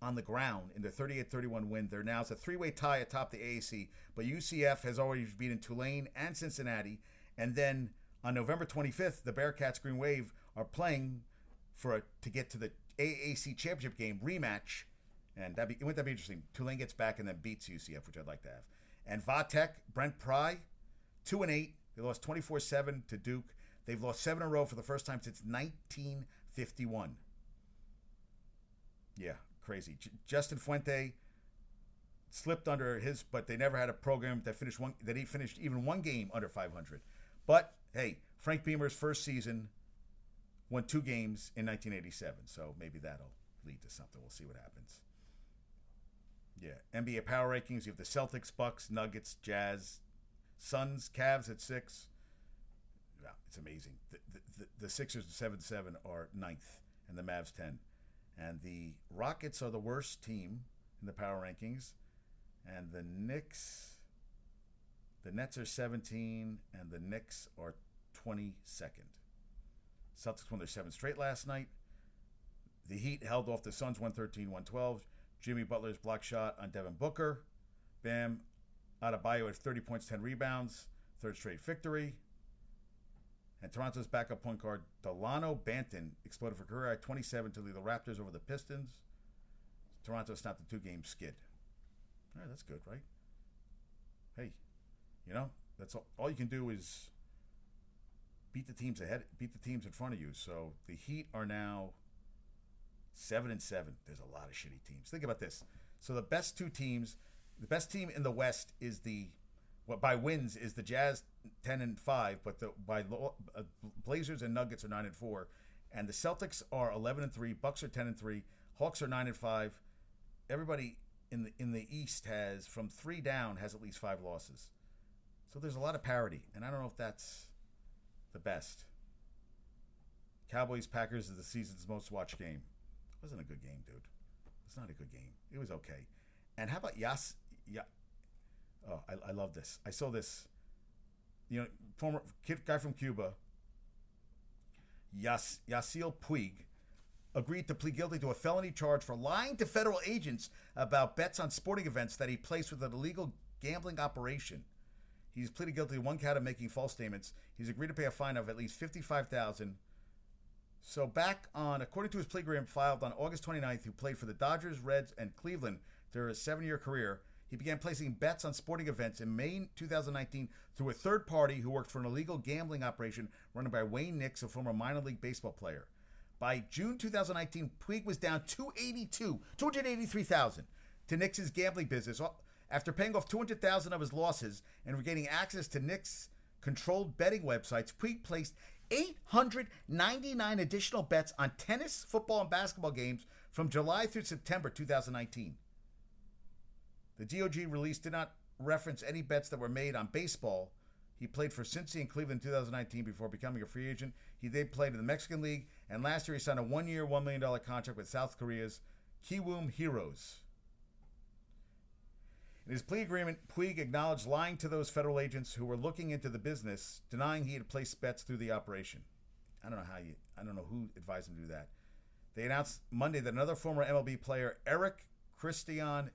on 0.01 0.15
the 0.15 0.21
ground 0.21 0.71
in 0.75 0.81
their 0.81 0.91
38-31 0.91 1.69
win. 1.69 1.87
They're 1.89 2.03
now 2.03 2.21
it's 2.21 2.31
a 2.31 2.35
three-way 2.35 2.71
tie 2.71 2.97
atop 2.97 3.31
the 3.31 3.37
AAC, 3.37 3.89
but 4.15 4.25
UCF 4.25 4.81
has 4.81 4.99
already 4.99 5.25
beaten 5.37 5.59
Tulane 5.59 6.09
and 6.15 6.35
Cincinnati, 6.35 6.99
and 7.37 7.55
then 7.55 7.89
on 8.23 8.33
November 8.33 8.65
25th, 8.65 9.23
the 9.23 9.31
Bearcats 9.33 9.81
Green 9.81 9.97
Wave 9.97 10.33
are 10.55 10.65
playing 10.65 11.21
for 11.75 11.95
a, 11.95 12.01
to 12.21 12.29
get 12.29 12.49
to 12.51 12.57
the 12.57 12.71
AAC 12.99 13.55
championship 13.55 13.97
game 13.97 14.19
rematch, 14.23 14.83
and 15.35 15.55
that 15.55 15.67
be 15.67 15.75
wouldn't 15.75 15.95
that 15.97 16.05
be 16.05 16.11
interesting? 16.11 16.43
Tulane 16.53 16.77
gets 16.77 16.93
back 16.93 17.19
and 17.19 17.27
then 17.27 17.37
beats 17.41 17.69
UCF, 17.69 18.07
which 18.07 18.17
I'd 18.17 18.27
like 18.27 18.41
to 18.43 18.49
have. 18.49 18.63
And 19.05 19.25
Vatech, 19.25 19.69
Brent 19.93 20.19
Pry, 20.19 20.57
two 21.23 21.43
and 21.43 21.51
eight. 21.51 21.75
They 21.95 22.03
lost 22.03 22.21
24-7 22.21 23.07
to 23.07 23.17
Duke. 23.17 23.55
They've 23.85 24.01
lost 24.01 24.21
seven 24.21 24.43
in 24.43 24.47
a 24.47 24.49
row 24.49 24.65
for 24.65 24.75
the 24.75 24.83
first 24.83 25.05
time 25.05 25.19
since 25.21 25.41
1951. 25.43 27.15
Yeah, 29.17 29.31
crazy. 29.67 29.97
J- 29.99 30.09
Justin 30.25 30.57
Fuente 30.57 31.13
slipped 32.29 32.67
under 32.67 32.99
his, 32.99 33.23
but 33.23 33.47
they 33.47 33.57
never 33.57 33.77
had 33.77 33.89
a 33.89 33.93
program 33.93 34.41
that 34.45 34.55
finished 34.55 34.79
one 34.79 34.93
that 35.03 35.17
he 35.17 35.25
finished 35.25 35.59
even 35.59 35.85
one 35.85 36.01
game 36.01 36.31
under 36.33 36.47
500. 36.47 37.01
But 37.45 37.73
hey, 37.93 38.19
Frank 38.39 38.63
Beamer's 38.63 38.93
first 38.93 39.25
season 39.25 39.67
won 40.69 40.85
two 40.85 41.01
games 41.01 41.51
in 41.55 41.65
1987, 41.65 42.35
so 42.45 42.75
maybe 42.79 42.97
that'll 42.97 43.31
lead 43.65 43.81
to 43.83 43.89
something. 43.89 44.21
We'll 44.21 44.29
see 44.29 44.45
what 44.45 44.55
happens. 44.55 45.01
Yeah, 46.59 46.79
NBA 46.95 47.25
power 47.25 47.53
rankings. 47.53 47.85
You 47.85 47.91
have 47.91 47.97
the 47.97 48.03
Celtics, 48.03 48.51
Bucks, 48.55 48.89
Nuggets, 48.89 49.35
Jazz, 49.41 49.99
Suns, 50.57 51.11
Cavs 51.13 51.51
at 51.51 51.61
six. 51.61 52.07
Wow, 53.21 53.31
it's 53.47 53.57
amazing. 53.57 53.93
The, 54.11 54.17
the, 54.57 54.65
the 54.79 54.89
Sixers 54.89 55.25
seven 55.27 55.59
seven 55.59 55.97
are 56.05 56.29
ninth, 56.33 56.79
and 57.09 57.17
the 57.17 57.21
Mavs 57.21 57.53
ten, 57.53 57.79
and 58.39 58.59
the 58.61 58.93
Rockets 59.13 59.61
are 59.61 59.69
the 59.69 59.79
worst 59.79 60.23
team 60.23 60.61
in 61.01 61.07
the 61.07 61.13
power 61.13 61.41
rankings, 61.41 61.93
and 62.65 62.91
the 62.91 63.03
Knicks. 63.03 63.95
The 65.23 65.31
Nets 65.31 65.57
are 65.57 65.65
17, 65.65 66.59
and 66.79 66.91
the 66.91 66.99
Knicks 66.99 67.49
are 67.59 67.75
22nd. 68.25 69.09
Celtics 70.17 70.49
won 70.49 70.59
their 70.59 70.67
seventh 70.67 70.93
straight 70.93 71.17
last 71.17 71.47
night. 71.47 71.67
The 72.89 72.97
Heat 72.97 73.23
held 73.23 73.49
off 73.49 73.63
the 73.63 73.71
Suns 73.71 73.99
113 73.99 74.45
112. 74.45 75.05
Jimmy 75.41 75.63
Butler's 75.63 75.97
block 75.97 76.23
shot 76.23 76.55
on 76.61 76.69
Devin 76.69 76.93
Booker. 76.93 77.41
Bam 78.03 78.39
Adebayo 79.03 79.49
at 79.49 79.55
30 79.55 79.81
points, 79.81 80.07
10 80.07 80.21
rebounds. 80.21 80.87
Third 81.21 81.35
straight 81.35 81.61
victory. 81.61 82.15
And 83.61 83.71
Toronto's 83.71 84.07
backup 84.07 84.43
point 84.43 84.61
guard 84.61 84.81
Delano 85.01 85.59
Banton 85.65 86.09
exploded 86.25 86.57
for 86.57 86.65
career 86.65 86.91
at 86.91 87.01
27 87.01 87.51
to 87.51 87.61
lead 87.61 87.73
the 87.73 87.79
Raptors 87.79 88.19
over 88.19 88.29
the 88.31 88.39
Pistons. 88.39 88.97
Toronto 90.05 90.35
snapped 90.35 90.61
a 90.61 90.65
two 90.69 90.79
game 90.79 91.03
skid. 91.03 91.33
All 92.35 92.41
right, 92.41 92.49
that's 92.49 92.63
good, 92.63 92.79
right? 92.85 93.01
Hey, 94.37 94.51
you 95.27 95.33
know, 95.33 95.49
that's 95.79 95.95
all, 95.95 96.05
all 96.17 96.29
you 96.29 96.35
can 96.35 96.47
do 96.47 96.69
is 96.69 97.09
beat 98.53 98.67
the 98.67 98.73
teams 98.73 99.01
ahead, 99.01 99.23
beat 99.37 99.51
the 99.53 99.59
teams 99.59 99.85
in 99.85 99.91
front 99.91 100.13
of 100.13 100.21
you. 100.21 100.29
So 100.33 100.73
the 100.87 100.95
Heat 100.95 101.27
are 101.33 101.45
now 101.45 101.91
seven 103.13 103.51
and 103.51 103.61
seven. 103.61 103.93
There's 104.05 104.19
a 104.19 104.33
lot 104.33 104.45
of 104.45 104.53
shitty 104.53 104.87
teams. 104.87 105.09
Think 105.09 105.23
about 105.23 105.39
this. 105.39 105.63
So 105.99 106.13
the 106.13 106.21
best 106.21 106.57
two 106.57 106.69
teams, 106.69 107.17
the 107.59 107.67
best 107.67 107.91
team 107.91 108.09
in 108.15 108.23
the 108.23 108.31
West 108.31 108.73
is 108.79 108.99
the 108.99 109.29
what 109.87 110.01
by 110.01 110.15
wins 110.15 110.55
is 110.55 110.73
the 110.73 110.83
Jazz 110.83 111.23
ten 111.63 111.81
and 111.81 111.99
five, 111.99 112.39
but 112.43 112.59
the 112.59 112.71
by 112.85 113.01
uh, 113.01 113.63
Blazers 114.05 114.41
and 114.41 114.53
Nuggets 114.53 114.83
are 114.83 114.89
nine 114.89 115.05
and 115.05 115.15
four, 115.15 115.47
and 115.91 116.07
the 116.07 116.13
Celtics 116.13 116.61
are 116.71 116.91
eleven 116.91 117.23
and 117.23 117.33
three. 117.33 117.53
Bucks 117.53 117.81
are 117.83 117.87
ten 117.87 118.05
and 118.07 118.17
three. 118.17 118.43
Hawks 118.77 119.01
are 119.01 119.07
nine 119.07 119.27
and 119.27 119.35
five. 119.35 119.79
Everybody 120.49 120.97
in 121.31 121.43
the 121.43 121.51
in 121.57 121.71
the 121.71 121.87
East 121.89 122.25
has 122.25 122.67
from 122.67 122.89
three 122.89 123.21
down 123.21 123.57
has 123.57 123.73
at 123.73 123.81
least 123.81 123.97
five 123.97 124.21
losses. 124.21 124.69
So 125.53 125.59
there's 125.59 125.75
a 125.75 125.79
lot 125.79 125.95
of 125.95 126.03
parity, 126.03 126.41
and 126.53 126.63
I 126.63 126.69
don't 126.69 126.81
know 126.81 126.87
if 126.87 126.97
that's 126.97 127.47
the 128.33 128.39
best. 128.39 128.83
Cowboys 130.51 130.85
Packers 130.87 131.29
is 131.29 131.37
the 131.37 131.43
season's 131.43 131.87
most 131.87 132.11
watched 132.11 132.37
game. 132.37 132.61
It 132.61 133.23
wasn't 133.23 133.41
a 133.41 133.45
good 133.45 133.61
game, 133.61 133.83
dude. 133.85 134.07
It's 134.65 134.77
not 134.77 134.89
a 134.89 134.93
good 134.93 135.11
game. 135.11 135.31
It 135.51 135.59
was 135.59 135.71
okay. 135.71 136.05
And 136.57 136.69
how 136.69 136.77
about 136.77 136.97
Yas? 136.97 137.35
Yeah. 137.65 137.81
Oh, 138.89 139.01
I, 139.09 139.29
I 139.29 139.31
love 139.31 139.53
this. 139.53 139.79
I 139.85 139.89
saw 139.89 140.09
this. 140.09 140.47
You 141.49 141.61
know, 141.61 141.67
former 141.97 142.21
kid 142.45 142.65
guy 142.65 142.77
from 142.77 142.93
Cuba, 142.93 143.33
Yas 145.13 145.59
Yasiel 145.69 146.13
Puig, 146.21 146.65
agreed 147.33 147.67
to 147.67 147.75
plead 147.75 147.95
guilty 147.95 148.19
to 148.19 148.31
a 148.31 148.33
felony 148.33 148.71
charge 148.71 149.03
for 149.03 149.15
lying 149.15 149.55
to 149.57 149.65
federal 149.65 149.99
agents 150.05 150.49
about 150.75 151.15
bets 151.15 151.39
on 151.39 151.49
sporting 151.51 151.85
events 151.85 152.17
that 152.17 152.29
he 152.29 152.35
placed 152.35 152.71
with 152.71 152.83
an 152.83 152.91
illegal 152.93 153.33
gambling 153.61 153.99
operation. 153.99 154.63
He's 155.33 155.49
pleaded 155.51 155.75
guilty 155.75 155.95
to 155.95 156.01
one 156.01 156.17
count 156.17 156.37
of 156.37 156.43
making 156.43 156.69
false 156.69 156.93
statements. 156.93 157.33
He's 157.57 157.69
agreed 157.69 157.87
to 157.87 157.93
pay 157.93 158.05
a 158.05 158.11
fine 158.11 158.37
of 158.37 158.49
at 158.49 158.57
least 158.57 158.79
fifty-five 158.79 159.29
thousand. 159.29 159.75
So 160.81 161.05
back 161.05 161.47
on, 161.53 161.81
according 161.81 162.11
to 162.11 162.17
his 162.17 162.25
plea 162.25 162.41
agreement 162.41 162.69
filed 162.69 163.03
on 163.03 163.11
August 163.17 163.45
29th, 163.45 163.83
who 163.83 163.91
played 163.91 164.17
for 164.17 164.25
the 164.25 164.33
Dodgers, 164.33 164.79
Reds, 164.79 165.13
and 165.17 165.35
Cleveland 165.35 165.79
during 166.13 166.29
his 166.29 166.41
seven-year 166.41 166.77
career, 166.77 167.19
he 167.49 167.55
began 167.55 167.77
placing 167.77 168.11
bets 168.11 168.45
on 168.45 168.53
sporting 168.53 168.87
events 168.87 169.21
in 169.21 169.35
May 169.35 169.69
2019 169.75 170.49
through 170.75 170.89
a 170.89 170.93
third 170.93 171.27
party 171.27 171.55
who 171.55 171.69
worked 171.69 171.89
for 171.89 171.99
an 171.99 172.05
illegal 172.05 172.37
gambling 172.37 172.83
operation 172.83 173.29
run 173.53 173.67
by 173.69 173.83
Wayne 173.83 174.17
Nix, 174.17 174.43
a 174.43 174.47
former 174.47 174.73
minor 174.73 175.01
league 175.01 175.21
baseball 175.21 175.53
player. 175.53 175.85
By 176.39 176.63
June 176.69 176.97
2019, 176.97 177.71
Puig 177.79 178.05
was 178.05 178.17
down 178.17 178.43
282, 178.45 179.39
283,000 179.57 180.65
to 181.07 181.17
Nix's 181.17 181.49
gambling 181.49 181.87
business 181.87 182.21
after 182.69 182.91
paying 182.91 183.15
off 183.15 183.27
200,000 183.27 183.93
of 183.93 184.01
his 184.01 184.13
losses 184.13 184.61
and 184.85 184.97
regaining 184.97 185.27
access 185.27 185.67
to 185.69 185.79
Nix's 185.79 186.29
controlled 186.61 187.17
betting 187.17 187.43
websites, 187.43 187.93
Puig 187.93 188.23
placed 188.23 188.53
899 188.91 190.59
additional 190.59 191.03
bets 191.03 191.33
on 191.39 191.51
tennis, 191.57 192.05
football, 192.07 192.41
and 192.41 192.49
basketball 192.49 192.91
games 192.91 193.25
from 193.51 193.69
July 193.69 194.05
through 194.05 194.23
September 194.23 194.69
2019. 194.69 195.55
The 197.17 197.25
DOJ 197.25 197.71
release 197.71 197.97
did 197.97 198.11
not 198.11 198.33
reference 198.59 199.03
any 199.03 199.21
bets 199.21 199.49
that 199.49 199.59
were 199.59 199.69
made 199.69 199.95
on 199.95 200.09
baseball. 200.11 200.71
He 201.19 201.25
played 201.27 201.51
for 201.51 201.63
Cincy 201.63 201.95
and 201.95 202.09
Cleveland 202.09 202.41
in 202.43 202.49
2019 202.49 203.03
before 203.03 203.27
becoming 203.27 203.63
a 203.63 203.65
free 203.65 203.89
agent. 203.89 204.13
He 204.39 204.47
then 204.47 204.67
played 204.67 204.91
in 204.91 204.97
the 204.97 205.03
Mexican 205.03 205.41
League, 205.41 205.67
and 205.89 206.03
last 206.03 206.27
year 206.27 206.35
he 206.35 206.39
signed 206.39 206.59
a 206.59 206.63
one-year, 206.63 207.07
$1 207.07 207.23
million 207.23 207.41
contract 207.41 207.97
with 207.97 208.07
South 208.07 208.37
Korea's 208.37 208.81
Kiwoom 209.27 209.71
Heroes. 209.71 210.41
In 212.67 212.73
his 212.73 212.81
plea 212.81 213.01
agreement, 213.01 213.39
Puig 213.47 213.79
acknowledged 213.79 214.27
lying 214.27 214.57
to 214.57 214.67
those 214.67 214.89
federal 214.89 215.19
agents 215.19 215.53
who 215.53 215.65
were 215.65 215.77
looking 215.77 216.09
into 216.09 216.29
the 216.29 216.37
business, 216.37 217.01
denying 217.09 217.45
he 217.45 217.53
had 217.53 217.69
placed 217.69 217.99
bets 218.01 218.23
through 218.23 218.37
the 218.37 218.51
operation. 218.51 219.01
I 219.65 219.69
don't 219.69 219.79
know 219.79 219.85
how 219.89 219.99
you, 219.99 220.13
I 220.39 220.43
don't 220.43 220.55
know 220.55 220.65
who 220.69 220.89
advised 220.97 221.29
him 221.29 221.35
to 221.37 221.41
do 221.43 221.47
that. 221.47 221.69
They 222.35 222.43
announced 222.43 222.81
Monday 222.91 223.21
that 223.21 223.33
another 223.33 223.55
former 223.55 223.85
MLB 223.85 224.21
player, 224.21 224.57
Eric 224.67 225.07
Christian 225.37 226.11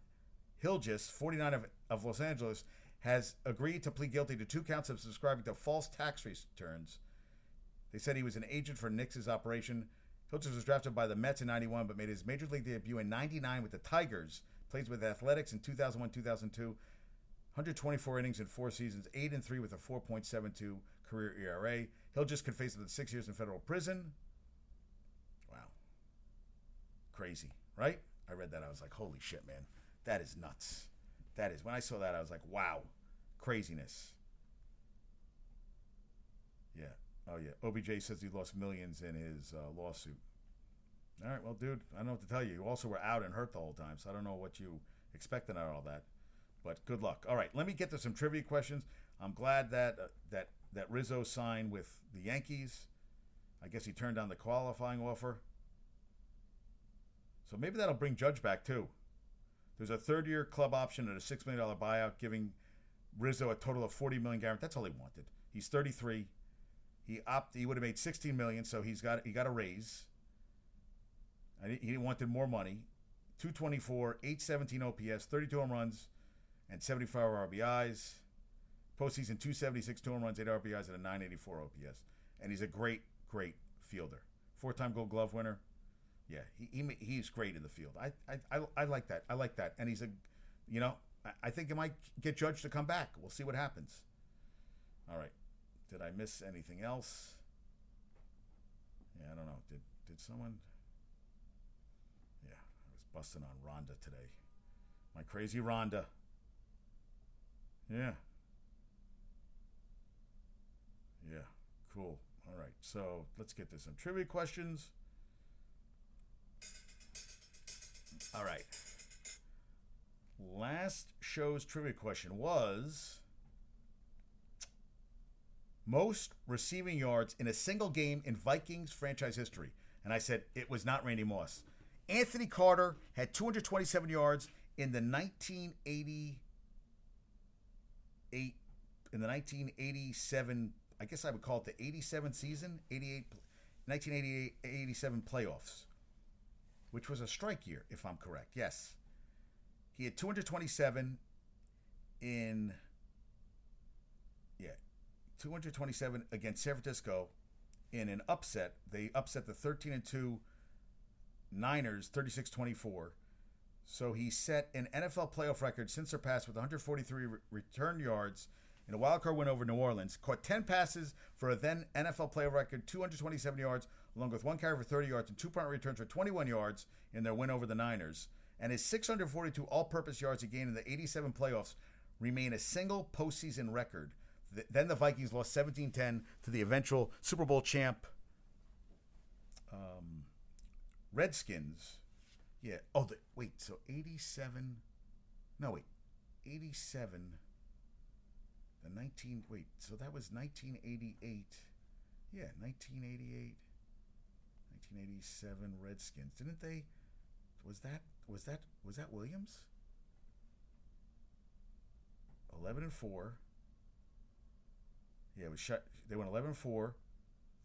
Hilgers, 0.63 1.11
49 1.11 1.55
of, 1.55 1.67
of 1.91 2.05
Los 2.05 2.21
Angeles, 2.21 2.65
has 3.01 3.35
agreed 3.45 3.83
to 3.83 3.91
plead 3.91 4.13
guilty 4.13 4.37
to 4.37 4.45
two 4.45 4.63
counts 4.63 4.89
of 4.89 5.01
subscribing 5.01 5.45
to 5.45 5.55
false 5.55 5.89
tax 5.89 6.25
returns 6.25 6.99
They 7.93 7.99
said 7.99 8.17
he 8.17 8.23
was 8.23 8.37
an 8.37 8.45
agent 8.49 8.79
for 8.79 8.89
Nix's 8.89 9.29
operation. 9.29 9.87
Hilgers 10.33 10.55
was 10.55 10.65
drafted 10.65 10.95
by 10.95 11.07
the 11.07 11.17
Mets 11.17 11.41
in 11.41 11.49
91, 11.49 11.87
but 11.87 11.97
made 11.97 12.09
his 12.09 12.25
major 12.25 12.47
league 12.51 12.65
debut 12.65 12.99
in 12.99 13.09
99 13.09 13.63
with 13.63 13.73
the 13.73 13.79
Tigers. 13.79 14.43
Plays 14.71 14.89
with 14.89 15.03
Athletics 15.03 15.53
in 15.53 15.59
2001 15.59 16.11
2002. 16.11 16.77
124 17.55 18.19
innings 18.19 18.41
in 18.41 18.47
four 18.47 18.71
seasons, 18.71 19.09
8 19.13 19.33
and 19.33 19.45
3 19.45 19.59
with 19.59 19.75
a 19.75 19.77
4.72 19.77 20.77
career 21.11 21.35
ERA. 21.39 21.85
Hilgers 22.17 22.43
could 22.43 22.55
face 22.55 22.75
up 22.75 22.83
to 22.83 22.89
six 22.89 23.13
years 23.13 23.29
in 23.29 23.35
federal 23.35 23.59
prison. 23.59 24.13
Wow. 25.51 25.59
Crazy, 27.13 27.49
right? 27.77 27.99
I 28.31 28.33
read 28.33 28.53
that. 28.53 28.63
I 28.63 28.71
was 28.71 28.81
like, 28.81 28.95
holy 28.95 29.19
shit, 29.19 29.47
man. 29.47 29.67
That 30.05 30.21
is 30.21 30.37
nuts. 30.41 30.89
That 31.37 31.53
is, 31.53 31.65
when 31.65 31.75
I 31.75 31.79
saw 31.79 31.99
that, 31.99 32.15
I 32.15 32.21
was 32.21 32.31
like, 32.31 32.43
wow, 32.49 32.83
craziness. 33.39 34.13
Yeah. 36.79 36.93
Oh, 37.31 37.37
yeah. 37.37 37.53
OBJ 37.63 38.03
says 38.03 38.21
he 38.21 38.29
lost 38.29 38.57
millions 38.57 39.03
in 39.03 39.15
his 39.15 39.55
uh, 39.57 39.71
lawsuit. 39.81 40.19
All 41.25 41.31
right, 41.31 41.45
well, 41.45 41.55
dude, 41.55 41.81
I 41.95 41.99
don't 41.99 42.07
know 42.07 42.13
what 42.13 42.23
to 42.23 42.29
tell 42.29 42.43
you. 42.43 42.55
You 42.55 42.65
also 42.65 42.89
were 42.89 43.01
out 43.01 43.25
and 43.25 43.33
hurt 43.33 43.53
the 43.53 43.59
whole 43.61 43.75
time, 43.75 43.97
so 43.97 44.11
I 44.11 44.13
don't 44.13 44.25
know 44.25 44.35
what 44.35 44.59
you 44.59 44.81
expected 45.15 45.57
out 45.57 45.69
of 45.69 45.75
all 45.77 45.83
that. 45.87 46.03
But 46.65 46.85
good 46.85 47.01
luck. 47.01 47.25
All 47.29 47.37
right, 47.37 47.51
let 47.55 47.67
me 47.67 47.73
get 47.73 47.91
to 47.91 47.99
some 47.99 48.13
trivia 48.13 48.43
questions. 48.43 48.85
I'm 49.21 49.33
glad 49.33 49.71
that 49.71 49.99
uh, 50.01 50.07
that 50.31 50.49
that 50.73 50.91
Rizzo 50.91 51.23
signed 51.23 51.71
with 51.71 51.89
the 52.13 52.21
Yankees. 52.21 52.87
I 53.65 53.69
guess 53.69 53.85
he 53.85 53.93
turned 53.93 54.17
down 54.17 54.29
the 54.29 54.37
qualifying 54.37 55.01
offer. 55.01 55.39
So 57.51 57.57
maybe 57.57 57.79
that'll 57.79 57.95
bring 57.95 58.17
Judge 58.17 58.43
back 58.43 58.65
too. 58.65 58.89
There's 59.83 59.91
a 59.91 59.99
third 59.99 60.29
year 60.29 60.45
club 60.45 60.75
option 60.75 61.09
and 61.09 61.17
a 61.17 61.21
$6 61.21 61.45
million 61.45 61.67
buyout, 61.77 62.13
giving 62.21 62.53
Rizzo 63.19 63.51
a 63.51 63.57
total 63.57 63.83
of 63.83 63.91
$40 63.91 64.23
million 64.23 64.41
guarantee. 64.41 64.61
That's 64.61 64.77
all 64.77 64.85
he 64.85 64.93
wanted. 64.97 65.25
He's 65.53 65.67
33. 65.67 66.29
He 67.05 67.21
opt, 67.27 67.57
he 67.57 67.67
would 67.67 67.77
have 67.77 67.83
made 67.83 67.99
16 67.99 68.37
million, 68.37 68.65
so 68.65 68.81
he's 68.81 69.01
got 69.01 69.27
he 69.27 69.33
got 69.33 69.49
a 69.49 69.51
raise. 69.51 70.05
He 71.81 71.97
wanted 71.97 72.29
more 72.29 72.47
money. 72.47 72.79
224, 73.41 74.19
817 74.23 74.83
OPS, 74.85 75.25
32 75.25 75.59
home 75.59 75.73
runs, 75.73 76.07
and 76.71 76.81
75 76.81 77.21
RBIs. 77.21 78.13
Postseason 79.01 79.37
276, 79.41 80.01
two 80.01 80.13
home 80.13 80.23
runs, 80.23 80.39
eight 80.39 80.47
RBIs, 80.47 80.87
and 80.87 80.95
a 80.95 81.03
984 81.03 81.61
OPS. 81.61 81.99
And 82.41 82.53
he's 82.53 82.63
a 82.63 82.69
great, 82.69 83.03
great 83.29 83.57
fielder. 83.81 84.23
Four 84.61 84.75
time 84.75 84.93
gold 84.93 85.11
glove 85.11 85.35
winner. 85.35 85.59
Yeah, 86.33 86.39
he, 86.59 86.67
he 86.73 86.97
he's 87.05 87.29
great 87.29 87.57
in 87.57 87.63
the 87.63 87.69
field. 87.69 87.93
I, 88.01 88.07
I, 88.27 88.57
I, 88.57 88.61
I 88.75 88.85
like 88.85 89.09
that. 89.09 89.25
I 89.29 89.35
like 89.35 89.57
that. 89.57 89.75
And 89.79 89.87
he's 89.87 90.01
a, 90.01 90.09
you 90.71 90.81
know, 90.81 90.95
I, 91.27 91.31
I 91.45 91.51
think 91.51 91.71
it 91.71 91.77
might 91.77 91.93
get 92.23 92.39
Judge 92.39 92.63
to 92.63 92.71
come 92.71 92.87
back. 92.87 93.11
We'll 93.21 93.29
see 93.29 93.45
what 93.45 93.55
happens. 93.55 94.01
All 95.11 95.19
right. 95.19 95.31
Did 95.91 96.01
I 96.01 96.11
miss 96.17 96.43
anything 96.43 96.83
else? 96.83 97.35
Yeah, 99.21 99.27
I 99.31 99.37
don't 99.37 99.45
know. 99.45 99.61
Did 99.69 99.81
did 100.09 100.19
someone? 100.19 100.55
Yeah, 102.49 102.55
I 102.55 102.89
was 102.91 103.05
busting 103.15 103.43
on 103.43 103.71
Rhonda 103.71 104.03
today. 104.03 104.31
My 105.15 105.23
crazy 105.23 105.59
Rhonda. 105.59 106.07
Yeah. 107.93 108.13
Yeah, 111.31 111.45
cool. 111.95 112.19
All 112.49 112.59
right, 112.59 112.73
so 112.81 113.27
let's 113.39 113.53
get 113.53 113.71
to 113.71 113.79
some 113.79 113.95
trivia 113.97 114.25
questions. 114.25 114.91
All 118.35 118.45
right. 118.45 118.65
Last 120.57 121.07
show's 121.21 121.65
trivia 121.65 121.93
question 121.93 122.39
was 122.39 123.21
most 125.87 126.35
receiving 126.47 126.99
yards 126.99 127.35
in 127.39 127.49
a 127.49 127.53
single 127.53 127.91
game 127.91 128.23
in 128.25 128.37
Vikings 128.37 128.93
franchise 128.93 129.37
history. 129.37 129.71
And 130.05 130.13
I 130.13 130.19
said 130.19 130.43
it 130.55 130.71
was 130.71 130.85
not 130.85 131.05
Randy 131.05 131.25
Moss. 131.25 131.63
Anthony 132.09 132.47
Carter 132.47 132.97
had 133.15 133.33
227 133.33 134.09
yards 134.09 134.49
in 134.77 134.91
the 134.93 135.01
1988 135.01 136.37
in 139.13 139.21
the 139.21 139.27
1987 139.29 140.73
I 141.01 141.05
guess 141.05 141.25
I 141.25 141.31
would 141.31 141.43
call 141.43 141.59
it 141.59 141.65
the 141.65 141.85
87 141.85 142.33
season, 142.33 142.79
88 142.91 143.25
1988 143.87 144.55
87 144.65 145.23
playoffs 145.31 145.87
which 146.93 147.11
was 147.11 147.21
a 147.21 147.27
strike 147.27 147.67
year, 147.67 147.85
if 147.91 148.07
I'm 148.07 148.17
correct. 148.17 148.51
Yes. 148.55 148.93
He 149.97 150.05
had 150.05 150.17
227 150.17 151.19
in, 152.21 152.73
yeah, 154.59 154.69
227 155.41 156.25
against 156.31 156.63
San 156.63 156.75
Francisco 156.75 157.29
in 157.91 158.09
an 158.09 158.23
upset. 158.29 158.75
They 158.91 159.11
upset 159.15 159.47
the 159.47 159.55
13 159.55 159.93
and 159.93 160.05
2 160.05 160.39
Niners 161.51 162.09
36 162.09 162.49
24. 162.51 163.13
So 163.85 164.13
he 164.13 164.31
set 164.31 164.69
an 164.75 164.89
NFL 164.95 165.35
playoff 165.35 165.61
record 165.61 165.91
since 165.91 166.11
surpassed 166.11 166.47
with 166.47 166.57
143 166.57 167.27
re- 167.27 167.39
return 167.51 168.01
yards 168.01 168.49
in 168.89 168.95
a 168.95 168.99
wildcard 168.99 169.37
win 169.37 169.49
over 169.49 169.65
New 169.65 169.75
Orleans. 169.75 170.17
Caught 170.17 170.43
10 170.43 170.63
passes 170.65 171.15
for 171.37 171.51
a 171.51 171.57
then 171.57 171.85
NFL 171.95 172.33
playoff 172.33 172.53
record, 172.53 172.87
227 172.87 173.59
yards, 173.59 173.89
along 174.17 174.31
with 174.31 174.45
one 174.45 174.59
carry 174.59 174.77
for 174.77 174.85
30 174.85 175.09
yards 175.09 175.29
and 175.29 175.39
two 175.39 175.51
punt 175.51 175.69
returns 175.69 175.99
for 175.99 176.05
21 176.05 176.47
yards 176.47 176.87
in 177.15 177.23
their 177.23 177.35
win 177.35 177.51
over 177.51 177.67
the 177.67 177.75
Niners. 177.75 178.29
And 178.61 178.71
his 178.71 178.85
642 178.85 179.65
all 179.65 179.85
purpose 179.85 180.21
yards 180.21 180.43
he 180.43 180.49
gained 180.49 180.69
in 180.69 180.75
the 180.75 180.91
87 180.91 181.33
playoffs 181.33 181.75
remain 182.21 182.53
a 182.53 182.59
single 182.59 183.09
postseason 183.17 183.73
record. 183.73 184.13
Then 184.71 184.89
the 184.89 184.95
Vikings 184.95 185.33
lost 185.33 185.53
17 185.53 185.91
10 185.91 186.23
to 186.43 186.51
the 186.51 186.61
eventual 186.61 187.11
Super 187.21 187.45
Bowl 187.45 187.63
champ 187.63 188.07
um, 189.73 190.25
Redskins. 191.13 191.99
Yeah. 192.61 192.77
Oh, 192.95 193.05
the, 193.05 193.17
wait. 193.35 193.61
So 193.61 193.79
87. 193.89 194.77
No, 195.59 195.73
wait. 195.73 195.85
87. 196.47 197.21
The 198.85 198.91
19. 198.95 199.43
Wait. 199.49 199.67
So 199.79 199.97
that 199.97 200.13
was 200.13 200.31
1988. 200.31 201.47
Yeah, 202.33 202.43
1988. 202.61 203.57
1987 204.95 205.75
Redskins. 205.81 206.33
Didn't 206.37 206.61
they? 206.61 206.85
Was 207.67 207.81
that 207.81 208.03
was 208.29 208.45
that 208.45 208.61
was 208.85 208.97
that 208.97 209.13
Williams? 209.13 209.61
11 212.61 212.85
and 212.85 212.93
4. 212.93 213.35
Yeah, 215.37 215.47
it 215.47 215.51
was 215.51 215.61
shut. 215.61 215.85
They 216.09 216.17
went 216.17 216.31
11 216.31 216.49
and 216.49 216.57
4. 216.57 216.95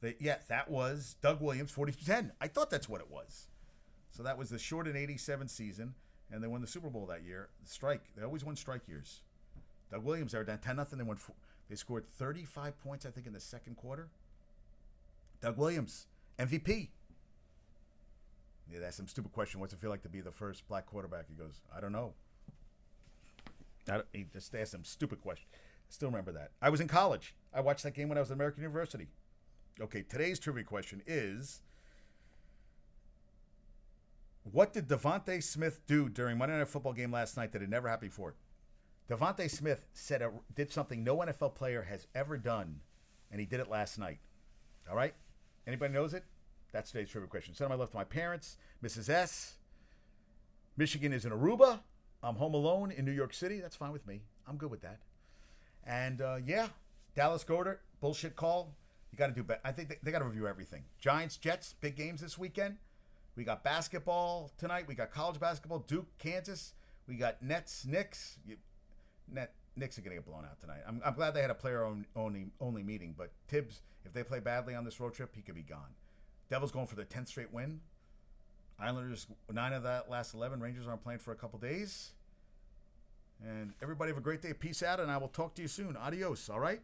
They, 0.01 0.15
yeah, 0.19 0.37
that 0.47 0.69
was 0.69 1.15
Doug 1.21 1.41
Williams 1.41 1.71
42-10. 1.71 2.31
I 2.39 2.47
thought 2.47 2.69
that's 2.69 2.87
what 2.87 3.01
it 3.01 3.09
was. 3.09 3.47
So 4.11 4.23
that 4.23 4.37
was 4.37 4.49
the 4.49 4.59
short 4.59 4.87
and 4.87 4.95
87 4.95 5.47
season, 5.47 5.93
and 6.31 6.43
they 6.43 6.47
won 6.47 6.61
the 6.61 6.67
Super 6.67 6.89
Bowl 6.89 7.05
that 7.07 7.23
year. 7.23 7.49
Strike. 7.65 8.03
They 8.15 8.23
always 8.23 8.43
won 8.43 8.55
strike 8.55 8.87
years. 8.87 9.21
Doug 9.91 10.03
Williams, 10.03 10.31
they 10.31 10.37
were 10.37 10.43
down 10.43 10.59
10 10.59 10.75
nothing. 10.75 10.97
They 10.97 11.05
won. 11.05 11.17
They 11.69 11.75
scored 11.75 12.07
35 12.07 12.79
points, 12.79 13.05
I 13.05 13.09
think, 13.09 13.27
in 13.27 13.33
the 13.33 13.39
second 13.39 13.75
quarter. 13.75 14.09
Doug 15.41 15.57
Williams, 15.57 16.07
MVP. 16.39 16.89
Yeah, 18.71 18.79
that's 18.79 18.97
some 18.97 19.07
stupid 19.07 19.31
question. 19.31 19.59
What's 19.59 19.73
it 19.73 19.79
feel 19.79 19.89
like 19.89 20.03
to 20.03 20.09
be 20.09 20.21
the 20.21 20.31
first 20.31 20.67
black 20.67 20.85
quarterback? 20.85 21.25
He 21.27 21.35
goes, 21.35 21.61
I 21.75 21.79
don't 21.79 21.91
know. 21.91 22.13
I 23.89 23.93
don't, 23.93 24.05
he 24.11 24.25
just 24.33 24.53
asked 24.53 24.71
some 24.71 24.83
stupid 24.83 25.21
question. 25.21 25.47
I 25.53 25.57
still 25.89 26.09
remember 26.09 26.33
that. 26.33 26.51
I 26.61 26.69
was 26.69 26.81
in 26.81 26.87
college. 26.87 27.33
I 27.53 27.61
watched 27.61 27.83
that 27.83 27.93
game 27.93 28.09
when 28.09 28.17
I 28.17 28.21
was 28.21 28.31
at 28.31 28.35
American 28.35 28.63
University. 28.63 29.07
Okay, 29.79 30.01
today's 30.01 30.39
trivia 30.39 30.63
question 30.63 31.01
is 31.07 31.61
What 34.51 34.73
did 34.73 34.87
DeVonta 34.87 35.41
Smith 35.41 35.79
do 35.87 36.09
during 36.09 36.37
Monday 36.37 36.57
Night 36.57 36.67
Football 36.67 36.93
game 36.93 37.11
last 37.11 37.37
night 37.37 37.51
that 37.53 37.61
had 37.61 37.69
never 37.69 37.87
happened 37.87 38.11
before? 38.11 38.35
DeVonta 39.09 39.49
Smith 39.49 39.85
said 39.93 40.21
a, 40.21 40.31
did 40.55 40.71
something 40.71 41.03
no 41.03 41.17
NFL 41.17 41.55
player 41.55 41.83
has 41.83 42.07
ever 42.13 42.37
done, 42.37 42.81
and 43.31 43.39
he 43.39 43.45
did 43.45 43.61
it 43.61 43.69
last 43.69 43.97
night. 43.97 44.19
All 44.89 44.95
right? 44.95 45.13
Anybody 45.65 45.93
knows 45.93 46.13
it? 46.13 46.23
That's 46.71 46.91
today's 46.91 47.09
trivia 47.09 47.27
question. 47.27 47.53
Send 47.53 47.69
my 47.69 47.75
love 47.75 47.91
to 47.91 47.97
my 47.97 48.03
parents, 48.03 48.57
Mrs. 48.83 49.09
S. 49.09 49.55
Michigan 50.75 51.13
is 51.13 51.25
in 51.25 51.31
Aruba. 51.31 51.79
I'm 52.21 52.35
home 52.35 52.53
alone 52.53 52.91
in 52.91 53.05
New 53.05 53.11
York 53.11 53.33
City. 53.33 53.59
That's 53.59 53.75
fine 53.75 53.91
with 53.91 54.05
me. 54.05 54.21
I'm 54.47 54.57
good 54.57 54.71
with 54.71 54.81
that. 54.81 54.99
And 55.85 56.21
uh, 56.21 56.37
yeah, 56.45 56.67
Dallas 57.15 57.43
Goedert, 57.43 57.77
bullshit 58.01 58.35
call. 58.35 58.75
You 59.11 59.17
got 59.17 59.27
to 59.27 59.33
do 59.33 59.43
better. 59.43 59.61
I 59.63 59.71
think 59.71 59.89
they, 59.89 59.97
they 60.03 60.11
got 60.11 60.19
to 60.19 60.25
review 60.25 60.47
everything. 60.47 60.83
Giants, 60.99 61.37
Jets, 61.37 61.75
big 61.79 61.95
games 61.95 62.21
this 62.21 62.37
weekend. 62.37 62.77
We 63.35 63.43
got 63.43 63.63
basketball 63.63 64.51
tonight. 64.57 64.85
We 64.87 64.95
got 64.95 65.11
college 65.11 65.39
basketball, 65.39 65.79
Duke, 65.79 66.07
Kansas. 66.17 66.73
We 67.07 67.15
got 67.15 67.41
Nets, 67.41 67.85
Knicks. 67.85 68.37
You, 68.45 68.57
Net, 69.31 69.53
Knicks 69.75 69.97
are 69.97 70.01
going 70.01 70.15
to 70.15 70.21
get 70.21 70.25
blown 70.25 70.43
out 70.43 70.59
tonight. 70.59 70.81
I'm, 70.87 71.01
I'm 71.05 71.13
glad 71.13 71.33
they 71.33 71.41
had 71.41 71.51
a 71.51 71.55
player 71.55 71.87
only 72.15 72.47
only 72.59 72.83
meeting, 72.83 73.13
but 73.17 73.31
Thibs, 73.47 73.81
if 74.05 74.13
they 74.13 74.23
play 74.23 74.39
badly 74.39 74.75
on 74.75 74.83
this 74.83 74.99
road 74.99 75.13
trip, 75.13 75.35
he 75.35 75.41
could 75.41 75.55
be 75.55 75.61
gone. 75.61 75.93
Devils 76.49 76.71
going 76.71 76.87
for 76.87 76.95
their 76.95 77.05
10th 77.05 77.27
straight 77.27 77.51
win. 77.51 77.81
Islanders, 78.79 79.27
nine 79.51 79.73
of 79.73 79.83
that 79.83 80.09
last 80.09 80.33
11. 80.33 80.59
Rangers 80.59 80.87
aren't 80.87 81.03
playing 81.03 81.19
for 81.19 81.31
a 81.31 81.35
couple 81.35 81.59
days. 81.59 82.11
And 83.43 83.73
everybody 83.81 84.09
have 84.11 84.17
a 84.17 84.21
great 84.21 84.41
day. 84.41 84.53
Peace 84.53 84.81
out, 84.81 84.99
and 84.99 85.11
I 85.11 85.17
will 85.17 85.27
talk 85.27 85.55
to 85.55 85.61
you 85.61 85.67
soon. 85.67 85.95
Adios, 85.95 86.49
all 86.49 86.59
right? 86.59 86.81